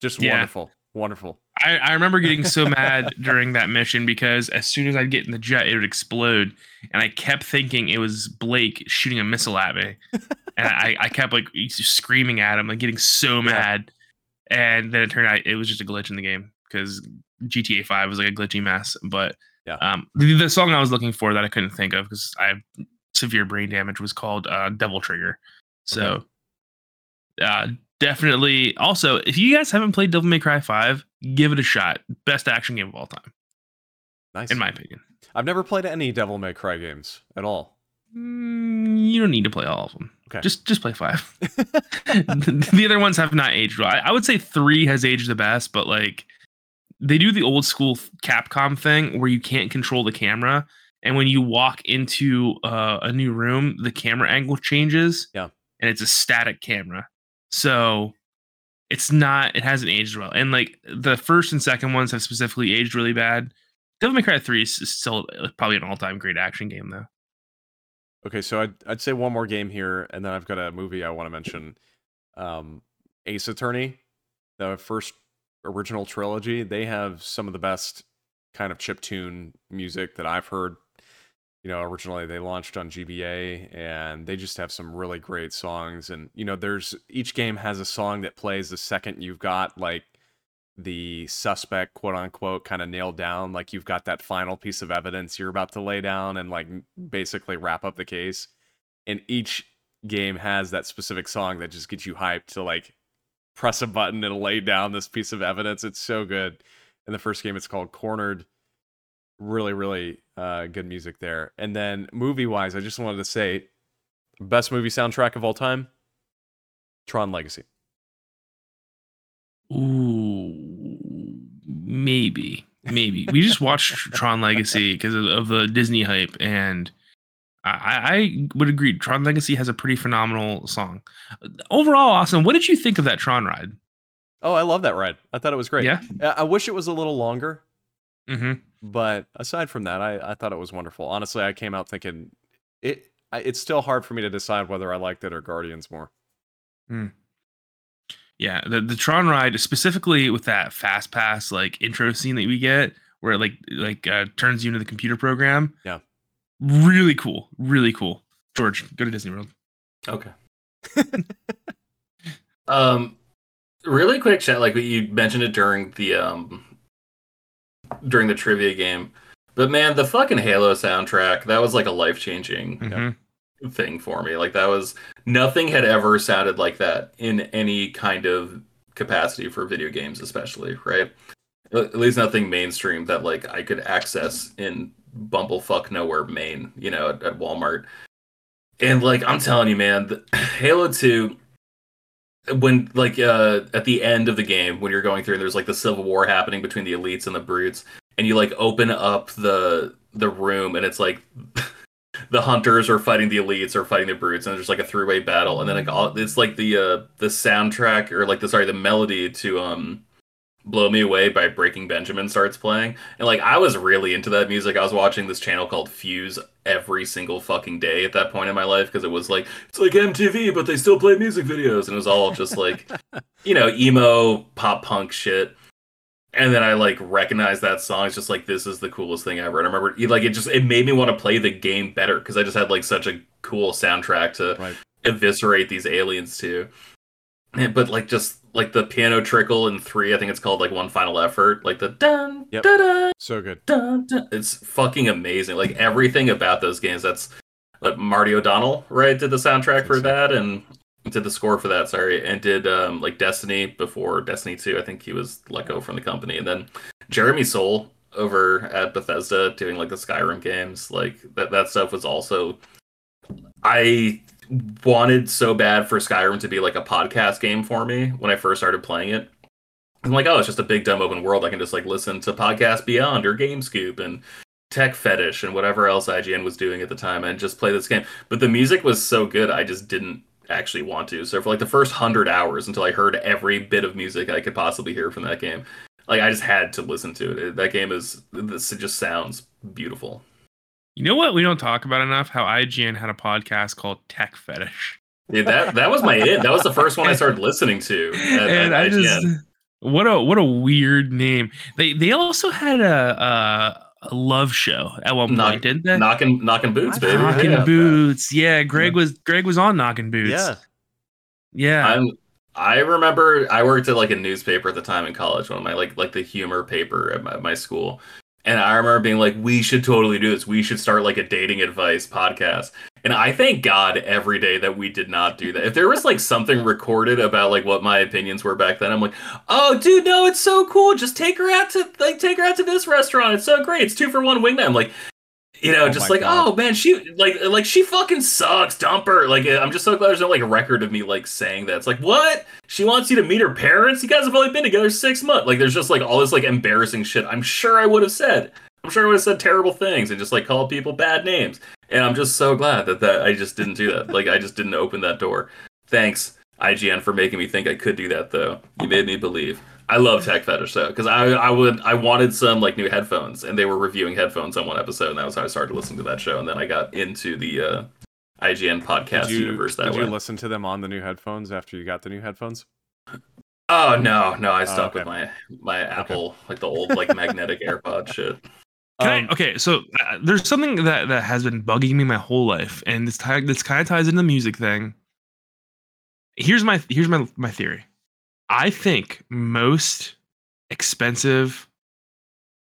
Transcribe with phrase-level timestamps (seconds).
[0.01, 0.31] just Yeah.
[0.31, 1.39] wonderful, wonderful.
[1.59, 5.25] I, I remember getting so mad during that mission because as soon as I'd get
[5.25, 6.53] in the jet, it would explode,
[6.93, 10.21] and I kept thinking it was Blake shooting a missile at me, and
[10.67, 13.91] I, I kept like screaming at him, like getting so mad,
[14.49, 17.07] and then it turned out it was just a glitch in the game because
[17.45, 18.97] GTA Five was like a glitchy mess.
[19.03, 19.75] But Yeah.
[19.75, 22.47] um, the, the song I was looking for that I couldn't think of because I
[22.47, 22.57] have
[23.13, 25.37] severe brain damage was called uh, Devil Trigger.
[25.85, 26.23] So
[27.41, 27.67] uh,
[27.99, 28.75] definitely.
[28.77, 31.05] Also, if you guys haven't played Devil May Cry Five,
[31.35, 31.99] give it a shot.
[32.25, 33.31] Best action game of all time,
[34.33, 34.51] Nice.
[34.51, 34.99] in my opinion.
[35.35, 37.77] I've never played any Devil May Cry games at all.
[38.15, 40.11] Mm, you don't need to play all of them.
[40.29, 40.41] Okay.
[40.41, 41.35] Just just play five.
[41.39, 43.87] the the other ones have not aged well.
[43.89, 46.25] I, I would say three has aged the best, but like
[47.03, 50.65] they do the old school Capcom thing where you can't control the camera,
[51.03, 55.27] and when you walk into uh, a new room, the camera angle changes.
[55.33, 55.49] Yeah.
[55.79, 57.07] and it's a static camera,
[57.51, 58.13] so
[58.89, 59.55] it's not.
[59.55, 63.13] It hasn't aged well, and like the first and second ones have specifically aged really
[63.13, 63.53] bad.
[63.99, 67.05] Devil May Cry Three is still uh, probably an all time great action game though.
[68.25, 71.03] Okay, so I'd I'd say one more game here, and then I've got a movie
[71.03, 71.75] I want to mention.
[72.37, 72.81] Um,
[73.25, 73.99] Ace Attorney,
[74.57, 75.13] the first
[75.65, 76.63] original trilogy.
[76.63, 78.03] They have some of the best
[78.53, 80.75] kind of chip tune music that I've heard.
[81.63, 86.09] You know, originally they launched on GBA, and they just have some really great songs.
[86.09, 89.77] And you know, there's each game has a song that plays the second you've got
[89.77, 90.03] like
[90.77, 94.89] the suspect quote unquote kind of nailed down like you've got that final piece of
[94.89, 96.67] evidence you're about to lay down and like
[97.09, 98.47] basically wrap up the case
[99.05, 99.67] and each
[100.07, 102.95] game has that specific song that just gets you hyped to like
[103.55, 105.83] press a button and lay down this piece of evidence.
[105.83, 106.63] It's so good.
[107.07, 108.45] In the first game it's called cornered.
[109.39, 111.51] Really really uh good music there.
[111.57, 113.67] And then movie wise i just wanted to say
[114.39, 115.87] best movie soundtrack of all time?
[117.07, 117.63] Tron legacy.
[119.71, 120.55] Ooh,
[121.65, 123.27] maybe, maybe.
[123.31, 126.91] We just watched Tron Legacy because of, of the Disney hype, and
[127.65, 127.69] I,
[128.15, 128.97] I would agree.
[128.97, 131.01] Tron Legacy has a pretty phenomenal song.
[131.71, 132.43] Overall, awesome.
[132.43, 133.71] What did you think of that Tron ride?
[134.45, 136.01] oh i love that ride i thought it was great Yeah.
[136.35, 137.63] I- wish it was a little longer
[138.29, 138.53] Mm-hmm.
[138.81, 141.05] but aside from that, I, I thought it was wonderful.
[141.07, 142.31] Honestly, I came out thinking
[142.81, 143.05] it.
[143.33, 146.09] I, it's still hard for me to decide whether I liked it or Guardians more.
[148.39, 152.59] Yeah, the the Tron ride specifically with that fast pass like intro scene that we
[152.59, 155.73] get, where it like like uh, turns you into the computer program.
[155.85, 155.99] Yeah.
[156.59, 158.23] Really cool, really cool.
[158.55, 159.47] George, go to Disney World.
[160.07, 160.29] Okay.
[162.67, 163.17] um,
[163.85, 164.59] really quick chat.
[164.59, 166.63] Like you mentioned it during the um
[168.07, 169.11] during the trivia game,
[169.55, 173.15] but man, the fucking Halo soundtrack that was like a life changing Mhm.
[173.71, 174.35] thing for me.
[174.37, 174.95] Like that was
[175.25, 178.61] nothing had ever sounded like that in any kind of
[178.95, 181.11] capacity for video games, especially right.
[181.71, 184.91] At least nothing mainstream that like I could access in
[185.29, 187.85] bumblefuck nowhere Maine, you know, at, at Walmart.
[188.79, 190.23] And like I'm telling you, man, the,
[190.57, 191.37] Halo Two,
[192.55, 195.55] when like uh at the end of the game when you're going through, and there's
[195.55, 197.85] like the civil war happening between the elites and the brutes,
[198.17, 201.21] and you like open up the the room, and it's like
[202.29, 205.05] the hunters are fighting the elites or fighting the brutes, and there's like a three
[205.05, 208.49] way battle, and then like all, it's like the uh the soundtrack or like the
[208.49, 210.03] sorry the melody to um
[210.65, 212.95] Blow Me Away by Breaking Benjamin starts playing.
[213.19, 214.77] And like I was really into that music.
[214.77, 218.55] I was watching this channel called Fuse every single fucking day at that point in
[218.55, 221.87] my life because it was like it's like MTV but they still play music videos
[221.87, 222.89] and it was all just like
[223.43, 225.55] you know, emo pop punk shit.
[226.35, 228.07] And then I like recognized that song.
[228.07, 229.59] It's just like this is the coolest thing ever.
[229.59, 232.17] And I remember like it just it made me want to play the game better
[232.19, 234.75] because I just had like such a cool soundtrack to Right.
[235.03, 236.69] eviscerate these aliens to.
[237.53, 240.71] And- But like just like the piano trickle in three, I think it's called like
[240.71, 241.65] one final effort.
[241.65, 242.63] Like the dun Yep.
[242.63, 243.65] da da So good.
[243.65, 244.27] dun, dun.
[244.31, 245.55] It's fucking amazing.
[245.57, 247.01] Like everything about those games.
[247.01, 247.29] That's
[247.81, 249.17] like Marty O'Donnell, right?
[249.17, 250.63] Did the soundtrack for that and
[251.09, 251.89] did the score for that.
[251.89, 254.77] Sorry, and did um like Destiny before Destiny Two.
[254.77, 256.67] I think he was let go from the company, and then
[257.09, 260.91] Jeremy Soule over at Bethesda doing like the Skyrim games.
[260.91, 262.57] Like that that stuff was also.
[263.63, 264.21] I
[264.83, 268.35] wanted so bad for Skyrim to be like a podcast game for me when I
[268.35, 269.29] first started playing it.
[270.03, 271.45] I'm like, oh, it's just a big dumb open world.
[271.45, 274.21] I can just like listen to Podcast Beyond or GameScoop and
[274.69, 277.87] Tech Fetish and whatever else IGN was doing at the time and just play this
[277.87, 278.05] game.
[278.27, 281.23] But the music was so good, I just didn't actually want to.
[281.25, 284.41] So for like the first hundred hours until I heard every bit of music I
[284.41, 285.63] could possibly hear from that game,
[286.07, 287.55] like I just had to listen to it.
[287.55, 290.21] That game is this it just sounds beautiful.
[290.95, 292.29] You know what we don't talk about enough?
[292.29, 294.99] How IGN had a podcast called Tech Fetish.
[295.31, 296.43] Dude, that that was my it.
[296.43, 298.11] That was the first one I started listening to.
[298.13, 299.01] At, and at I IGN.
[299.03, 299.27] just
[299.79, 301.51] what a what a weird name.
[301.77, 303.21] They they also had a
[304.03, 305.97] a, a love show at one point, Knock- didn't they?
[305.97, 307.17] knocking knocking boots, baby.
[307.21, 307.65] Knocking Yeah.
[307.65, 308.31] boots.
[308.33, 310.29] Yeah, Greg was Greg was on knocking boots.
[310.31, 310.55] Yeah.
[311.53, 311.87] Yeah.
[311.87, 312.09] I'm
[312.55, 315.63] I remember I worked at like a newspaper at the time in college, one of
[315.63, 317.99] my like like the humor paper at my, my school.
[318.45, 320.45] And I remember being like, we should totally do this.
[320.45, 322.71] We should start like a dating advice podcast.
[323.05, 325.65] And I thank God every day that we did not do that.
[325.65, 329.01] If there was like something recorded about like what my opinions were back then, I'm
[329.01, 329.13] like,
[329.47, 330.95] oh dude, no, it's so cool.
[330.95, 333.35] Just take her out to like take her out to this restaurant.
[333.35, 333.81] It's so great.
[333.83, 334.65] It's two for one wingman.
[334.65, 334.91] I'm like,
[335.61, 336.47] you know, Oh just like, God.
[336.49, 338.77] oh man, she like like she fucking sucks.
[338.77, 339.27] Dump her.
[339.27, 341.77] Like I'm just so glad there's no like record of me like saying that.
[341.77, 342.45] It's like what?
[342.67, 344.03] She wants you to meet her parents.
[344.03, 345.47] You guys have only been together six months.
[345.47, 347.25] Like there's just like all this like embarrassing shit.
[347.25, 348.51] I'm sure I would have said.
[348.83, 351.61] I'm sure I would have said terrible things and just like called people bad names.
[351.89, 354.09] And I'm just so glad that that I just didn't do that.
[354.09, 355.49] like I just didn't open that door.
[355.87, 358.59] Thanks IGN for making me think I could do that though.
[358.81, 359.61] You made me believe.
[359.89, 363.43] I love Tech Fetish though, because I I would I wanted some like new headphones,
[363.43, 365.97] and they were reviewing headphones on one episode, and that was how I started listening
[365.97, 367.83] to that show, and then I got into the uh,
[368.41, 369.99] IGN podcast Did you, universe that did way.
[370.01, 372.65] you listen to them on the new headphones after you got the new headphones?
[373.69, 374.99] oh no, no, I stuck okay.
[374.99, 375.29] with my
[375.61, 378.41] my Apple like the old like magnetic AirPod shit.
[379.01, 382.17] Can Um, I, okay, so uh, there's something that that has been bugging me my
[382.17, 384.93] whole life, and this ti- this kind of ties into the music thing.
[386.37, 387.85] Here's my here's my my theory.
[388.53, 390.15] I think most
[390.69, 391.67] expensive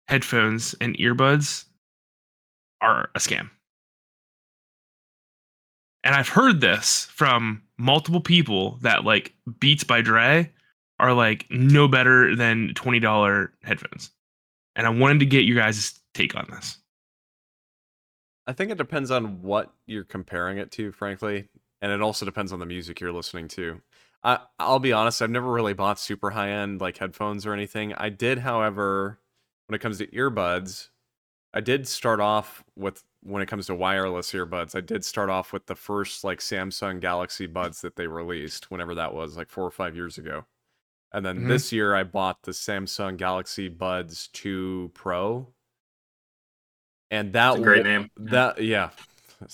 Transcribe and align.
headphones 0.09 0.75
and 0.81 0.99
earbuds 0.99 1.65
are 2.81 3.09
a 3.15 3.21
scam. 3.21 3.51
And 6.03 6.13
I've 6.13 6.29
heard 6.29 6.61
this 6.61 7.05
from 7.13 7.63
multiple 7.79 8.21
people 8.21 8.79
that 8.83 9.05
like 9.05 9.33
Beats 9.61 9.85
by 9.85 10.01
Dre 10.03 10.53
are 10.99 11.15
like 11.15 11.47
no 11.51 11.87
better 11.87 12.35
than 12.35 12.75
$20 12.75 13.49
headphones. 13.63 14.11
And 14.75 14.89
I 14.89 14.91
wanted 14.91 15.21
to 15.21 15.27
get 15.27 15.45
your 15.45 15.57
guys' 15.57 16.01
take 16.15 16.35
on 16.35 16.49
this. 16.51 16.79
I 18.49 18.55
think 18.55 18.73
it 18.73 18.79
depends 18.79 19.13
on 19.13 19.41
what 19.41 19.73
you're 19.87 20.03
comparing 20.03 20.59
it 20.59 20.73
to, 20.73 20.91
frankly, 20.91 21.49
and 21.81 21.93
it 21.93 22.03
also 22.03 22.25
depends 22.25 22.53
on 22.53 22.59
the 22.59 22.67
music 22.67 22.99
you're 22.99 23.13
listening 23.13 23.47
to. 23.49 23.81
I 24.27 24.41
I'll 24.61 24.81
be 24.81 24.93
honest, 24.93 25.23
I've 25.23 25.31
never 25.31 25.51
really 25.53 25.75
bought 25.75 25.99
super 26.01 26.31
high 26.33 26.51
end 26.51 26.83
like 26.83 26.99
headphones 26.99 27.47
or 27.47 27.55
anything. 27.55 27.95
I 27.95 28.11
did, 28.11 28.41
however, 28.41 29.21
when 29.69 29.77
it 29.77 29.81
comes 29.81 29.99
to 30.01 30.09
earbuds, 30.09 30.91
I 31.55 31.61
did 31.63 31.89
start 31.89 32.21
off 32.21 32.65
with 32.77 33.05
when 33.23 33.43
it 33.43 33.47
comes 33.49 33.67
to 33.69 33.75
wireless 33.77 34.33
earbuds, 34.33 34.75
I 34.77 34.81
did 34.83 35.05
start 35.05 35.31
off 35.31 35.53
with 35.53 35.67
the 35.67 35.77
first 35.77 36.25
like 36.25 36.41
Samsung 36.41 37.01
Galaxy 37.01 37.47
Buds 37.47 37.83
that 37.83 37.97
they 37.97 38.07
released, 38.09 38.71
whenever 38.71 38.95
that 38.97 39.15
was, 39.15 39.37
like 39.37 39.51
four 39.51 39.65
or 39.65 39.71
five 39.73 39.97
years 39.97 40.19
ago. 40.19 40.47
And 41.13 41.25
then 41.27 41.47
Mhm. 41.47 41.49
this 41.49 41.73
year 41.73 41.95
I 41.97 42.05
bought 42.05 42.43
the 42.43 42.53
Samsung 42.53 43.17
Galaxy 43.19 43.69
Buds 43.69 44.29
2 44.29 44.91
Pro. 44.95 45.55
And 47.11 47.33
that 47.35 47.53
It's 47.53 47.59
a 47.59 47.61
great 47.61 47.79
wa- 47.79 47.85
name. 47.85 48.11
that 48.19 48.63
yeah. 48.63 48.91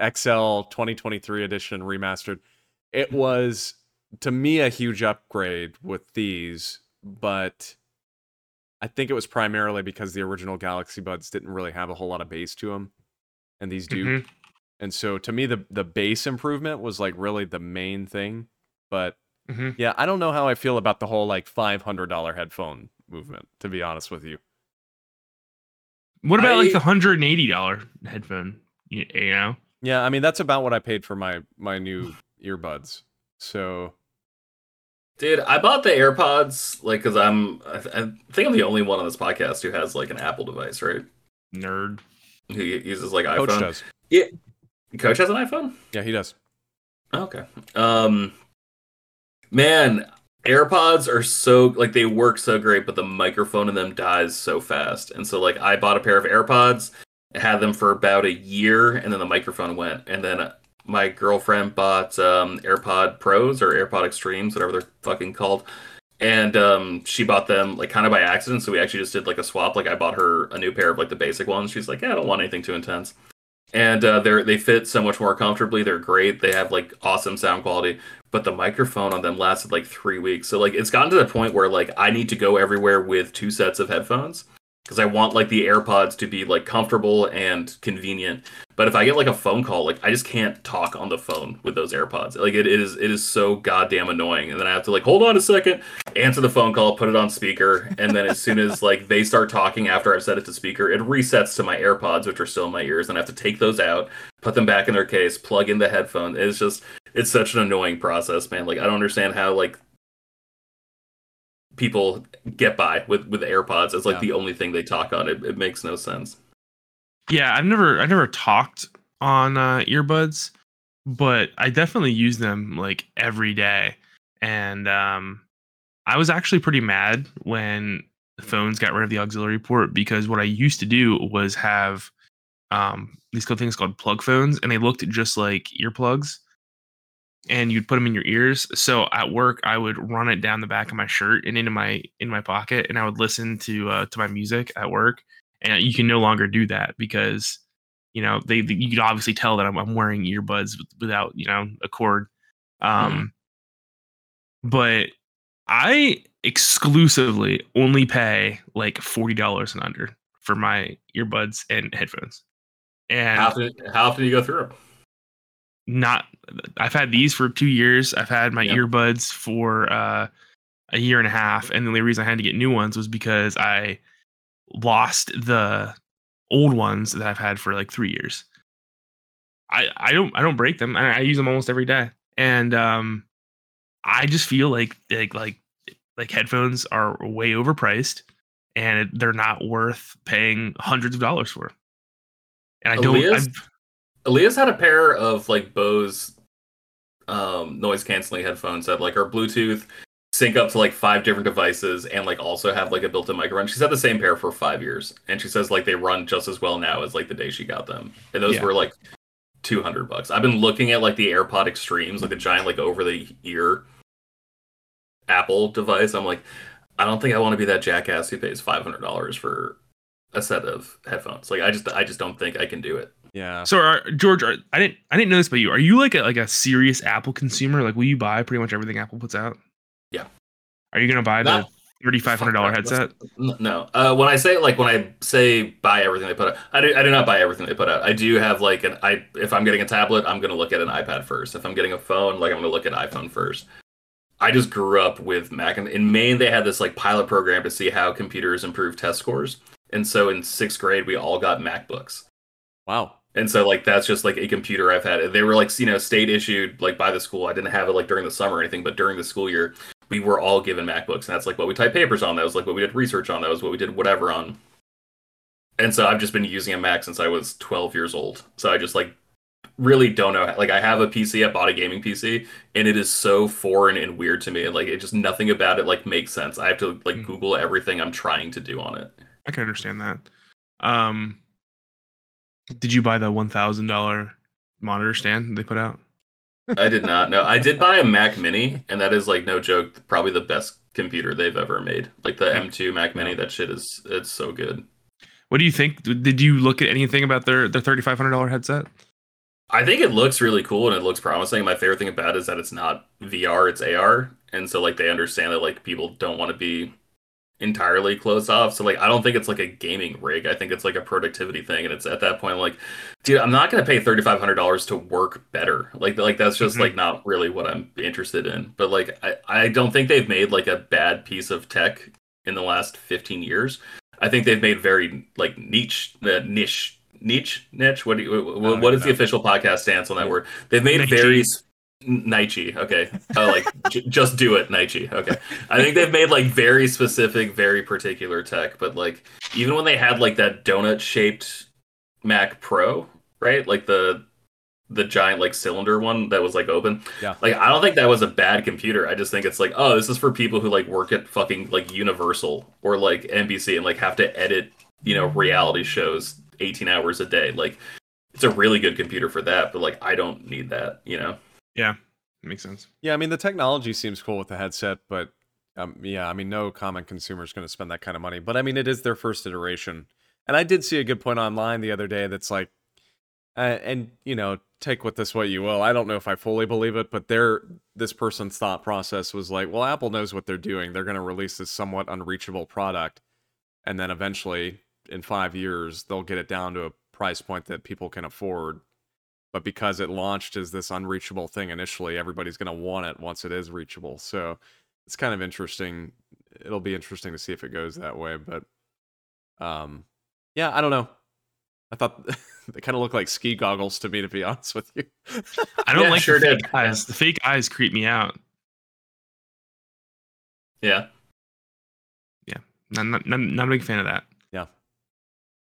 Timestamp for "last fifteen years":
322.62-323.78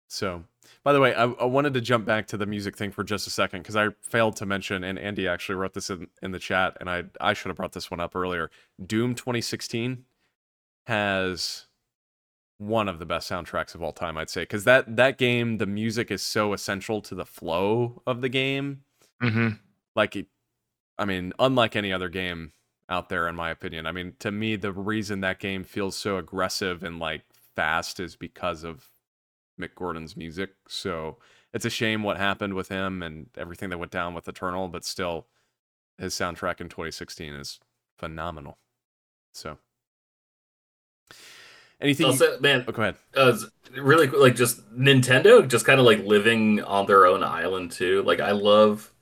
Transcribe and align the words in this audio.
So, 0.08 0.44
by 0.84 0.92
the 0.92 1.00
way, 1.00 1.14
I, 1.14 1.24
I 1.24 1.44
wanted 1.44 1.74
to 1.74 1.80
jump 1.80 2.04
back 2.04 2.26
to 2.28 2.36
the 2.36 2.46
music 2.46 2.76
thing 2.76 2.90
for 2.90 3.04
just 3.04 3.26
a 3.26 3.30
second 3.30 3.62
because 3.62 3.76
I 3.76 3.88
failed 4.02 4.36
to 4.36 4.46
mention, 4.46 4.84
and 4.84 4.98
Andy 4.98 5.28
actually 5.28 5.54
wrote 5.56 5.74
this 5.74 5.90
in, 5.90 6.08
in 6.22 6.32
the 6.32 6.38
chat, 6.38 6.76
and 6.80 6.90
I 6.90 7.04
I 7.20 7.34
should 7.34 7.48
have 7.48 7.56
brought 7.56 7.72
this 7.72 7.90
one 7.90 8.00
up 8.00 8.16
earlier. 8.16 8.50
Doom 8.84 9.14
2016 9.14 10.04
has 10.86 11.66
one 12.58 12.88
of 12.88 12.98
the 12.98 13.06
best 13.06 13.30
soundtracks 13.30 13.74
of 13.74 13.82
all 13.82 13.92
time, 13.92 14.16
I'd 14.18 14.30
say, 14.30 14.42
because 14.42 14.64
that 14.64 14.96
that 14.96 15.18
game, 15.18 15.58
the 15.58 15.66
music 15.66 16.10
is 16.10 16.22
so 16.22 16.52
essential 16.52 17.00
to 17.02 17.14
the 17.14 17.26
flow 17.26 18.02
of 18.06 18.20
the 18.20 18.28
game. 18.28 18.82
hmm 19.20 19.62
Like, 19.94 20.16
it, 20.16 20.26
I 20.98 21.04
mean, 21.04 21.32
unlike 21.38 21.76
any 21.76 21.92
other 21.92 22.08
game 22.08 22.52
out 22.88 23.08
there, 23.08 23.28
in 23.28 23.36
my 23.36 23.50
opinion. 23.50 23.86
I 23.86 23.92
mean, 23.92 24.14
to 24.20 24.30
me, 24.32 24.56
the 24.56 24.72
reason 24.72 25.20
that 25.20 25.40
game 25.40 25.64
feels 25.64 25.96
so 25.96 26.18
aggressive 26.18 26.82
and 26.82 26.98
like 26.98 27.22
fast 27.56 28.00
is 28.00 28.16
because 28.16 28.64
of 28.64 28.91
Mick 29.60 29.74
Gordon's 29.74 30.16
music. 30.16 30.50
So 30.68 31.18
it's 31.52 31.64
a 31.64 31.70
shame 31.70 32.02
what 32.02 32.16
happened 32.16 32.54
with 32.54 32.68
him 32.68 33.02
and 33.02 33.26
everything 33.36 33.70
that 33.70 33.78
went 33.78 33.92
down 33.92 34.14
with 34.14 34.28
Eternal, 34.28 34.68
but 34.68 34.84
still, 34.84 35.26
his 35.98 36.14
soundtrack 36.14 36.60
in 36.60 36.68
2016 36.68 37.34
is 37.34 37.60
phenomenal. 37.98 38.58
So, 39.32 39.58
anything? 41.80 42.06
Also, 42.06 42.38
man, 42.40 42.64
oh, 42.66 42.72
go 42.72 42.82
ahead. 42.82 42.96
uh, 43.16 43.36
really 43.76 44.06
like 44.06 44.34
just 44.34 44.60
Nintendo 44.74 45.46
just 45.46 45.64
kind 45.64 45.80
of 45.80 45.86
like 45.86 46.04
living 46.04 46.62
on 46.64 46.86
their 46.86 47.06
own 47.06 47.22
island 47.22 47.70
too. 47.72 48.02
Like 48.02 48.20
I 48.20 48.32
love 48.32 48.92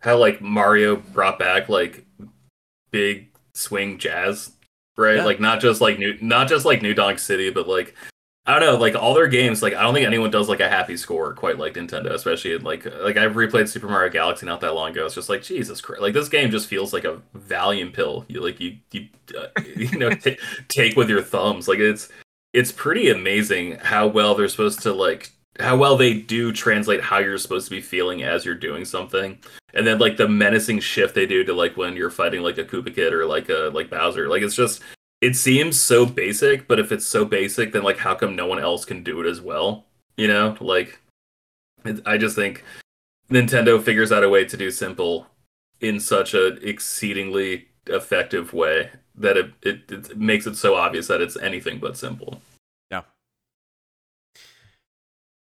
how 0.00 0.18
like 0.18 0.40
Mario 0.40 0.96
brought 0.96 1.38
back 1.38 1.68
like 1.68 2.06
big 2.90 3.30
swing 3.54 3.98
jazz, 3.98 4.52
right? 4.96 5.16
Yeah. 5.16 5.24
Like 5.24 5.40
not 5.40 5.60
just 5.60 5.80
like 5.80 5.98
new, 5.98 6.16
not 6.20 6.48
just 6.48 6.64
like 6.64 6.82
New 6.82 6.94
Donk 6.94 7.18
City, 7.18 7.50
but 7.50 7.66
like 7.66 7.94
I 8.46 8.58
don't 8.58 8.74
know, 8.74 8.78
like 8.78 8.94
all 8.94 9.14
their 9.14 9.26
games. 9.26 9.62
Like 9.62 9.74
I 9.74 9.82
don't 9.82 9.94
think 9.94 10.06
anyone 10.06 10.30
does 10.30 10.50
like 10.50 10.60
a 10.60 10.68
happy 10.68 10.98
score 10.98 11.32
quite 11.32 11.58
like 11.58 11.74
Nintendo, 11.74 12.10
especially 12.10 12.52
in 12.52 12.62
like 12.62 12.84
like 13.00 13.16
I've 13.16 13.32
replayed 13.32 13.68
Super 13.68 13.88
Mario 13.88 14.12
Galaxy 14.12 14.44
not 14.44 14.60
that 14.60 14.74
long 14.74 14.90
ago. 14.90 15.06
It's 15.06 15.14
just 15.14 15.30
like 15.30 15.42
Jesus 15.42 15.80
Christ, 15.80 16.02
like 16.02 16.12
this 16.12 16.28
game 16.28 16.50
just 16.50 16.68
feels 16.68 16.92
like 16.92 17.04
a 17.04 17.22
Valium 17.36 17.92
pill. 17.92 18.26
You 18.28 18.42
like 18.42 18.60
you 18.60 18.76
you 18.92 19.08
uh, 19.38 19.46
you 19.76 19.98
know 19.98 20.10
t- 20.10 20.38
take 20.68 20.94
with 20.94 21.08
your 21.08 21.22
thumbs. 21.22 21.68
Like 21.68 21.78
it's 21.78 22.10
it's 22.52 22.70
pretty 22.70 23.10
amazing 23.10 23.78
how 23.78 24.06
well 24.06 24.34
they're 24.34 24.48
supposed 24.48 24.82
to 24.82 24.92
like 24.92 25.32
how 25.60 25.76
well 25.76 25.96
they 25.96 26.12
do 26.12 26.52
translate 26.52 27.00
how 27.00 27.18
you're 27.18 27.38
supposed 27.38 27.66
to 27.68 27.74
be 27.74 27.80
feeling 27.80 28.22
as 28.24 28.44
you're 28.44 28.54
doing 28.54 28.84
something 28.84 29.38
and 29.72 29.86
then 29.86 29.98
like 29.98 30.16
the 30.16 30.28
menacing 30.28 30.80
shift 30.80 31.14
they 31.14 31.26
do 31.26 31.44
to 31.44 31.52
like 31.52 31.76
when 31.76 31.94
you're 31.94 32.10
fighting 32.10 32.42
like 32.42 32.58
a 32.58 32.64
Koopa 32.64 32.92
Kid 32.92 33.12
or 33.12 33.24
like 33.24 33.48
a 33.48 33.70
like 33.72 33.88
Bowser 33.88 34.28
like 34.28 34.42
it's 34.42 34.56
just 34.56 34.82
it 35.20 35.34
seems 35.36 35.80
so 35.80 36.04
basic 36.04 36.68
but 36.68 36.78
if 36.78 36.92
it's 36.92 37.06
so 37.06 37.24
basic 37.24 37.72
then 37.72 37.82
like 37.82 37.98
how 37.98 38.14
come 38.14 38.36
no 38.36 38.46
one 38.46 38.58
else 38.58 38.84
can 38.84 39.02
do 39.02 39.20
it 39.20 39.26
as 39.26 39.40
well 39.40 39.84
you 40.16 40.28
know 40.28 40.56
like 40.60 40.98
it, 41.84 42.00
I 42.06 42.18
just 42.18 42.36
think 42.36 42.64
Nintendo 43.30 43.82
figures 43.82 44.12
out 44.12 44.24
a 44.24 44.28
way 44.28 44.44
to 44.44 44.56
do 44.56 44.70
simple 44.70 45.26
in 45.80 46.00
such 46.00 46.34
a 46.34 46.46
exceedingly 46.66 47.68
effective 47.86 48.52
way 48.52 48.90
that 49.16 49.36
it, 49.36 49.52
it, 49.62 49.90
it 49.90 50.18
makes 50.18 50.46
it 50.46 50.56
so 50.56 50.74
obvious 50.74 51.06
that 51.06 51.20
it's 51.20 51.36
anything 51.36 51.78
but 51.78 51.96
simple. 51.96 52.40
Yeah. 52.90 53.02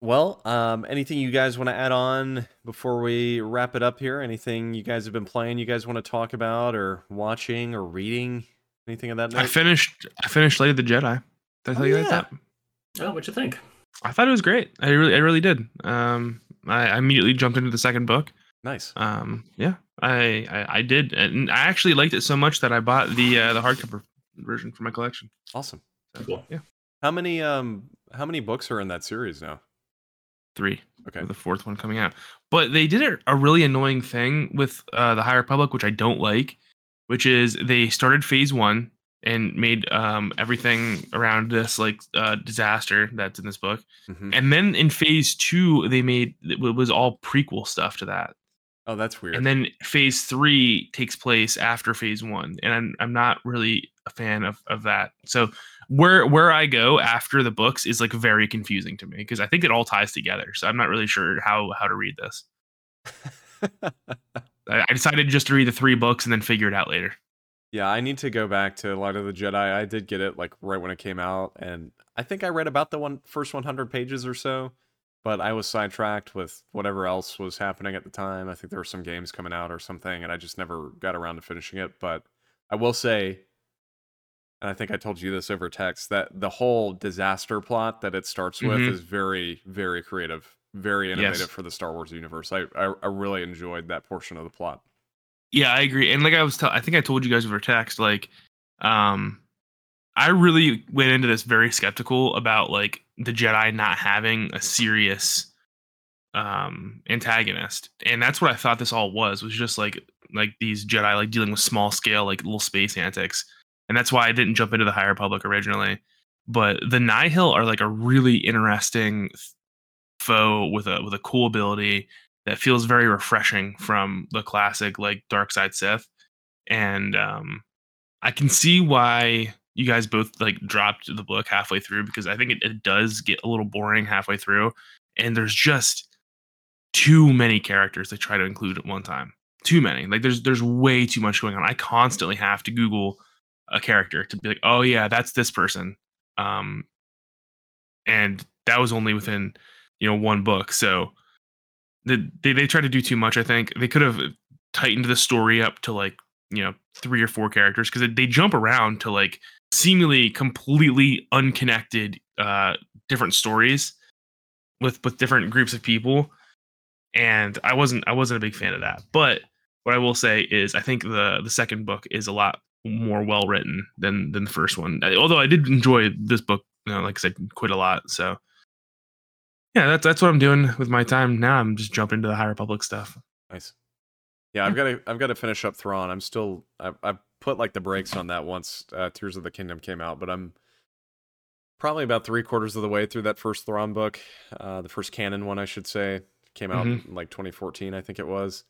Well, 0.01 0.41
um, 0.45 0.85
anything 0.89 1.17
you 1.17 1.31
guys 1.31 1.57
want 1.57 1.69
to 1.69 1.73
add 1.73 1.91
on 1.91 2.47
before 2.65 3.01
we 3.01 3.41
wrap 3.41 3.75
it 3.75 3.83
up 3.83 3.99
here? 3.99 4.21
Anything 4.21 4.73
you 4.73 4.83
guys 4.83 5.05
have 5.05 5.13
been 5.13 5.25
playing? 5.25 5.57
You 5.57 5.65
guys 5.65 5.87
want 5.87 5.97
to 5.97 6.07
talk 6.07 6.33
about, 6.33 6.75
or 6.75 7.03
watching, 7.09 7.73
or 7.73 7.83
reading? 7.83 8.45
Anything 8.87 9.11
of 9.11 9.17
that 9.17 9.35
I 9.35 9.45
finished. 9.45 10.07
I 10.23 10.27
finished 10.29 10.59
Light 10.59 10.69
of 10.69 10.77
the 10.77 10.83
Jedi. 10.83 11.21
Did 11.65 11.71
I 11.71 11.73
tell 11.73 11.83
Oh, 11.83 11.85
you 11.85 11.95
guys 11.95 12.05
yeah. 12.05 12.09
that? 12.09 12.31
Oh, 13.01 13.13
what'd 13.13 13.27
you 13.27 13.33
think? 13.33 13.57
I 14.03 14.11
thought 14.11 14.27
it 14.27 14.31
was 14.31 14.41
great. 14.41 14.71
I 14.79 14.89
really, 14.89 15.13
I 15.15 15.17
really 15.17 15.41
did. 15.41 15.67
Um, 15.83 16.41
I, 16.67 16.87
I 16.89 16.97
immediately 16.97 17.33
jumped 17.33 17.57
into 17.57 17.69
the 17.69 17.77
second 17.77 18.05
book. 18.05 18.31
nice. 18.63 18.93
Um, 18.95 19.43
yeah, 19.57 19.75
I, 20.01 20.47
I, 20.49 20.65
I 20.77 20.81
did, 20.81 21.13
and 21.13 21.49
I 21.51 21.57
actually 21.65 21.93
liked 21.95 22.13
it 22.13 22.21
so 22.21 22.37
much 22.37 22.61
that 22.61 22.71
I 22.71 22.79
bought 22.79 23.09
the 23.15 23.39
uh, 23.39 23.53
the 23.53 23.61
hardcover 23.61 24.03
version 24.37 24.71
for 24.71 24.83
my 24.83 24.91
collection. 24.91 25.29
Awesome. 25.53 25.81
So, 26.15 26.23
Cool. 26.23 26.45
Yeah, 26.49 26.59
How 27.01 27.11
many 27.11 27.41
um 27.41 27.89
how 28.13 28.25
many 28.25 28.39
books 28.39 28.71
are 28.71 28.79
in 28.79 28.87
that 28.89 29.03
series 29.03 29.41
now? 29.41 29.59
three. 30.55 30.81
Okay. 31.07 31.19
with 31.19 31.27
the 31.27 31.33
fourth 31.35 31.65
one 31.67 31.75
coming 31.77 31.99
out. 31.99 32.13
But 32.49 32.73
they 32.73 32.87
did 32.87 33.01
a, 33.03 33.17
a 33.31 33.35
really 33.35 33.63
annoying 33.63 34.01
thing 34.01 34.51
with 34.55 34.83
uh, 34.91 35.13
the 35.15 35.21
High 35.21 35.35
Republic, 35.35 35.71
which 35.71 35.83
I 35.83 35.89
don't 35.91 36.19
like, 36.19 36.57
which 37.07 37.25
is 37.25 37.57
they 37.63 37.89
started 37.89 38.23
phase 38.23 38.53
one 38.53 38.91
and 39.23 39.53
made 39.55 39.91
um, 39.91 40.31
everything 40.37 41.03
around 41.11 41.49
this 41.51 41.79
like 41.79 41.99
uh, 42.13 42.35
disaster 42.35 43.09
that's 43.13 43.39
in 43.39 43.45
this 43.45 43.57
book, 43.57 43.81
Mhm. 44.09 44.29
and 44.33 44.53
then 44.53 44.75
in 44.75 44.89
phase 44.89 45.35
two 45.35 45.87
they 45.89 46.01
made 46.01 46.35
it 46.43 46.59
was 46.59 46.89
all 46.91 47.17
prequel 47.19 47.65
stuff 47.67 47.97
to 47.97 48.05
that, 48.05 48.35
Oh, 48.85 48.95
that's 48.95 49.21
weird. 49.21 49.35
and 49.35 49.45
then 49.45 49.67
phase 49.81 50.23
three 50.25 50.89
takes 50.93 51.15
place 51.15 51.57
after 51.57 51.93
phase 51.93 52.23
one, 52.23 52.55
and 52.63 52.73
I'm, 52.73 52.95
I'm 52.99 53.11
not 53.13 53.39
really 53.43 53.89
a 54.05 54.09
fan 54.11 54.43
of 54.43 54.61
of 54.67 54.83
that. 54.83 55.11
So 55.25 55.49
where 55.89 56.25
where 56.27 56.51
I 56.51 56.65
go 56.67 56.99
after 56.99 57.41
the 57.43 57.51
books 57.51 57.85
is 57.85 57.99
like 57.99 58.13
very 58.13 58.47
confusing 58.47 58.95
to 58.97 59.07
me 59.07 59.17
because 59.17 59.39
I 59.39 59.47
think 59.47 59.63
it 59.63 59.71
all 59.71 59.83
ties 59.83 60.11
together. 60.13 60.53
So 60.53 60.67
I'm 60.67 60.77
not 60.77 60.89
really 60.89 61.07
sure 61.07 61.41
how 61.41 61.73
how 61.77 61.87
to 61.87 61.95
read 61.95 62.15
this. 62.21 62.43
I 64.69 64.85
decided 64.93 65.29
just 65.29 65.47
to 65.47 65.53
read 65.55 65.67
the 65.67 65.71
three 65.71 65.95
books 65.95 66.25
and 66.25 66.31
then 66.33 66.41
figure 66.41 66.67
it 66.67 66.73
out 66.73 66.89
later. 66.89 67.13
yeah, 67.71 67.87
I 67.89 67.99
need 68.01 68.17
to 68.19 68.29
go 68.29 68.47
back 68.47 68.75
to 68.77 68.95
Light 68.95 69.15
of 69.15 69.25
the 69.25 69.33
Jedi. 69.33 69.55
I 69.55 69.85
did 69.85 70.07
get 70.07 70.21
it 70.21 70.37
like 70.37 70.53
right 70.61 70.79
when 70.81 70.91
it 70.91 70.97
came 70.99 71.19
out, 71.19 71.53
and 71.59 71.91
I 72.15 72.23
think 72.23 72.43
I 72.43 72.49
read 72.49 72.67
about 72.67 72.91
the 72.91 72.99
one 72.99 73.19
first 73.25 73.53
100 73.53 73.91
pages 73.91 74.25
or 74.25 74.33
so, 74.33 74.71
but 75.23 75.41
I 75.41 75.53
was 75.53 75.67
sidetracked 75.67 76.33
with 76.33 76.63
whatever 76.71 77.05
else 77.07 77.37
was 77.39 77.57
happening 77.57 77.95
at 77.95 78.03
the 78.03 78.09
time. 78.09 78.49
I 78.49 78.55
think 78.55 78.71
there 78.71 78.79
were 78.79 78.83
some 78.85 79.03
games 79.03 79.31
coming 79.31 79.53
out 79.53 79.71
or 79.71 79.79
something, 79.79 80.23
and 80.23 80.31
I 80.31 80.37
just 80.37 80.57
never 80.57 80.91
got 80.99 81.15
around 81.15 81.35
to 81.35 81.41
finishing 81.41 81.79
it. 81.79 81.99
But 81.99 82.23
I 82.71 82.75
will 82.75 82.93
say, 82.93 83.41
and 84.61 84.69
I 84.69 84.73
think 84.73 84.89
I 84.89 84.97
told 84.97 85.21
you 85.21 85.29
this 85.31 85.51
over 85.51 85.69
text, 85.69 86.09
that 86.09 86.29
the 86.33 86.49
whole 86.49 86.93
disaster 86.93 87.61
plot 87.61 88.01
that 88.01 88.15
it 88.15 88.25
starts 88.25 88.63
with 88.63 88.79
Mhm. 88.81 88.89
is 88.89 89.01
very, 89.01 89.61
very 89.65 90.01
creative, 90.01 90.56
very 90.77 91.11
innovative 91.11 91.39
Yes. 91.41 91.49
for 91.49 91.61
the 91.61 91.71
Star 91.71 91.91
Wars 91.93 92.11
universe. 92.11 92.51
I, 92.51 92.63
I 92.75 92.93
I 93.03 93.07
really 93.07 93.43
enjoyed 93.43 93.87
that 93.89 94.03
portion 94.07 94.37
of 94.37 94.43
the 94.43 94.49
plot. 94.49 94.81
Yeah, 95.51 95.73
I 95.73 95.81
agree. 95.81 96.11
And 96.11 96.23
like 96.23 96.33
I 96.33 96.43
was, 96.43 96.57
tell- 96.57 96.69
I 96.69 96.81
think 96.81 96.97
I 96.97 97.01
told 97.01 97.23
you 97.25 97.31
guys 97.31 97.45
over 97.45 97.59
text, 97.59 97.99
like, 97.99 98.29
um, 98.81 99.39
I 100.15 100.29
really 100.29 100.83
went 100.91 101.11
into 101.11 101.27
this 101.27 101.43
very 101.43 101.71
skeptical 101.71 102.35
about 102.35 102.69
like 102.69 103.01
the 103.17 103.31
Jedi 103.31 103.73
not 103.73 103.97
having 103.97 104.49
a 104.53 104.61
serious 104.61 105.51
um 106.33 107.01
antagonist 107.09 107.89
and 108.05 108.21
that's 108.21 108.41
what 108.41 108.51
i 108.51 108.53
thought 108.55 108.77
this 108.77 108.91
all 108.93 109.11
was 109.11 109.41
was 109.41 109.53
just 109.53 109.77
like 109.77 109.97
like 110.35 110.49
these 110.59 110.85
jedi 110.85 111.15
like 111.15 111.31
dealing 111.31 111.49
with 111.49 111.59
small 111.59 111.89
scale 111.89 112.25
like 112.25 112.43
little 112.43 112.59
space 112.59 112.97
antics 112.97 113.45
and 113.87 113.97
that's 113.97 114.11
why 114.11 114.27
i 114.27 114.31
didn't 114.33 114.53
jump 114.53 114.73
into 114.73 114.83
the 114.85 114.91
high 114.91 115.05
republic 115.05 115.45
originally 115.45 115.97
but 116.47 116.77
the 116.89 116.99
nihil 116.99 117.49
are 117.51 117.63
like 117.63 117.79
a 117.79 117.87
really 117.87 118.35
interesting 118.35 119.29
foe 120.27 120.67
with 120.67 120.87
a 120.87 121.01
with 121.03 121.13
a 121.13 121.19
cool 121.19 121.47
ability 121.47 122.07
that 122.45 122.57
feels 122.57 122.85
very 122.85 123.07
refreshing 123.07 123.75
from 123.79 124.27
the 124.31 124.43
classic 124.43 124.99
like 124.99 125.23
dark 125.29 125.51
side 125.51 125.73
sith. 125.73 126.07
And 126.67 127.15
um 127.15 127.61
i 128.21 128.31
can 128.31 128.49
see 128.49 128.81
why 128.81 129.53
you 129.75 129.85
guys 129.85 130.07
both 130.07 130.31
like 130.41 130.57
dropped 130.65 131.15
the 131.15 131.23
book 131.23 131.47
halfway 131.47 131.79
through 131.79 132.03
because 132.03 132.25
i 132.25 132.35
think 132.35 132.51
it, 132.51 132.57
it 132.63 132.81
does 132.81 133.21
get 133.21 133.39
a 133.43 133.47
little 133.47 133.65
boring 133.65 134.05
halfway 134.05 134.37
through. 134.37 134.71
And 135.17 135.35
there's 135.35 135.55
just 135.55 136.07
too 136.93 137.31
many 137.31 137.59
characters 137.59 138.09
they 138.09 138.17
try 138.17 138.37
to 138.37 138.43
include 138.43 138.77
at 138.77 138.85
one 138.85 139.03
time. 139.03 139.33
Too 139.63 139.81
many. 139.81 140.07
Like 140.07 140.21
there's 140.23 140.41
there's 140.43 140.63
way 140.63 141.05
too 141.05 141.21
much 141.21 141.41
going 141.41 141.55
on. 141.55 141.63
I 141.63 141.73
constantly 141.73 142.35
have 142.35 142.63
to 142.63 142.71
google 142.71 143.17
a 143.69 143.79
character 143.79 144.23
to 144.23 144.37
be 144.37 144.49
like, 144.49 144.59
oh 144.63 144.81
yeah, 144.81 145.07
that's 145.07 145.33
this 145.33 145.51
person. 145.51 145.95
Um, 146.37 146.85
and 148.05 148.43
that 148.65 148.79
was 148.79 148.93
only 148.93 149.13
within 149.13 149.53
you 149.99 150.07
know 150.07 150.15
one 150.15 150.43
book. 150.43 150.71
So 150.71 151.11
they 152.05 152.17
they, 152.43 152.53
they 152.53 152.67
tried 152.67 152.81
to 152.81 152.89
do 152.89 153.01
too 153.01 153.17
much. 153.17 153.37
I 153.37 153.43
think 153.43 153.73
they 153.79 153.87
could 153.87 154.01
have 154.01 154.19
tightened 154.73 155.05
the 155.05 155.15
story 155.15 155.61
up 155.61 155.79
to 155.79 155.91
like 155.91 156.17
you 156.51 156.63
know 156.63 156.73
three 156.95 157.21
or 157.21 157.27
four 157.27 157.49
characters 157.49 157.89
because 157.89 158.07
they 158.15 158.27
jump 158.27 158.53
around 158.53 159.01
to 159.01 159.11
like 159.11 159.39
seemingly 159.71 160.29
completely 160.29 161.27
unconnected 161.31 162.19
uh 162.37 162.73
different 163.09 163.33
stories 163.33 163.93
with 164.81 164.99
with 165.03 165.17
different 165.17 165.49
groups 165.49 165.73
of 165.73 165.81
people 165.81 166.31
and 167.13 167.59
i 167.63 167.73
wasn't 167.73 168.03
i 168.07 168.11
wasn't 168.11 168.37
a 168.37 168.39
big 168.39 168.55
fan 168.55 168.73
of 168.73 168.81
that 168.81 169.03
but 169.11 169.41
what 169.83 169.93
i 169.93 169.97
will 169.97 170.15
say 170.15 170.41
is 170.41 170.73
i 170.75 170.79
think 170.79 171.03
the 171.03 171.39
the 171.43 171.49
second 171.49 171.85
book 171.85 172.05
is 172.11 172.27
a 172.27 172.31
lot 172.31 172.59
more 172.85 173.23
well 173.23 173.47
written 173.47 173.85
than 173.97 174.31
than 174.31 174.45
the 174.45 174.49
first 174.49 174.77
one 174.77 175.01
although 175.17 175.39
i 175.39 175.47
did 175.47 175.67
enjoy 175.67 176.09
this 176.17 176.41
book 176.41 176.61
you 176.85 176.93
know 176.93 177.01
like 177.01 177.17
i 177.17 177.21
said 177.21 177.35
quite 177.55 177.71
a 177.71 177.75
lot 177.75 178.09
so 178.09 178.37
yeah 179.75 179.87
that's 179.87 180.03
that's 180.03 180.21
what 180.21 180.29
i'm 180.29 180.39
doing 180.39 180.69
with 180.77 180.89
my 180.89 181.03
time 181.03 181.39
now 181.39 181.55
i'm 181.55 181.75
just 181.75 181.93
jumping 181.93 182.17
into 182.17 182.27
the 182.27 182.35
high 182.35 182.45
republic 182.45 182.83
stuff 182.83 183.17
Nice. 183.51 183.73
Yeah, 184.53 184.65
I've 184.65 184.75
got 184.75 184.83
to 184.85 185.01
I've 185.05 185.19
got 185.19 185.27
to 185.27 185.35
finish 185.35 185.63
up 185.65 185.75
Thrawn. 185.75 186.09
I'm 186.09 186.21
still 186.21 186.65
I 186.79 186.91
I 187.03 187.13
put 187.39 187.57
like 187.57 187.73
the 187.73 187.81
brakes 187.81 188.15
on 188.15 188.27
that 188.27 188.45
once 188.45 188.85
uh, 188.93 189.09
Tears 189.13 189.37
of 189.37 189.43
the 189.43 189.51
Kingdom 189.51 189.79
came 189.79 190.01
out, 190.01 190.19
but 190.19 190.29
I'm 190.29 190.53
probably 191.79 192.03
about 192.03 192.25
three 192.25 192.43
quarters 192.43 192.75
of 192.75 192.81
the 192.81 192.89
way 192.89 193.05
through 193.05 193.21
that 193.23 193.37
first 193.37 193.65
Thrawn 193.65 193.93
book, 193.93 194.19
uh, 194.59 194.81
the 194.81 194.89
first 194.89 195.11
canon 195.11 195.45
one, 195.45 195.59
I 195.59 195.65
should 195.65 195.85
say, 195.85 196.21
came 196.55 196.71
out 196.71 196.87
in 196.87 197.03
like 197.13 197.29
2014, 197.29 197.93
I 197.93 198.01
think 198.01 198.17
it 198.17 198.27
was. 198.27 198.63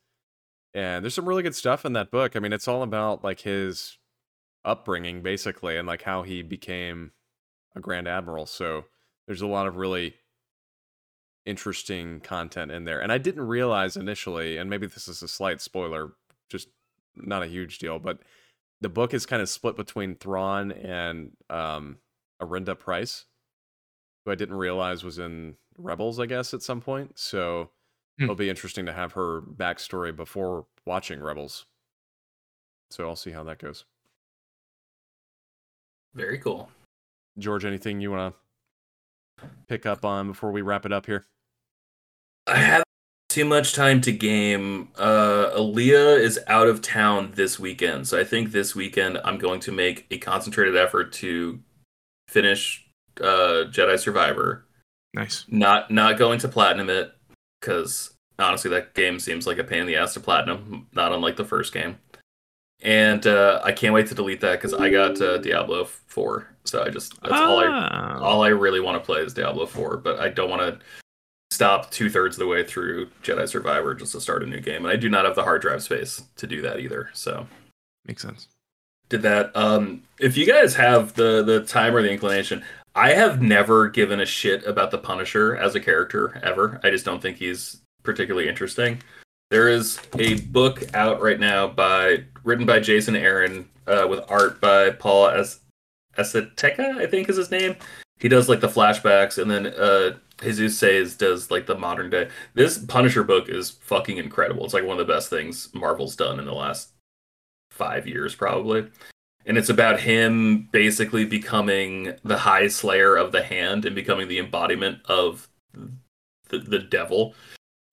And 0.73 1.03
there's 1.03 1.13
some 1.13 1.27
really 1.27 1.43
good 1.43 1.55
stuff 1.55 1.85
in 1.85 1.93
that 1.93 2.11
book. 2.11 2.35
I 2.35 2.39
mean, 2.39 2.51
it's 2.51 2.67
all 2.67 2.83
about 2.83 3.23
like 3.23 3.39
his 3.39 3.97
upbringing, 4.65 5.21
basically, 5.21 5.77
and 5.77 5.87
like 5.87 6.01
how 6.01 6.23
he 6.23 6.41
became 6.41 7.11
a 7.75 7.79
Grand 7.79 8.09
Admiral. 8.09 8.45
So 8.45 8.85
there's 9.25 9.41
a 9.41 9.47
lot 9.47 9.67
of 9.67 9.77
really 9.77 10.15
interesting 11.47 12.19
content 12.19 12.71
in 12.71 12.83
there. 12.83 12.99
And 13.01 13.11
I 13.11 13.17
didn't 13.17 13.47
realize 13.47 13.97
initially, 13.97 14.57
and 14.57 14.69
maybe 14.69 14.85
this 14.85 15.07
is 15.07 15.23
a 15.23 15.27
slight 15.27 15.61
spoiler, 15.61 16.13
just 16.49 16.67
not 17.15 17.41
a 17.41 17.47
huge 17.47 17.79
deal, 17.79 17.97
but 17.97 18.19
the 18.81 18.89
book 18.89 19.13
is 19.13 19.25
kind 19.25 19.41
of 19.41 19.49
split 19.49 19.75
between 19.75 20.15
Thrawn 20.15 20.71
and 20.71 21.31
um, 21.49 21.97
Arihnda 22.41 22.77
Pryce, 22.77 23.25
who 24.25 24.31
I 24.31 24.35
didn't 24.35 24.57
realize 24.57 25.03
was 25.03 25.17
in 25.17 25.55
Rebels, 25.77 26.19
I 26.19 26.25
guess, 26.27 26.53
at 26.53 26.61
some 26.61 26.81
point. 26.81 27.17
So 27.17 27.71
Hmm. 28.19 28.23
it'll 28.23 28.35
be 28.35 28.49
interesting 28.49 28.87
to 28.87 28.93
have 28.93 29.13
her 29.13 29.41
backstory 29.41 30.15
before 30.15 30.65
watching 30.85 31.21
Rebels. 31.21 31.65
So 32.89 33.07
I'll 33.07 33.15
see 33.15 33.31
how 33.31 33.43
that 33.43 33.59
goes. 33.59 33.85
Very 36.15 36.39
cool. 36.39 36.71
George, 37.37 37.63
anything 37.63 38.01
you 38.01 38.09
want 38.09 38.33
to 39.39 39.47
pick 39.67 39.85
up 39.85 40.03
on 40.03 40.27
before 40.27 40.51
we 40.51 40.63
wrap 40.63 40.85
it 40.85 40.91
up 40.91 41.05
here? 41.05 41.25
I 42.47 42.57
have 42.57 42.83
too 43.29 43.45
much 43.45 43.73
time 43.73 44.01
to 44.01 44.11
game. 44.11 44.89
Uh, 44.95 45.51
Aaliyah 45.55 46.19
is 46.19 46.39
out 46.47 46.67
of 46.67 46.81
town 46.81 47.33
this 47.35 47.59
weekend, 47.59 48.07
so 48.07 48.19
I 48.19 48.23
think 48.23 48.51
this 48.51 48.75
weekend 48.75 49.19
I'm 49.23 49.37
going 49.37 49.59
to 49.61 49.71
make 49.71 50.05
a 50.11 50.17
concentrated 50.17 50.75
effort 50.75 51.11
to 51.13 51.59
finish 52.29 52.85
uh, 53.21 53.65
Jedi 53.69 53.99
Survivor. 53.99 54.65
nice 55.13 55.45
Not 55.49 55.91
not 55.91 56.17
going 56.17 56.39
to 56.39 56.47
platinum 56.47 56.89
it 56.89 57.13
because 57.59 58.13
honestly, 58.39 58.69
that 58.71 58.93
game 58.93 59.19
seems 59.19 59.45
like 59.45 59.57
a 59.57 59.63
pain 59.63 59.81
in 59.81 59.87
the 59.87 59.97
ass 59.97 60.13
to 60.13 60.19
platinum. 60.19 60.87
Not 60.93 61.11
unlike 61.11 61.35
the 61.35 61.45
first 61.45 61.73
game. 61.73 61.97
And 62.81 63.25
uh, 63.25 63.59
I 63.63 63.71
can't 63.71 63.93
wait 63.93 64.05
to 64.07 64.15
delete 64.15 64.41
that 64.41 64.53
because 64.61 64.73
I 64.73 64.89
got 64.89 65.19
uh, 65.19 65.39
Diablo 65.39 65.85
four. 65.85 66.47
So 66.63 66.83
I 66.83 66.89
just 66.89 67.19
that's 67.21 67.33
all 67.33 67.59
I 67.59 67.65
Ah. 67.67 68.19
all 68.19 68.43
I 68.43 68.49
really 68.49 68.79
want 68.79 69.01
to 69.01 69.05
play 69.05 69.21
is 69.21 69.33
Diablo 69.33 69.65
4, 69.65 69.97
but 69.97 70.19
I 70.19 70.29
don't 70.29 70.49
want 70.49 70.61
to 70.61 70.79
stop 71.57 71.91
two 71.91 72.09
thirds 72.09 72.35
of 72.35 72.39
the 72.39 72.47
way 72.47 72.63
through 72.63 73.07
Jedi 73.23 73.47
Survivor 73.49 73.93
just 73.93 74.13
to 74.13 74.21
start 74.21 74.43
a 74.43 74.45
new 74.45 74.61
game. 74.61 74.85
And 74.85 74.93
I 74.93 74.95
do 74.95 75.09
not 75.09 75.25
have 75.25 75.35
the 75.35 75.43
hard 75.43 75.61
drive 75.61 75.83
space 75.83 76.23
to 76.37 76.47
do 76.47 76.61
that 76.61 76.79
either. 76.79 77.09
So 77.13 77.47
makes 78.05 78.21
sense 78.21 78.47
did 79.09 79.21
that. 79.23 79.55
Um, 79.55 80.03
if 80.19 80.37
you 80.37 80.45
guys 80.45 80.75
have 80.75 81.13
the 81.13 81.43
the 81.43 81.61
time 81.61 81.95
or 81.95 82.01
the 82.01 82.11
inclination, 82.11 82.63
I 82.95 83.13
have 83.13 83.41
never 83.41 83.89
given 83.89 84.19
a 84.19 84.25
shit 84.25 84.65
about 84.65 84.91
the 84.91 84.97
Punisher 84.97 85.55
as 85.55 85.75
a 85.75 85.79
character 85.79 86.39
ever. 86.43 86.79
I 86.83 86.89
just 86.89 87.05
don't 87.05 87.21
think 87.21 87.37
he's 87.37 87.81
particularly 88.03 88.49
interesting. 88.49 89.01
There 89.49 89.69
is 89.69 89.99
a 90.19 90.41
book 90.41 90.83
out 90.93 91.21
right 91.21 91.39
now 91.39 91.67
by 91.67 92.23
written 92.43 92.65
by 92.65 92.79
Jason 92.79 93.15
Aaron 93.15 93.69
uh, 93.87 94.07
with 94.09 94.19
art 94.29 94.59
by 94.59 94.89
Paul 94.89 95.29
Es- 95.29 95.61
Esateca, 96.17 96.97
I 96.97 97.05
think 97.05 97.29
is 97.29 97.37
his 97.37 97.51
name. 97.51 97.75
He 98.19 98.27
does 98.27 98.49
like 98.49 98.59
the 98.59 98.67
flashbacks, 98.67 99.41
and 99.41 99.49
then 99.49 99.67
uh, 99.67 100.17
Jesús 100.37 100.71
Saiz 100.77 101.17
does 101.17 101.49
like 101.49 101.65
the 101.65 101.77
modern 101.77 102.09
day. 102.09 102.29
This 102.53 102.77
Punisher 102.77 103.23
book 103.23 103.49
is 103.49 103.71
fucking 103.71 104.17
incredible. 104.17 104.65
It's 104.65 104.73
like 104.73 104.85
one 104.85 104.99
of 104.99 105.05
the 105.07 105.11
best 105.13 105.29
things 105.29 105.69
Marvel's 105.73 106.15
done 106.15 106.39
in 106.39 106.45
the 106.45 106.53
last 106.53 106.89
five 107.71 108.07
years, 108.07 108.35
probably. 108.35 108.87
And 109.45 109.57
it's 109.57 109.69
about 109.69 109.99
him 109.99 110.67
basically 110.71 111.25
becoming 111.25 112.13
the 112.23 112.37
High 112.37 112.67
Slayer 112.67 113.15
of 113.15 113.31
the 113.31 113.41
Hand 113.41 113.85
and 113.85 113.95
becoming 113.95 114.27
the 114.27 114.39
embodiment 114.39 114.99
of 115.05 115.47
the, 116.49 116.59
the 116.59 116.79
devil. 116.79 117.33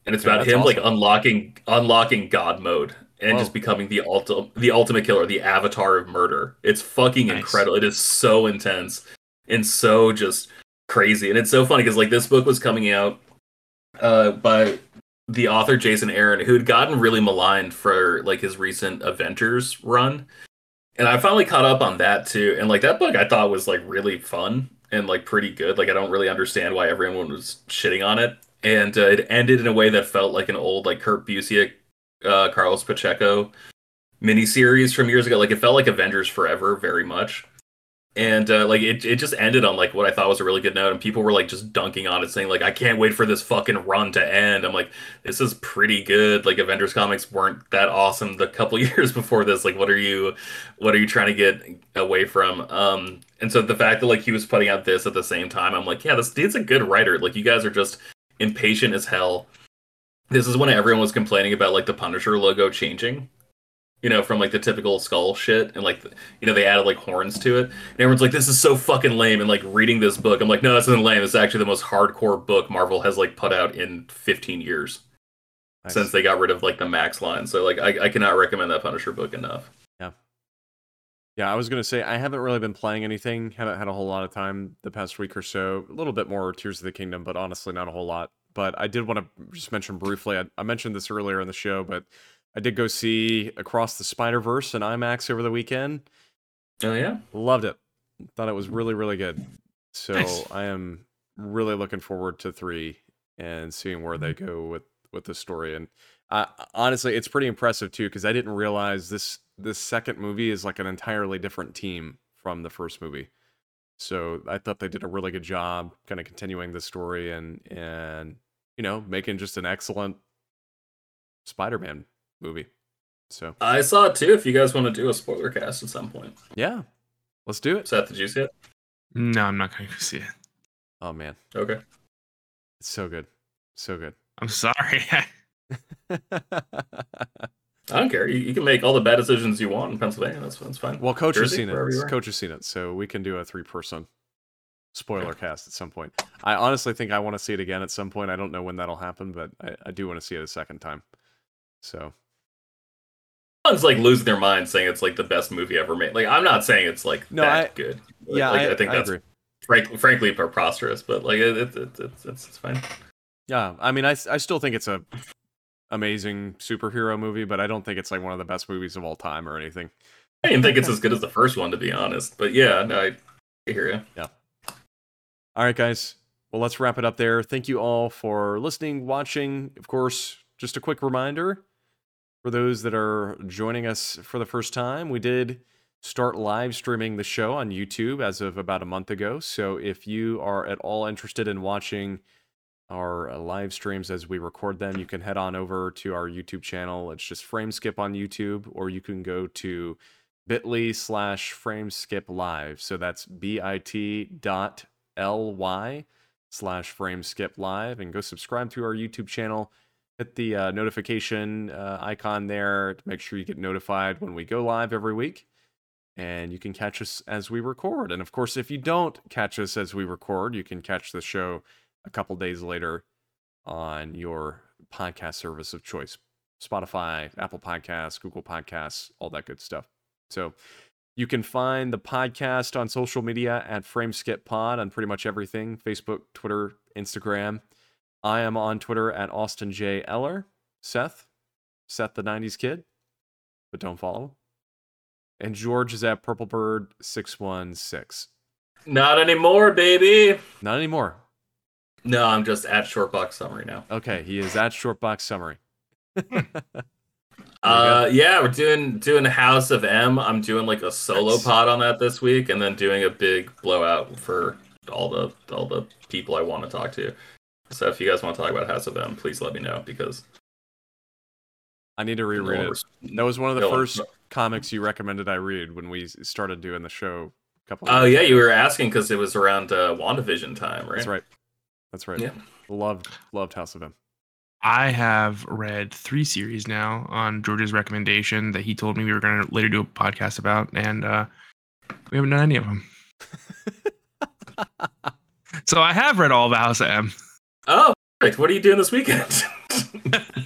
And 0.05 0.15
it's 0.15 0.25
Yeah, 0.25 0.35
about 0.35 0.47
him 0.47 0.61
like 0.63 0.79
unlocking 0.83 1.57
unlocking 1.67 2.29
God 2.29 2.61
mode 2.61 2.95
and 3.21 3.35
Whoa. 3.35 3.39
just 3.39 3.55
becoming 3.55 3.89
the 3.89 4.03
ulti- 4.05 4.53
the 4.55 4.71
ultimate 4.71 5.05
killer, 5.07 5.25
the 5.27 5.41
avatar 5.41 5.97
of 5.97 6.09
murder. 6.09 6.57
It's 6.63 6.83
fucking 6.83 7.29
Nice. 7.29 7.39
incredible. 7.39 7.77
It 7.77 7.85
is 7.85 7.97
so 7.97 8.47
intense 8.47 9.07
and 9.49 9.65
so 9.65 10.13
just 10.13 10.49
crazy. 10.95 11.29
And 11.29 11.37
it's 11.37 11.51
so 11.51 11.67
funny 11.67 11.83
because 11.83 11.97
like 11.97 12.11
this 12.11 12.29
book 12.29 12.47
was 12.47 12.61
coming 12.61 12.89
out 12.89 13.19
uh, 13.99 14.31
by 14.31 14.79
the 15.27 15.49
author 15.49 15.77
Jason 15.77 16.09
Aaron, 16.09 16.47
who 16.47 16.53
had 16.53 16.67
gotten 16.67 17.01
really 17.01 17.21
maligned 17.21 17.75
for 17.75 18.23
like 18.23 18.41
his 18.41 18.59
recent 18.59 19.03
Avengers 19.03 19.83
run. 19.83 20.27
And 20.95 21.09
I 21.09 21.19
finally 21.19 21.47
caught 21.47 21.65
up 21.65 21.81
on 21.81 21.99
that 21.99 22.29
too. 22.29 22.57
And 22.61 22.69
like 22.69 22.83
that 22.83 23.01
book 23.01 23.17
I 23.17 23.27
thought 23.27 23.51
was 23.51 23.67
like 23.67 23.81
really 23.85 24.21
fun 24.21 24.71
and 24.93 25.09
like 25.09 25.27
pretty 25.27 25.53
good. 25.53 25.79
Like 25.79 25.89
I 25.89 25.95
don't 25.95 26.13
really 26.13 26.29
understand 26.29 26.77
why 26.77 26.89
everyone 26.89 27.29
was 27.29 27.65
shitting 27.67 28.07
on 28.07 28.21
it. 28.21 28.39
And 28.63 28.97
uh, 28.97 29.09
it 29.09 29.27
ended 29.29 29.59
in 29.59 29.67
a 29.67 29.73
way 29.73 29.91
that 29.91 30.07
felt 30.07 30.33
like 30.33 30.49
an 30.49 30.55
old 30.55 30.87
like 30.87 31.01
Kurt 31.01 31.27
Busiek, 31.27 31.73
uh, 32.25 32.51
Carlos 32.53 32.85
Pacheco 32.85 33.51
miniseries 34.23 34.95
from 34.95 35.09
years 35.09 35.27
ago. 35.27 35.39
Like 35.39 35.51
it 35.51 35.59
felt 35.59 35.75
like 35.75 35.89
Avengers 35.89 36.29
Forever 36.29 36.77
very 36.77 37.05
much. 37.05 37.45
And 38.17 38.49
uh, 38.49 38.69
like 38.69 38.81
it, 38.81 39.05
it 39.05 39.17
just 39.17 39.35
ended 39.39 39.65
on 39.65 39.77
like 39.77 39.93
what 39.93 40.07
I 40.07 40.12
thought 40.12 40.29
was 40.29 40.39
a 40.39 40.45
really 40.45 40.61
good 40.61 40.77
note, 40.77 40.93
and 40.93 41.01
people 41.01 41.23
were 41.23 41.33
like 41.33 41.49
just 41.49 41.73
dunking 41.73 42.07
on 42.07 42.23
it, 42.23 42.31
saying 42.31 42.49
like 42.49 42.62
I 42.62 42.71
can't 42.71 42.99
wait 42.99 43.12
for 43.12 43.27
this 43.27 43.43
fucking 43.43 43.87
run 43.87 44.12
to 44.12 44.35
end. 44.35 44.65
I'm 44.65 44.73
like, 44.73 44.91
this 45.25 45.41
is 45.41 45.55
pretty 45.55 46.05
good. 46.05 46.47
Like 46.47 46.59
Avengers 46.59 46.93
comics 46.93 47.33
weren't 47.33 47.69
that 47.73 47.89
awesome 47.89 48.37
the 48.37 48.47
couple 48.47 48.79
years 48.79 49.11
before 49.11 49.45
this. 49.45 49.65
Like, 49.65 49.77
what 49.77 49.91
are 49.91 49.99
you, 49.99 50.37
what 50.79 50.95
are 50.95 50.99
you 50.99 51.09
trying 51.09 51.27
to 51.27 51.35
get 51.35 51.61
away 51.97 52.25
from? 52.25 52.61
Um, 52.71 53.21
and 53.41 53.51
so 53.51 53.61
the 53.61 53.75
fact 53.75 54.01
that 54.01 54.07
like 54.07 54.23
he 54.23 54.31
was 54.31 54.47
putting 54.47 54.69
out 54.69 54.85
this 54.85 55.07
at 55.07 55.15
the 55.15 55.25
same 55.25 55.49
time, 55.49 55.75
I'm 55.75 55.85
like, 55.85 56.05
yeah, 56.05 56.15
this 56.15 56.31
dude's 56.31 56.55
a 56.55 56.62
good 56.62 56.85
writer. 56.85 57.19
Like 57.19 57.35
you 57.35 57.43
guys 57.43 57.65
are 57.65 57.71
just 57.71 57.99
impatient 58.39 58.95
as 58.95 59.07
hell. 59.07 59.47
This 60.31 60.47
is 60.47 60.57
when 60.57 60.69
everyone 60.69 61.01
was 61.01 61.12
complaining 61.12 61.53
about 61.53 61.73
like 61.73 61.87
the 61.87 61.95
Punisher 61.95 62.39
logo 62.39 62.71
changing 62.71 63.29
you 64.05 64.11
know, 64.11 64.23
from 64.23 64.39
like 64.39 64.51
the 64.51 64.59
typical 64.59 64.99
skull 64.99 65.35
shit, 65.35 65.75
and 65.75 65.83
like, 65.83 66.05
you 66.43 66.47
know, 66.47 66.53
they 66.53 66.67
added 66.67 66.85
like 66.85 66.99
horns 66.99 67.39
to 67.39 67.57
it, 67.57 67.65
and 67.71 68.01
everyone's 68.01 68.21
like, 68.21 68.33
"This 68.33 68.49
is 68.49 68.61
so 68.61 68.77
fucking 68.77 69.13
lame." 69.13 69.41
And 69.41 69.49
like 69.49 69.63
reading 69.65 69.99
this 69.99 70.19
book, 70.19 70.43
I'm 70.43 70.49
like, 70.49 70.63
"No, 70.63 70.75
this 70.75 70.87
isn't 70.89 71.03
lame. 71.03 71.23
It's 71.23 71.35
actually 71.35 71.61
the 71.61 71.65
most 71.65 71.85
hardcore 71.85 72.47
book 72.47 72.69
Marvel 72.69 73.01
has 73.01 73.17
like 73.17 73.35
put 73.35 73.51
out 73.51 73.75
in 73.75 74.05
15 74.11 74.61
years 74.61 75.01
Nice. 75.85 75.95
since 75.95 76.13
they 76.13 76.21
got 76.21 76.39
rid 76.39 76.51
of 76.51 76.63
like 76.63 76.77
the 76.77 76.87
Max 76.87 77.23
line." 77.23 77.47
So 77.47 77.65
like, 77.65 77.79
I, 77.79 78.05
I 78.05 78.09
cannot 78.11 78.37
recommend 78.37 78.71
that 78.73 78.83
Punisher 78.83 79.11
book 79.11 79.33
enough. 79.33 79.71
Yeah, 79.99 80.11
yeah. 81.39 81.51
I 81.51 81.55
was 81.55 81.71
gonna 81.71 81.83
say 81.83 82.03
I 82.03 82.19
haven't 82.19 82.41
really 82.41 82.59
been 82.59 82.75
playing 82.75 83.05
anything. 83.05 83.53
Haven't 83.53 83.79
had 83.79 83.89
a 83.89 83.93
whole 83.95 84.07
lot 84.07 84.23
of 84.23 84.33
time 84.33 84.77
the 84.83 84.91
past 84.91 85.19
week 85.19 85.35
or 85.35 85.41
so. 85.41 85.87
A 85.89 85.93
little 85.95 86.13
bit 86.13 86.29
more 86.29 86.53
Tears 86.53 86.79
of 86.79 86.85
the 86.85 86.93
Kingdom, 86.93 87.25
but 87.25 87.39
honestly, 87.39 87.73
not 87.73 87.89
a 87.89 87.91
whole 87.91 88.05
lot. 88.05 88.33
But 88.53 88.79
I 88.79 88.87
did 88.87 89.07
want 89.07 89.19
to 89.19 89.27
just 89.53 89.73
mention 89.73 89.97
briefly. 89.97 90.37
I, 90.37 90.45
I 90.59 90.63
mentioned 90.63 90.95
this 90.95 91.11
earlier 91.11 91.41
in 91.41 91.47
the 91.47 91.55
show, 91.55 91.83
but 91.83 92.05
I 92.57 92.61
did 92.61 92.77
go 92.77 92.87
see 92.87 93.51
Across 93.57 93.99
the 93.99 94.05
Spider 94.05 94.41
Verse 94.41 94.75
in 94.75 94.83
IMAX 94.83 95.31
over 95.31 95.43
the 95.43 95.51
weekend. 95.51 96.03
Oh 96.83 96.95
yeah, 96.95 97.19
Loved 97.33 97.65
it. 97.65 97.77
Thought 98.37 98.49
it 98.49 98.53
was 98.53 98.69
really, 98.69 98.95
really 98.95 99.17
good. 99.17 99.45
So 99.93 100.15
Nice. 100.15 100.51
I 100.51 100.65
am 100.65 101.07
really 101.37 101.75
looking 101.75 102.01
forward 102.01 102.39
to 102.41 102.53
three 102.53 102.99
and 103.39 103.73
seeing 103.73 104.03
where 104.03 104.19
they 104.19 104.35
go 104.35 104.67
with 104.67 104.83
with 105.13 105.25
the 105.25 105.35
story. 105.35 105.75
And 105.75 105.89
uh, 106.31 106.47
honestly, 106.75 107.15
it's 107.15 107.29
pretty 107.29 107.47
impressive 107.47 107.93
too 107.93 108.09
because 108.09 108.25
I 108.25 108.33
didn't 108.33 108.53
realize 108.53 109.09
this 109.09 109.39
this 109.59 109.79
second 109.79 110.19
movie 110.19 110.51
is 110.51 110.65
like 110.65 110.79
an 110.79 110.87
entirely 110.87 111.39
different 111.39 111.75
team 111.75 112.19
from 112.37 112.63
the 112.63 112.71
first 112.71 113.01
movie. 113.01 113.31
So 113.99 114.43
I 114.49 114.59
thought 114.59 114.81
they 114.81 114.89
did 114.89 115.05
a 115.05 115.09
really 115.09 115.31
good 115.31 115.45
job, 115.45 115.95
kind 116.07 116.21
of 116.21 116.27
continuing 116.27 116.73
the 116.73 116.81
story 116.81 117.33
and 117.33 117.61
and 117.71 118.37
you 118.77 118.83
know 118.83 119.01
making 119.07 119.39
just 119.39 119.57
an 119.57 119.67
excellent 119.67 120.17
Spider-Man 121.47 122.05
movie. 122.41 122.66
So 123.30 123.55
I 123.61 123.80
saw 123.80 124.05
it 124.07 124.14
too. 124.14 124.32
If 124.35 124.47
you 124.47 124.53
guys 124.53 124.74
want 124.74 124.87
to 124.87 124.93
do 124.93 125.09
a 125.09 125.14
spoiler 125.14 125.51
cast 125.51 125.82
at 125.82 125.89
some 125.89 126.11
point, 126.11 126.35
yeah, 126.55 126.82
Let's 127.47 127.61
do 127.61 127.76
it. 127.76 127.89
Seth, 127.89 128.09
did 128.09 128.18
you 128.18 128.28
see 128.28 128.43
it? 128.43 128.51
No, 129.14 129.43
I'm 129.45 129.59
not 129.59 129.76
going 129.76 129.91
to 129.91 130.03
see 130.03 130.18
it. 130.18 130.24
Oh 131.01 131.12
man, 131.12 131.37
Okay. 131.55 131.80
it's 132.80 132.89
so 132.89 133.09
good, 133.09 133.26
so 133.74 133.99
good. 133.99 134.14
I'm 134.39 134.49
sorry. 134.49 135.03
I 137.91 137.99
don't 137.99 138.09
care. 138.11 138.26
You, 138.26 138.39
you 138.39 138.55
can 138.55 138.64
make 138.64 138.82
all 138.82 138.95
the 138.95 139.01
bad 139.01 139.16
decisions 139.16 139.61
you 139.61 139.68
want 139.68 139.93
in 139.93 139.99
Pennsylvania. 139.99 140.41
That's, 140.41 140.57
that's 140.57 140.78
fine. 140.78 140.99
well, 141.01 141.12
coach 141.14 141.37
has 141.37 141.55
seen 141.55 141.68
it. 141.68 142.09
Coach 142.09 142.26
has 142.26 142.37
seen 142.37 142.51
it, 142.51 142.64
so 142.64 142.95
we 142.95 143.07
can 143.07 143.22
do 143.22 143.37
a 143.37 143.45
three-person 143.45 144.07
spoiler 144.95 145.35
cast 145.35 145.66
at 145.66 145.72
some 145.74 145.91
point. 145.91 146.12
I 146.43 146.55
honestly 146.55 146.95
think 146.95 147.12
I 147.12 147.18
want 147.18 147.35
to 147.35 147.39
see 147.39 147.53
it 147.53 147.61
again 147.61 147.82
at 147.82 147.91
some 147.91 148.11
point. 148.11 148.30
I 148.30 148.37
don't 148.37 148.53
know 148.53 148.62
when 148.62 148.76
that'll 148.76 148.97
happen, 148.97 149.32
but 149.32 149.51
I, 149.61 149.76
I 149.87 149.91
do 149.91 150.07
want 150.09 150.18
to 150.18 150.26
see 150.26 150.35
it 150.35 150.43
a 150.43 150.47
second 150.47 150.80
time. 150.80 151.03
So 151.82 152.12
Everyone's 153.65 153.85
like 153.85 153.99
losing 153.99 154.25
their 154.27 154.39
mind 154.39 154.69
saying 154.69 154.89
it's 154.89 155.01
like 155.03 155.17
the 155.17 155.25
best 155.25 155.51
movie 155.51 155.79
ever 155.79 155.97
made. 155.97 156.15
Like 156.15 156.27
I'm 156.27 156.45
not 156.45 156.65
saying 156.65 156.87
it's 156.87 157.05
like 157.05 157.31
No, 157.31 157.43
that 157.43 157.71
I- 157.71 157.75
good. 157.75 158.01
Like, 158.27 158.39
yeah, 158.39 158.51
like, 158.51 158.61
I, 158.61 158.73
I, 158.73 158.75
think 158.75 158.91
I 158.91 158.97
that's 158.97 159.09
agree. 159.09 159.21
frank, 159.67 159.99
frankly 159.99 160.33
preposterous, 160.33 161.03
but 161.03 161.25
like 161.25 161.39
it, 161.39 161.57
it, 161.57 161.77
it, 161.77 162.01
it's, 162.01 162.25
it's 162.25 162.49
it's 162.49 162.59
fine. 162.59 162.81
Yeah, 163.49 163.75
I 163.79 163.93
mean, 163.93 164.05
I 164.05 164.17
I 164.31 164.37
still 164.39 164.59
think 164.59 164.75
it's 164.75 164.89
a 164.89 165.03
amazing 165.91 166.55
superhero 166.59 167.19
movie, 167.19 167.45
but 167.45 167.61
I 167.61 167.67
don't 167.67 167.85
think 167.85 167.99
it's 167.99 168.11
like 168.11 168.23
one 168.23 168.33
of 168.33 168.39
the 168.39 168.45
best 168.45 168.69
movies 168.69 168.97
of 168.97 169.05
all 169.05 169.17
time 169.17 169.49
or 169.49 169.59
anything. 169.59 169.91
I 170.43 170.49
didn't 170.49 170.62
think 170.62 170.77
it's 170.77 170.89
as 170.89 171.01
good 171.01 171.12
as 171.12 171.21
the 171.21 171.29
first 171.29 171.57
one 171.57 171.71
to 171.71 171.77
be 171.77 171.93
honest, 171.93 172.37
but 172.39 172.53
yeah, 172.53 172.83
no, 172.85 173.01
I, 173.01 173.07
I 173.69 173.73
hear 173.73 173.89
you. 173.91 174.01
Yeah. 174.17 174.27
All 175.57 175.65
right, 175.65 175.77
guys. 175.77 176.17
Well, 176.53 176.62
let's 176.62 176.79
wrap 176.81 176.99
it 176.99 177.05
up 177.05 177.17
there. 177.17 177.43
Thank 177.43 177.69
you 177.69 177.79
all 177.79 178.11
for 178.11 178.61
listening, 178.61 179.07
watching. 179.07 179.71
Of 179.77 179.89
course, 179.89 180.37
just 180.59 180.77
a 180.77 180.81
quick 180.81 181.03
reminder 181.03 181.65
for 182.45 182.51
those 182.51 182.83
that 182.83 182.93
are 182.93 183.39
joining 183.47 183.87
us 183.87 184.19
for 184.23 184.39
the 184.39 184.45
first 184.45 184.75
time, 184.75 185.09
we 185.09 185.19
did 185.19 185.63
start 186.03 186.37
live 186.37 186.75
streaming 186.75 187.17
the 187.17 187.25
show 187.25 187.55
on 187.55 187.71
YouTube 187.71 188.23
as 188.23 188.43
of 188.43 188.59
about 188.59 188.83
a 188.83 188.85
month 188.85 189.11
ago. 189.11 189.41
So 189.41 189.79
if 189.79 190.07
you 190.07 190.43
are 190.43 190.67
at 190.67 190.79
all 190.81 191.07
interested 191.07 191.49
in 191.49 191.63
watching 191.63 192.19
our 192.91 193.31
uh, 193.31 193.39
live 193.39 193.73
streams 193.73 194.11
as 194.11 194.29
we 194.29 194.37
record 194.37 194.79
them, 194.79 194.99
you 194.99 195.07
can 195.07 195.23
head 195.23 195.39
on 195.39 195.57
over 195.57 195.91
to 195.93 196.13
our 196.13 196.29
YouTube 196.29 196.61
channel. 196.61 197.11
It's 197.13 197.25
just 197.25 197.51
Frameskip 197.51 197.99
on 197.99 198.13
YouTube, 198.13 198.69
or 198.73 198.91
you 198.91 199.01
can 199.01 199.23
go 199.23 199.47
to 199.47 199.97
bit.ly 200.47 200.93
slash 200.93 201.55
Frameskip 201.55 202.25
Live. 202.29 202.83
So 202.83 202.99
that's 202.99 203.25
bit 203.25 204.41
dot 204.43 204.85
ly 205.17 206.05
slash 206.51 206.95
Frameskip 206.95 207.57
Live, 207.57 208.01
and 208.01 208.13
go 208.13 208.21
subscribe 208.21 208.69
to 208.73 208.85
our 208.85 208.95
YouTube 208.95 209.29
channel. 209.29 209.73
Hit 210.19 210.37
the 210.37 210.57
uh, 210.57 210.71
notification 210.71 211.71
uh, 211.71 211.99
icon 212.01 212.47
there 212.47 212.95
to 212.95 213.03
make 213.05 213.21
sure 213.21 213.39
you 213.39 213.45
get 213.45 213.59
notified 213.59 214.21
when 214.21 214.35
we 214.35 214.45
go 214.45 214.65
live 214.65 214.93
every 214.93 215.15
week. 215.15 215.47
And 216.17 216.53
you 216.53 216.61
can 216.61 216.73
catch 216.73 217.03
us 217.03 217.23
as 217.27 217.51
we 217.51 217.59
record. 217.59 218.12
And 218.12 218.23
of 218.23 218.31
course, 218.31 218.57
if 218.57 218.71
you 218.71 218.79
don't 218.79 219.19
catch 219.29 219.59
us 219.59 219.77
as 219.77 219.95
we 219.95 220.05
record, 220.05 220.55
you 220.55 220.62
can 220.62 220.81
catch 220.81 221.11
the 221.11 221.21
show 221.21 221.62
a 222.05 222.11
couple 222.11 222.37
days 222.37 222.62
later 222.62 223.03
on 223.67 224.15
your 224.15 224.61
podcast 224.93 225.35
service 225.35 225.73
of 225.73 225.83
choice 225.83 226.19
Spotify, 226.62 227.31
Apple 227.37 227.59
Podcasts, 227.59 228.21
Google 228.21 228.43
Podcasts, 228.43 229.11
all 229.19 229.31
that 229.31 229.47
good 229.47 229.61
stuff. 229.61 229.89
So 230.31 230.55
you 231.17 231.27
can 231.27 231.43
find 231.43 231.93
the 231.93 231.99
podcast 231.99 232.79
on 232.79 232.89
social 232.89 233.23
media 233.23 233.65
at 233.69 233.85
Frameskip 233.85 234.45
Pod 234.45 234.79
on 234.79 234.91
pretty 234.91 235.07
much 235.07 235.27
everything 235.27 235.77
Facebook, 235.77 236.21
Twitter, 236.33 236.73
Instagram. 236.97 237.61
I 238.25 238.41
am 238.41 238.57
on 238.57 238.81
Twitter 238.81 239.12
at 239.12 239.31
Austin 239.31 239.70
J. 239.70 240.03
Eller. 240.09 240.47
Seth, 240.81 241.27
Seth 241.87 242.14
the 242.14 242.22
90s 242.25 242.57
kid, 242.59 242.85
but 243.70 243.79
don't 243.81 243.99
follow. 243.99 244.33
And 245.41 245.55
George 245.55 245.93
is 245.95 246.03
at 246.05 246.22
PurpleBird616. 246.22 248.29
Not 248.87 249.18
anymore, 249.20 249.72
baby. 249.72 250.39
Not 250.62 250.77
anymore. 250.77 251.16
No, 252.05 252.25
I'm 252.27 252.45
just 252.45 252.64
at 252.66 252.85
Shortbox 252.85 253.33
Summary 253.35 253.64
now. 253.66 253.85
Okay, 253.91 254.22
he 254.22 254.39
is 254.39 254.55
at 254.57 254.72
Shortbox 254.72 255.20
Summary. 255.22 255.57
Uh, 257.64 258.09
yeah, 258.12 258.41
we're 258.43 258.49
doing 258.49 258.99
doing 258.99 259.25
House 259.25 259.70
of 259.70 259.85
M. 259.85 260.18
I'm 260.18 260.43
doing 260.43 260.66
like 260.66 260.83
a 260.83 260.93
solo 260.93 261.33
Nice. 261.37 261.45
pod 261.45 261.66
on 261.66 261.79
that 261.81 261.99
this 261.99 262.20
week, 262.20 262.51
and 262.51 262.61
then 262.61 262.75
doing 262.75 263.05
a 263.05 263.11
big 263.11 263.51
blowout 263.62 264.20
for 264.20 264.59
all 264.93 265.09
the 265.09 265.33
all 265.51 265.64
the 265.66 265.87
people 266.11 266.37
I 266.37 266.43
want 266.43 266.62
to 266.64 266.68
talk 266.68 266.93
to. 266.93 267.14
So 267.75 267.89
if 267.89 268.01
you 268.01 268.09
guys 268.11 268.22
want 268.22 268.37
to 268.37 268.43
talk 268.43 268.51
about 268.51 268.66
House 268.66 268.87
of 268.87 268.97
M, 268.97 269.16
please 269.16 269.41
let 269.41 269.53
me 269.53 269.61
know 269.61 269.83
because 269.85 270.25
I 271.99 272.05
need 272.05 272.16
to 272.16 272.27
reread 272.27 272.61
it. 272.61 272.79
That 273.16 273.25
was 273.25 273.39
one 273.39 273.51
of 273.51 273.57
the 273.57 273.62
No 273.62 273.70
one- 273.70 273.79
first 273.81 274.01
comics 274.31 274.72
you 274.72 274.81
recommended 274.81 275.29
I 275.29 275.35
read 275.35 275.75
when 275.75 275.91
we 275.91 276.09
started 276.09 276.61
doing 276.61 276.83
the 276.83 276.89
show 276.89 277.33
a 277.66 277.68
couple. 277.68 277.89
Oh 277.91 278.05
of 278.05 278.12
yeah, 278.12 278.20
you 278.22 278.35
were 278.37 278.51
asking 278.51 278.89
because 278.91 279.11
it 279.11 279.18
was 279.18 279.37
around 279.37 279.72
uh, 279.72 279.95
WandaVision 279.95 280.57
time, 280.57 280.87
right? 280.87 280.97
That's 280.97 281.07
right. 281.07 281.22
That's 281.93 282.09
right. 282.09 282.18
Yeah. 282.18 282.31
Loved 282.68 283.09
loved 283.33 283.55
House 283.55 283.75
of 283.75 283.83
M. 283.83 283.95
I 284.62 284.91
have 284.91 285.45
read 285.45 285.93
three 285.93 286.25
series 286.25 286.66
now 286.66 287.07
on 287.11 287.43
George's 287.43 287.72
recommendation 287.72 288.53
that 288.53 288.62
he 288.62 288.75
told 288.75 288.97
me 288.97 289.05
we 289.05 289.12
were 289.12 289.20
going 289.20 289.43
to 289.43 289.55
later 289.55 289.68
do 289.68 289.81
a 289.81 289.85
podcast 289.85 290.39
about, 290.39 290.70
and 290.72 291.05
uh, 291.05 291.27
we 292.11 292.16
haven't 292.16 292.31
done 292.31 292.41
any 292.41 292.57
of 292.57 292.64
them. 292.64 292.83
so 295.68 295.83
I 295.83 295.93
have 295.93 296.18
read 296.18 296.33
all 296.33 296.51
of 296.51 296.57
House 296.59 296.81
of 296.81 296.89
M. 296.89 297.12
Oh, 297.67 297.95
perfect. 298.21 298.39
What 298.39 298.51
are 298.51 298.53
you 298.53 298.61
doing 298.61 298.79
this 298.79 298.93
weekend? 298.93 299.43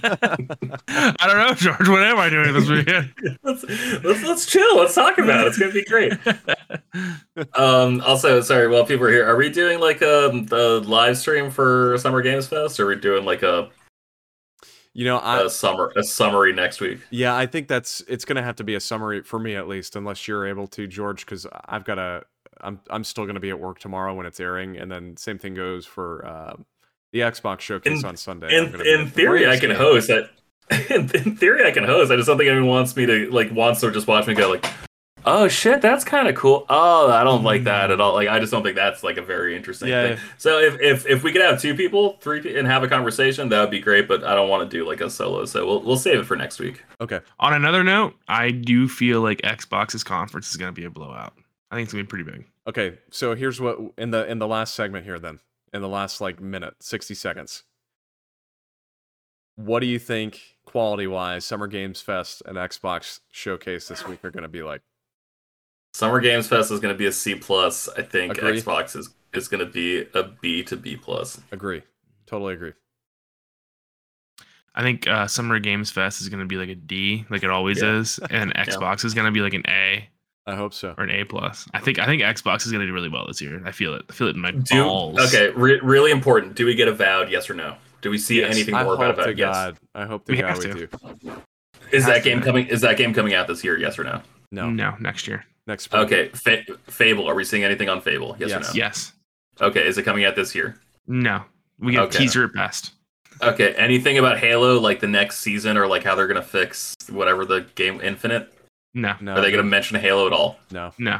I 0.01 1.27
don't 1.27 1.37
know, 1.37 1.53
George. 1.53 1.87
What 1.87 2.01
am 2.03 2.17
I 2.17 2.29
doing 2.29 2.53
this 2.53 2.69
weekend? 2.69 3.13
let's, 3.43 3.63
let's 4.03 4.23
let's 4.23 4.45
chill. 4.45 4.77
Let's 4.77 4.95
talk 4.95 5.17
about 5.17 5.41
it. 5.45 5.47
It's 5.47 5.57
gonna 5.57 5.71
be 5.71 5.85
great. 5.85 6.13
Um. 7.53 8.01
Also, 8.01 8.41
sorry. 8.41 8.67
While 8.67 8.85
people 8.85 9.05
are 9.05 9.11
here, 9.11 9.25
are 9.25 9.37
we 9.37 9.49
doing 9.49 9.79
like 9.79 10.01
a, 10.01 10.43
the 10.45 10.83
live 10.85 11.17
stream 11.17 11.49
for 11.51 11.97
Summer 11.97 12.21
Games 12.21 12.47
Fest? 12.47 12.79
Or 12.79 12.83
are 12.83 12.87
we 12.87 12.95
doing 12.95 13.23
like 13.23 13.43
a, 13.43 13.69
You 14.93 15.05
know, 15.05 15.19
I 15.19 15.41
a 15.43 15.49
summer 15.49 15.93
a 15.95 16.03
summary 16.03 16.51
next 16.51 16.81
week? 16.81 16.99
yeah, 17.11 17.35
I 17.37 17.45
think 17.45 17.67
that's 17.67 18.01
it's 18.09 18.25
gonna 18.25 18.43
have 18.43 18.55
to 18.57 18.63
be 18.63 18.75
a 18.75 18.79
summary 18.79 19.21
for 19.23 19.39
me 19.39 19.55
at 19.55 19.67
least, 19.69 19.95
unless 19.95 20.27
you're 20.27 20.47
able 20.47 20.67
to, 20.67 20.87
George, 20.87 21.25
because 21.25 21.47
I've 21.65 21.85
got 21.85 21.97
a 21.99 22.23
I'm 22.61 22.81
I'm 22.89 23.03
still 23.05 23.25
gonna 23.25 23.39
be 23.39 23.51
at 23.51 23.59
work 23.59 23.79
tomorrow 23.79 24.13
when 24.15 24.25
it's 24.25 24.39
airing, 24.39 24.77
and 24.77 24.91
then 24.91 25.15
same 25.15 25.37
thing 25.37 25.53
goes 25.53 25.85
for 25.85 26.25
uh, 26.25 26.55
the 27.11 27.19
Xbox 27.19 27.61
showcase 27.61 27.99
In- 28.01 28.05
on 28.05 28.17
Sunday. 28.17 28.55
In 28.55 28.79
in 28.85 29.07
theory, 29.07 29.47
I 29.47 29.57
can 29.59 29.71
host. 29.71 30.09
I, 30.11 30.29
in, 30.93 31.09
in 31.15 31.35
theory, 31.35 31.65
I 31.65 31.71
can 31.71 31.83
host. 31.83 32.11
I 32.11 32.15
just 32.15 32.27
don't 32.27 32.37
think 32.37 32.49
anyone 32.49 32.69
wants 32.69 32.95
me 32.95 33.05
to 33.05 33.29
like 33.31 33.51
wants 33.51 33.81
to 33.81 33.91
just 33.91 34.07
watch 34.07 34.27
me 34.27 34.33
go 34.33 34.49
like. 34.49 34.65
Oh 35.25 35.49
shit, 35.49 35.81
that's 35.81 36.05
kind 36.05 36.29
of 36.29 36.35
cool. 36.35 36.65
Oh, 36.69 37.11
I 37.11 37.25
don't 37.25 37.43
like 37.43 37.65
that 37.65 37.91
at 37.91 37.99
all. 37.99 38.13
Like, 38.13 38.29
I 38.29 38.39
just 38.39 38.53
don't 38.53 38.63
think 38.63 38.77
that's 38.77 39.03
like 39.03 39.17
a 39.17 39.21
very 39.21 39.53
interesting 39.53 39.89
Yeah. 39.89 40.15
thing. 40.15 40.17
So 40.37 40.59
if, 40.59 40.79
if 40.79 41.05
if 41.07 41.23
we 41.23 41.33
could 41.33 41.41
have 41.41 41.61
two 41.61 41.75
people, 41.75 42.17
three, 42.21 42.39
pe- 42.41 42.57
and 42.57 42.65
have 42.65 42.83
a 42.83 42.87
conversation, 42.87 43.49
that 43.49 43.59
would 43.59 43.69
be 43.69 43.81
great. 43.81 44.07
But 44.07 44.23
I 44.23 44.33
don't 44.33 44.47
want 44.47 44.69
to 44.69 44.77
do 44.77 44.87
like 44.87 45.01
a 45.01 45.09
solo, 45.09 45.43
so 45.43 45.65
we'll 45.67 45.81
we'll 45.81 45.97
save 45.97 46.19
it 46.19 46.23
for 46.25 46.37
next 46.37 46.57
week. 46.59 46.83
Okay, 47.01 47.19
On 47.39 47.53
another 47.53 47.83
note, 47.83 48.15
I 48.29 48.51
do 48.51 48.87
feel 48.87 49.19
like 49.21 49.41
Xbox's 49.41 50.05
conference 50.05 50.49
is 50.51 50.55
going 50.55 50.73
to 50.73 50.79
be 50.81 50.85
a 50.85 50.89
blowout. 50.89 51.33
I 51.69 51.75
think 51.75 51.85
it's 51.87 51.93
going 51.93 52.05
to 52.05 52.07
be 52.07 52.23
pretty 52.23 52.37
big. 52.37 52.47
okay. 52.67 52.97
So 53.11 53.35
here's 53.35 53.59
what 53.59 53.77
in 53.97 54.11
the 54.11 54.25
in 54.25 54.39
the 54.39 54.47
last 54.47 54.73
segment 54.73 55.03
here, 55.03 55.19
then 55.19 55.39
in 55.73 55.81
the 55.81 55.87
last 55.87 56.21
like 56.21 56.39
minute, 56.41 56.75
sixty 56.81 57.13
seconds. 57.15 57.63
What 59.55 59.81
do 59.81 59.87
you 59.87 59.99
think, 59.99 60.39
quality 60.65 61.05
wise, 61.05 61.43
Summer 61.43 61.67
Games 61.67 61.99
Fest 62.01 62.41
and 62.45 62.55
Xbox 62.57 63.19
Showcase 63.31 63.89
this 63.89 64.07
week 64.07 64.23
are 64.23 64.31
going 64.31 64.43
to 64.43 64.47
be 64.49 64.63
like? 64.63 64.81
Summer 65.93 66.21
Games 66.21 66.47
Fest 66.47 66.71
is 66.71 66.79
going 66.79 66.93
to 66.93 66.97
be 66.97 67.07
a 67.07 67.11
C 67.11 67.35
plus. 67.35 67.89
I 67.89 68.03
think 68.03 68.37
Agree. 68.37 68.61
Xbox 68.61 68.95
is 68.95 69.09
is 69.33 69.47
going 69.47 69.59
to 69.65 69.71
be 69.71 70.05
a 70.13 70.23
B 70.41 70.63
to 70.63 70.77
B 70.77 70.95
plus. 70.95 71.41
Agree, 71.51 71.83
totally 72.25 72.53
agree. 72.53 72.73
I 74.75 74.81
think 74.81 75.07
uh, 75.07 75.27
Summer 75.27 75.59
Games 75.59 75.91
Fest 75.91 76.21
is 76.21 76.29
going 76.29 76.39
to 76.39 76.45
be 76.45 76.55
like 76.55 76.69
a 76.69 76.75
D, 76.75 77.25
like 77.29 77.43
it 77.43 77.49
always 77.49 77.81
Yeah. 77.81 77.97
is, 77.97 78.19
and 78.29 78.53
Xbox 78.55 79.03
is 79.03 79.13
going 79.13 79.25
to 79.25 79.31
be 79.31 79.41
like 79.41 79.53
an 79.53 79.63
A 79.67 80.07
I 80.49 80.55
hope 80.55 80.73
so. 80.73 80.93
or 80.97 81.03
an 81.03 81.09
A 81.11 81.23
plus. 81.23 81.67
I 81.73 81.79
think 81.79 81.99
I 81.99 82.05
think 82.05 82.21
Xbox 82.21 82.65
is 82.65 82.71
going 82.71 82.81
to 82.81 82.87
do 82.87 82.93
really 82.93 83.09
well 83.09 83.25
this 83.27 83.41
year. 83.41 83.61
I 83.65 83.71
feel 83.71 83.93
it. 83.93 84.03
I 84.09 84.13
feel 84.13 84.27
it 84.27 84.35
in 84.35 84.41
my 84.41 84.51
Do 84.51 84.83
balls. 84.83 85.19
okay, 85.33 85.49
re- 85.51 85.79
really 85.81 86.11
important. 86.11 86.55
Do 86.55 86.65
we 86.65 86.75
get 86.75 86.87
Avowed? 86.87 87.29
Yes 87.29 87.49
or 87.49 87.53
no? 87.53 87.75
Do 88.01 88.09
we 88.09 88.17
see 88.17 88.39
Yes. 88.41 88.55
anything 88.55 88.73
I 88.75 88.83
more 88.83 88.95
about 88.95 89.15
to 89.17 89.29
it? 89.29 89.37
Yes. 89.37 89.53
God. 89.55 89.77
I 89.95 90.05
hope 90.05 90.25
to 90.25 90.31
We 90.31 90.39
God 90.41 90.49
have 90.49 90.57
we 90.59 90.65
to. 90.65 90.73
do. 90.87 91.31
Is 91.91 92.03
Has 92.03 92.05
that 92.05 92.23
game 92.23 92.41
coming? 92.41 92.67
Is 92.67 92.81
that 92.81 92.97
game 92.97 93.13
coming 93.13 93.33
out 93.33 93.47
this 93.47 93.63
year? 93.63 93.77
Yes 93.77 93.97
or 93.99 94.03
no? 94.03 94.21
No, 94.51 94.69
No, 94.69 94.95
next 94.99 95.27
year. 95.27 95.45
next. 95.67 95.83
spring. 95.85 96.03
Okay, 96.03 96.29
Fa- 96.29 96.63
Fable. 96.87 97.27
Are 97.29 97.35
we 97.35 97.43
seeing 97.43 97.63
anything 97.63 97.89
on 97.89 98.01
Fable? 98.01 98.35
Yes, 98.39 98.49
Yes. 98.49 98.57
or 98.57 98.67
no? 98.67 98.73
Yes. 98.75 99.13
Okay, 99.61 99.85
is 99.87 99.97
it 99.97 100.03
coming 100.03 100.23
out 100.25 100.35
this 100.35 100.55
year? 100.55 100.77
No. 101.07 101.43
We 101.79 101.91
get 101.93 102.01
Okay. 102.03 102.17
a 102.17 102.21
teaser 102.21 102.43
at 102.45 102.53
best. 102.53 102.93
Okay, 103.41 103.73
anything 103.73 104.17
about 104.17 104.37
Halo, 104.39 104.79
like 104.79 104.99
the 104.99 105.07
next 105.07 105.39
season, 105.39 105.77
or 105.77 105.87
like 105.87 106.03
how 106.03 106.15
they're 106.15 106.27
gonna 106.27 106.41
fix 106.41 106.95
whatever 107.09 107.45
the 107.45 107.61
game 107.75 108.01
Infinite? 108.01 108.53
No. 108.93 109.15
No, 109.21 109.33
Are 109.33 109.41
they 109.41 109.51
gonna 109.51 109.63
mention 109.63 109.99
Halo 109.99 110.27
at 110.27 110.33
all? 110.33 110.59
no. 110.71 110.91
No. 110.97 111.19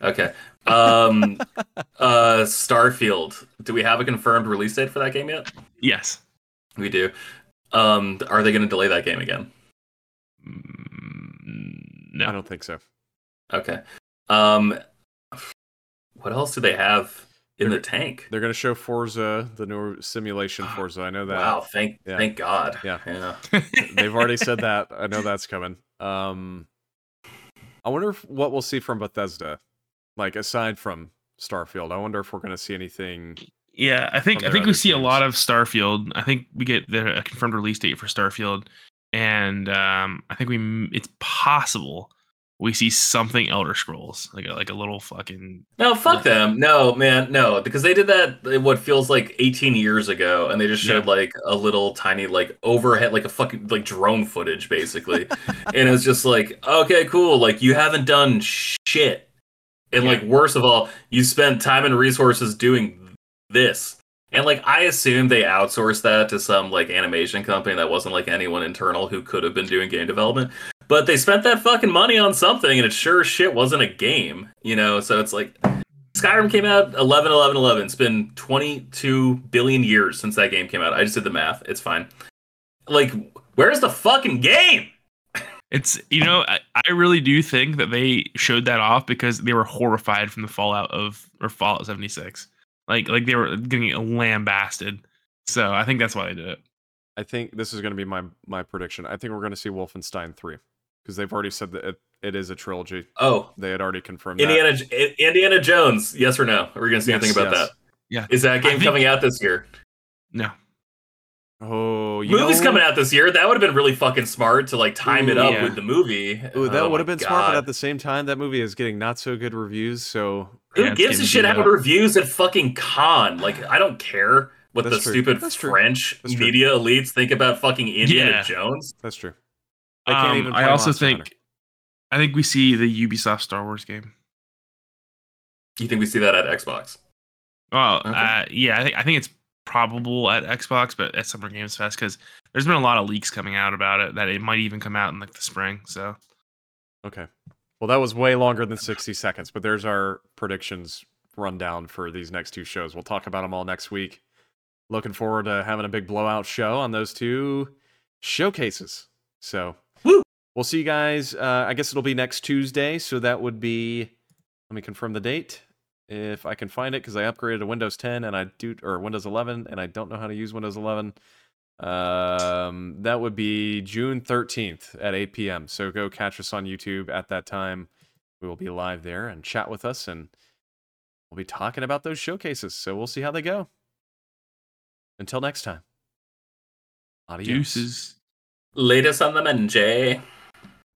Okay. 0.00 0.32
Um, 0.66 1.38
uh, 1.98 2.44
Starfield. 2.44 3.46
Do 3.62 3.72
we 3.74 3.82
have 3.82 4.00
a 4.00 4.04
confirmed 4.04 4.46
release 4.46 4.74
date 4.74 4.90
for 4.90 4.98
that 5.00 5.12
game 5.12 5.28
yet? 5.28 5.50
Yes. 5.80 6.20
We 6.76 6.88
do. 6.88 7.10
Um, 7.72 8.20
are 8.28 8.42
they 8.42 8.52
gonna 8.52 8.66
delay 8.68 8.88
that 8.88 9.04
game 9.04 9.18
again? 9.20 9.50
Mm, 10.46 12.22
I 12.26 12.32
don't 12.32 12.46
think 12.46 12.62
so. 12.64 12.78
Okay. 13.52 13.80
Um, 14.28 14.78
what 16.20 16.32
else 16.32 16.54
do 16.54 16.60
they 16.60 16.74
have 16.76 17.24
in 17.58 17.70
the 17.70 17.80
tank? 17.80 18.26
They're 18.30 18.40
going 18.40 18.50
to 18.52 18.58
show 18.58 18.74
Forza, 18.74 19.48
the 19.56 19.66
new 19.66 20.00
simulation 20.00 20.66
Forza. 20.76 21.02
I 21.02 21.10
know 21.10 21.26
that. 21.26 21.38
Wow, 21.38 21.60
thank 21.60 21.98
Yeah. 22.06 22.16
thank 22.18 22.36
God. 22.36 22.78
Yeah. 22.84 22.98
yeah. 23.06 23.36
They've 23.94 24.14
already 24.14 24.36
said 24.36 24.58
that. 24.60 24.88
I 24.90 25.06
know 25.06 25.22
that's 25.22 25.46
coming. 25.46 25.76
Um, 26.00 26.66
I 27.88 27.90
wonder 27.90 28.10
if, 28.10 28.22
what 28.28 28.52
we'll 28.52 28.60
see 28.60 28.80
from 28.80 28.98
Bethesda, 28.98 29.58
like 30.18 30.36
aside 30.36 30.78
from 30.78 31.10
Starfield. 31.40 31.90
I 31.90 31.96
wonder 31.96 32.20
if 32.20 32.34
we're 32.34 32.38
going 32.38 32.50
to 32.50 32.58
see 32.58 32.74
anything. 32.74 33.38
Yeah, 33.72 34.10
I 34.12 34.20
think 34.20 34.44
I 34.44 34.50
think 34.50 34.66
we 34.66 34.74
see 34.74 34.90
a 34.90 34.98
lot 34.98 35.22
of 35.22 35.32
Starfield. 35.32 36.12
I 36.14 36.20
think 36.20 36.48
we 36.54 36.66
get 36.66 36.86
the 36.90 37.16
a 37.16 37.22
confirmed 37.22 37.54
release 37.54 37.78
date 37.78 37.96
for 37.96 38.04
Starfield, 38.04 38.66
and 39.14 39.70
um, 39.70 40.22
I 40.28 40.34
think 40.34 40.50
we 40.50 40.90
it's 40.92 41.08
possible 41.18 42.10
we 42.60 42.72
see 42.72 42.90
something 42.90 43.48
Elder 43.48 43.74
Scrolls, 43.74 44.28
like 44.34 44.44
a, 44.46 44.52
like 44.52 44.68
a 44.68 44.74
little 44.74 44.98
fucking 44.98 45.64
No, 45.78 45.94
fuck 45.94 46.24
them. 46.24 46.58
No, 46.58 46.92
man, 46.94 47.30
no, 47.30 47.60
because 47.62 47.82
they 47.82 47.94
did 47.94 48.08
that 48.08 48.62
what 48.62 48.80
feels 48.80 49.08
like 49.08 49.36
18 49.38 49.76
years 49.76 50.08
ago, 50.08 50.48
and 50.48 50.60
they 50.60 50.66
just 50.66 50.82
showed 50.82 51.04
Yeah. 51.04 51.10
like 51.10 51.32
a 51.46 51.54
little 51.54 51.94
tiny 51.94 52.26
like 52.26 52.58
overhead, 52.64 53.12
like 53.12 53.24
a 53.24 53.28
fucking 53.28 53.68
like 53.68 53.84
drone 53.84 54.24
footage, 54.24 54.68
basically, 54.68 55.28
and 55.74 55.88
it 55.88 55.90
was 55.90 56.02
just 56.04 56.24
like, 56.24 56.58
okay, 56.66 57.04
cool, 57.04 57.38
like 57.38 57.62
you 57.62 57.74
haven't 57.74 58.06
done 58.06 58.40
shit, 58.40 59.28
and 59.92 60.02
Yeah. 60.04 60.10
like 60.10 60.22
worst 60.24 60.56
of 60.56 60.64
all, 60.64 60.88
you 61.10 61.22
spent 61.22 61.62
time 61.62 61.84
and 61.84 61.96
resources 61.96 62.54
doing 62.56 63.14
this. 63.50 63.96
And 64.32 64.44
like 64.44 64.62
I 64.66 64.82
assume 64.82 65.28
they 65.28 65.42
outsourced 65.44 66.02
that 66.02 66.28
to 66.30 66.38
some 66.40 66.70
like 66.70 66.90
animation 66.90 67.42
company 67.44 67.76
that 67.76 67.88
wasn't 67.88 68.12
like 68.12 68.28
anyone 68.28 68.62
internal 68.62 69.08
who 69.08 69.22
could 69.22 69.42
have 69.44 69.54
been 69.54 69.64
doing 69.66 69.88
game 69.88 70.06
development. 70.06 70.50
But 70.88 71.04
they 71.04 71.18
spent 71.18 71.42
that 71.42 71.60
fucking 71.60 71.90
money 71.90 72.16
on 72.18 72.32
something 72.32 72.70
and 72.70 72.86
it 72.86 72.92
sure 72.92 73.22
shit 73.22 73.54
wasn't 73.54 73.82
a 73.82 73.86
game, 73.86 74.48
you 74.62 74.74
know? 74.74 75.00
So 75.00 75.20
it's 75.20 75.34
like 75.34 75.54
Skyrim 76.16 76.50
came 76.50 76.64
out 76.64 76.94
11 76.94 77.30
11 77.30 77.56
11. 77.56 77.84
It's 77.84 77.94
been 77.94 78.32
22 78.34 79.36
billion 79.36 79.84
years 79.84 80.18
since 80.18 80.34
that 80.36 80.50
game 80.50 80.66
came 80.66 80.80
out. 80.80 80.94
I 80.94 81.04
just 81.04 81.14
did 81.14 81.24
the 81.24 81.30
math. 81.30 81.62
It's 81.66 81.80
fine. 81.80 82.08
Like 82.88 83.12
where's 83.54 83.80
the 83.80 83.90
fucking 83.90 84.40
game? 84.40 84.88
It's 85.70 86.00
you 86.08 86.24
know 86.24 86.46
I, 86.48 86.60
I 86.86 86.92
really 86.92 87.20
do 87.20 87.42
think 87.42 87.76
that 87.76 87.90
they 87.90 88.24
showed 88.36 88.64
that 88.64 88.80
off 88.80 89.04
because 89.04 89.40
they 89.40 89.52
were 89.52 89.64
horrified 89.64 90.32
from 90.32 90.40
the 90.40 90.48
fallout 90.48 90.90
of 90.92 91.28
or 91.42 91.50
Fallout 91.50 91.84
76. 91.84 92.48
Like 92.88 93.06
like 93.06 93.26
they 93.26 93.34
were 93.34 93.54
getting 93.54 94.16
lambasted. 94.16 95.00
So 95.46 95.70
I 95.70 95.84
think 95.84 96.00
that's 96.00 96.16
why 96.16 96.28
they 96.28 96.34
did 96.36 96.48
it. 96.48 96.60
I 97.18 97.22
think 97.22 97.54
this 97.54 97.74
is 97.74 97.82
going 97.82 97.90
to 97.90 97.96
be 97.96 98.06
my 98.06 98.22
my 98.46 98.62
prediction. 98.62 99.04
I 99.04 99.18
think 99.18 99.34
we're 99.34 99.40
going 99.40 99.50
to 99.50 99.56
see 99.56 99.68
Wolfenstein 99.68 100.34
three 100.34 100.56
because 101.02 101.16
they've 101.16 101.32
already 101.32 101.50
said 101.50 101.72
that 101.72 101.84
it, 101.84 102.00
it 102.22 102.34
is 102.36 102.50
a 102.50 102.54
trilogy. 102.54 103.06
Oh, 103.20 103.50
They 103.58 103.70
had 103.70 103.80
already 103.80 104.00
confirmed 104.00 104.40
that. 104.40 104.44
Indiana 104.50 104.78
I- 104.92 105.14
Indiana 105.18 105.60
Jones, 105.60 106.14
yes 106.18 106.38
or 106.38 106.44
no? 106.44 106.68
Are 106.74 106.82
we 106.82 106.90
gonna 106.90 107.00
see 107.00 107.12
Yes, 107.12 107.22
anything 107.24 107.42
about 107.42 107.54
yes. 107.56 107.68
that? 107.68 107.74
Yeah. 108.10 108.26
Is 108.30 108.42
that 108.42 108.62
game 108.62 108.72
think- 108.72 108.82
coming 108.84 109.04
out 109.04 109.20
this 109.20 109.40
year? 109.42 109.66
No. 110.32 110.50
Oh, 111.60 112.20
you 112.20 112.36
Movie's 112.38 112.60
know, 112.60 112.66
coming 112.68 112.82
out 112.84 112.94
this 112.94 113.12
year. 113.12 113.32
That 113.32 113.48
would 113.48 113.60
have 113.60 113.68
been 113.68 113.74
really 113.74 113.94
fucking 113.94 114.26
smart 114.26 114.68
to 114.68 114.76
like 114.76 114.94
time 114.94 115.28
it 115.28 115.36
up 115.36 115.52
yeah. 115.52 115.64
with 115.64 115.74
the 115.74 115.82
movie. 115.82 116.40
Ooh, 116.56 116.68
that 116.68 116.82
Oh 116.84 116.88
would 116.88 117.00
have 117.00 117.08
my 117.08 117.14
been 117.14 117.18
smart, 117.18 117.48
but 117.48 117.56
at 117.56 117.66
the 117.66 117.74
same 117.74 117.98
time, 117.98 118.26
that 118.26 118.38
movie 118.38 118.60
is 118.60 118.76
getting 118.76 118.96
not 118.96 119.18
so 119.18 119.36
good 119.36 119.54
reviews. 119.54 120.06
So 120.06 120.48
Who 120.76 120.84
Yeah, 120.84 120.94
gives 120.94 121.18
a 121.18 121.26
shit 121.26 121.42
beat 121.44 121.56
how 121.56 121.64
reviews 121.64 122.16
at 122.16 122.28
fucking 122.28 122.74
Cannes? 122.76 123.40
Like, 123.40 123.60
I 123.64 123.78
don't 123.78 123.98
care 123.98 124.52
what 124.72 124.84
That's 124.84 124.98
the 124.98 125.02
true. 125.02 125.12
stupid 125.14 125.40
That's. 125.40 125.56
French 125.56 126.20
That's 126.22 126.36
media 126.36 126.68
elites 126.68 127.08
think 127.08 127.32
about 127.32 127.58
fucking 127.60 127.88
Indiana 127.88 128.30
Yeah. 128.30 128.42
Jones. 128.42 128.94
that's 129.02 129.16
true. 129.16 129.32
They 130.08 130.14
can't 130.14 130.30
Um, 130.32 130.36
even 130.38 130.52
I 130.54 130.64
also 130.70 130.86
Monster 130.86 131.06
think 131.06 131.18
Hunter. 131.18 131.32
I 132.10 132.16
think 132.16 132.34
we 132.34 132.42
see 132.42 132.74
the 132.74 133.06
Ubisoft 133.06 133.42
Star 133.42 133.62
Wars 133.64 133.84
game. 133.84 134.14
You 135.78 135.86
think 135.86 136.00
we 136.00 136.06
see 136.06 136.18
that 136.18 136.34
at 136.34 136.46
Xbox? 136.46 136.98
Well, 137.70 137.98
Okay. 137.98 138.10
uh, 138.10 138.44
yeah, 138.50 138.80
I 138.80 138.82
think 138.84 138.96
I 138.96 139.02
think 139.02 139.18
it's 139.18 139.28
probable 139.64 140.30
at 140.30 140.44
Xbox, 140.44 140.96
but 140.96 141.14
at 141.14 141.26
Summer 141.26 141.48
Games 141.50 141.76
Fest 141.76 141.96
because 141.98 142.16
there's 142.52 142.64
been 142.66 142.74
a 142.74 142.80
lot 142.80 142.96
of 142.98 143.08
leaks 143.08 143.30
coming 143.30 143.54
out 143.54 143.74
about 143.74 144.00
it 144.00 144.14
that 144.14 144.28
it 144.28 144.40
might 144.40 144.58
even 144.58 144.80
come 144.80 144.96
out 144.96 145.12
in 145.12 145.20
like 145.20 145.32
the 145.34 145.42
spring. 145.42 145.80
So 145.86 146.16
Okay. 147.04 147.26
Well, 147.80 147.88
that 147.88 147.96
was 147.96 148.14
way 148.14 148.34
longer 148.34 148.66
than 148.66 148.76
60 148.76 149.14
seconds, 149.14 149.50
but 149.52 149.62
there's 149.62 149.84
our 149.84 150.20
predictions 150.34 151.04
rundown 151.36 151.86
for 151.86 152.10
these 152.10 152.32
next 152.32 152.50
two 152.50 152.64
shows. 152.64 152.94
We'll 152.94 153.04
talk 153.04 153.28
about 153.28 153.42
them 153.42 153.54
all 153.54 153.64
next 153.64 153.92
week. 153.92 154.20
Looking 154.90 155.12
forward 155.12 155.44
to 155.44 155.62
having 155.62 155.84
a 155.84 155.88
big 155.88 156.06
blowout 156.08 156.44
show 156.44 156.78
on 156.78 156.90
those 156.90 157.12
two 157.12 157.68
showcases. 158.20 159.06
So, 159.40 159.68
Woo! 159.68 159.76
We'll 160.58 160.64
see 160.64 160.78
you 160.78 160.84
guys. 160.84 161.36
Uh, 161.36 161.66
I 161.68 161.74
guess 161.74 161.92
it'll 161.92 162.02
be 162.02 162.14
next 162.14 162.40
Tuesday. 162.40 162.98
So, 162.98 163.20
that 163.20 163.40
would 163.40 163.60
be, 163.60 164.10
let 164.68 164.74
me 164.74 164.82
confirm 164.82 165.12
the 165.12 165.20
date 165.20 165.62
if 166.08 166.44
I 166.44 166.56
can 166.56 166.66
find 166.68 166.96
it 166.96 167.02
because 167.02 167.14
I 167.14 167.22
upgraded 167.22 167.60
to 167.60 167.66
Windows 167.66 167.96
10 167.96 168.24
and 168.24 168.36
I 168.36 168.46
do, 168.58 168.74
or 168.82 168.98
Windows 168.98 169.24
11, 169.24 169.68
and 169.70 169.80
I 169.80 169.86
don't 169.86 170.10
know 170.10 170.16
how 170.16 170.26
to 170.26 170.34
use 170.34 170.52
Windows 170.52 170.76
11. 170.76 171.14
Um, 171.78 172.96
that 173.02 173.20
would 173.20 173.36
be 173.36 173.82
June 173.82 174.20
13th 174.20 174.96
at 175.00 175.14
8 175.14 175.32
p.m. 175.32 175.68
So 175.68 175.92
go 175.92 176.10
catch 176.10 176.40
us 176.40 176.52
on 176.52 176.64
YouTube 176.64 177.08
at 177.08 177.28
that 177.28 177.46
time. 177.46 177.86
We 178.42 178.48
will 178.48 178.56
be 178.56 178.68
live 178.68 179.04
there 179.04 179.28
and 179.28 179.44
chat 179.44 179.70
with 179.70 179.84
us, 179.84 180.08
and 180.08 180.28
we'll 181.30 181.36
be 181.36 181.44
talking 181.44 181.84
about 181.84 182.02
those 182.02 182.18
showcases. 182.18 182.74
So 182.74 182.96
we'll 182.96 183.06
see 183.06 183.20
how 183.20 183.30
they 183.30 183.42
go. 183.42 183.68
Until 185.20 185.40
next 185.40 185.62
time. 185.62 185.82
Adios. 187.28 187.46
juices. 187.46 188.14
Latest 188.74 189.22
on 189.22 189.34
the 189.34 189.42
Menjay. 189.42 190.20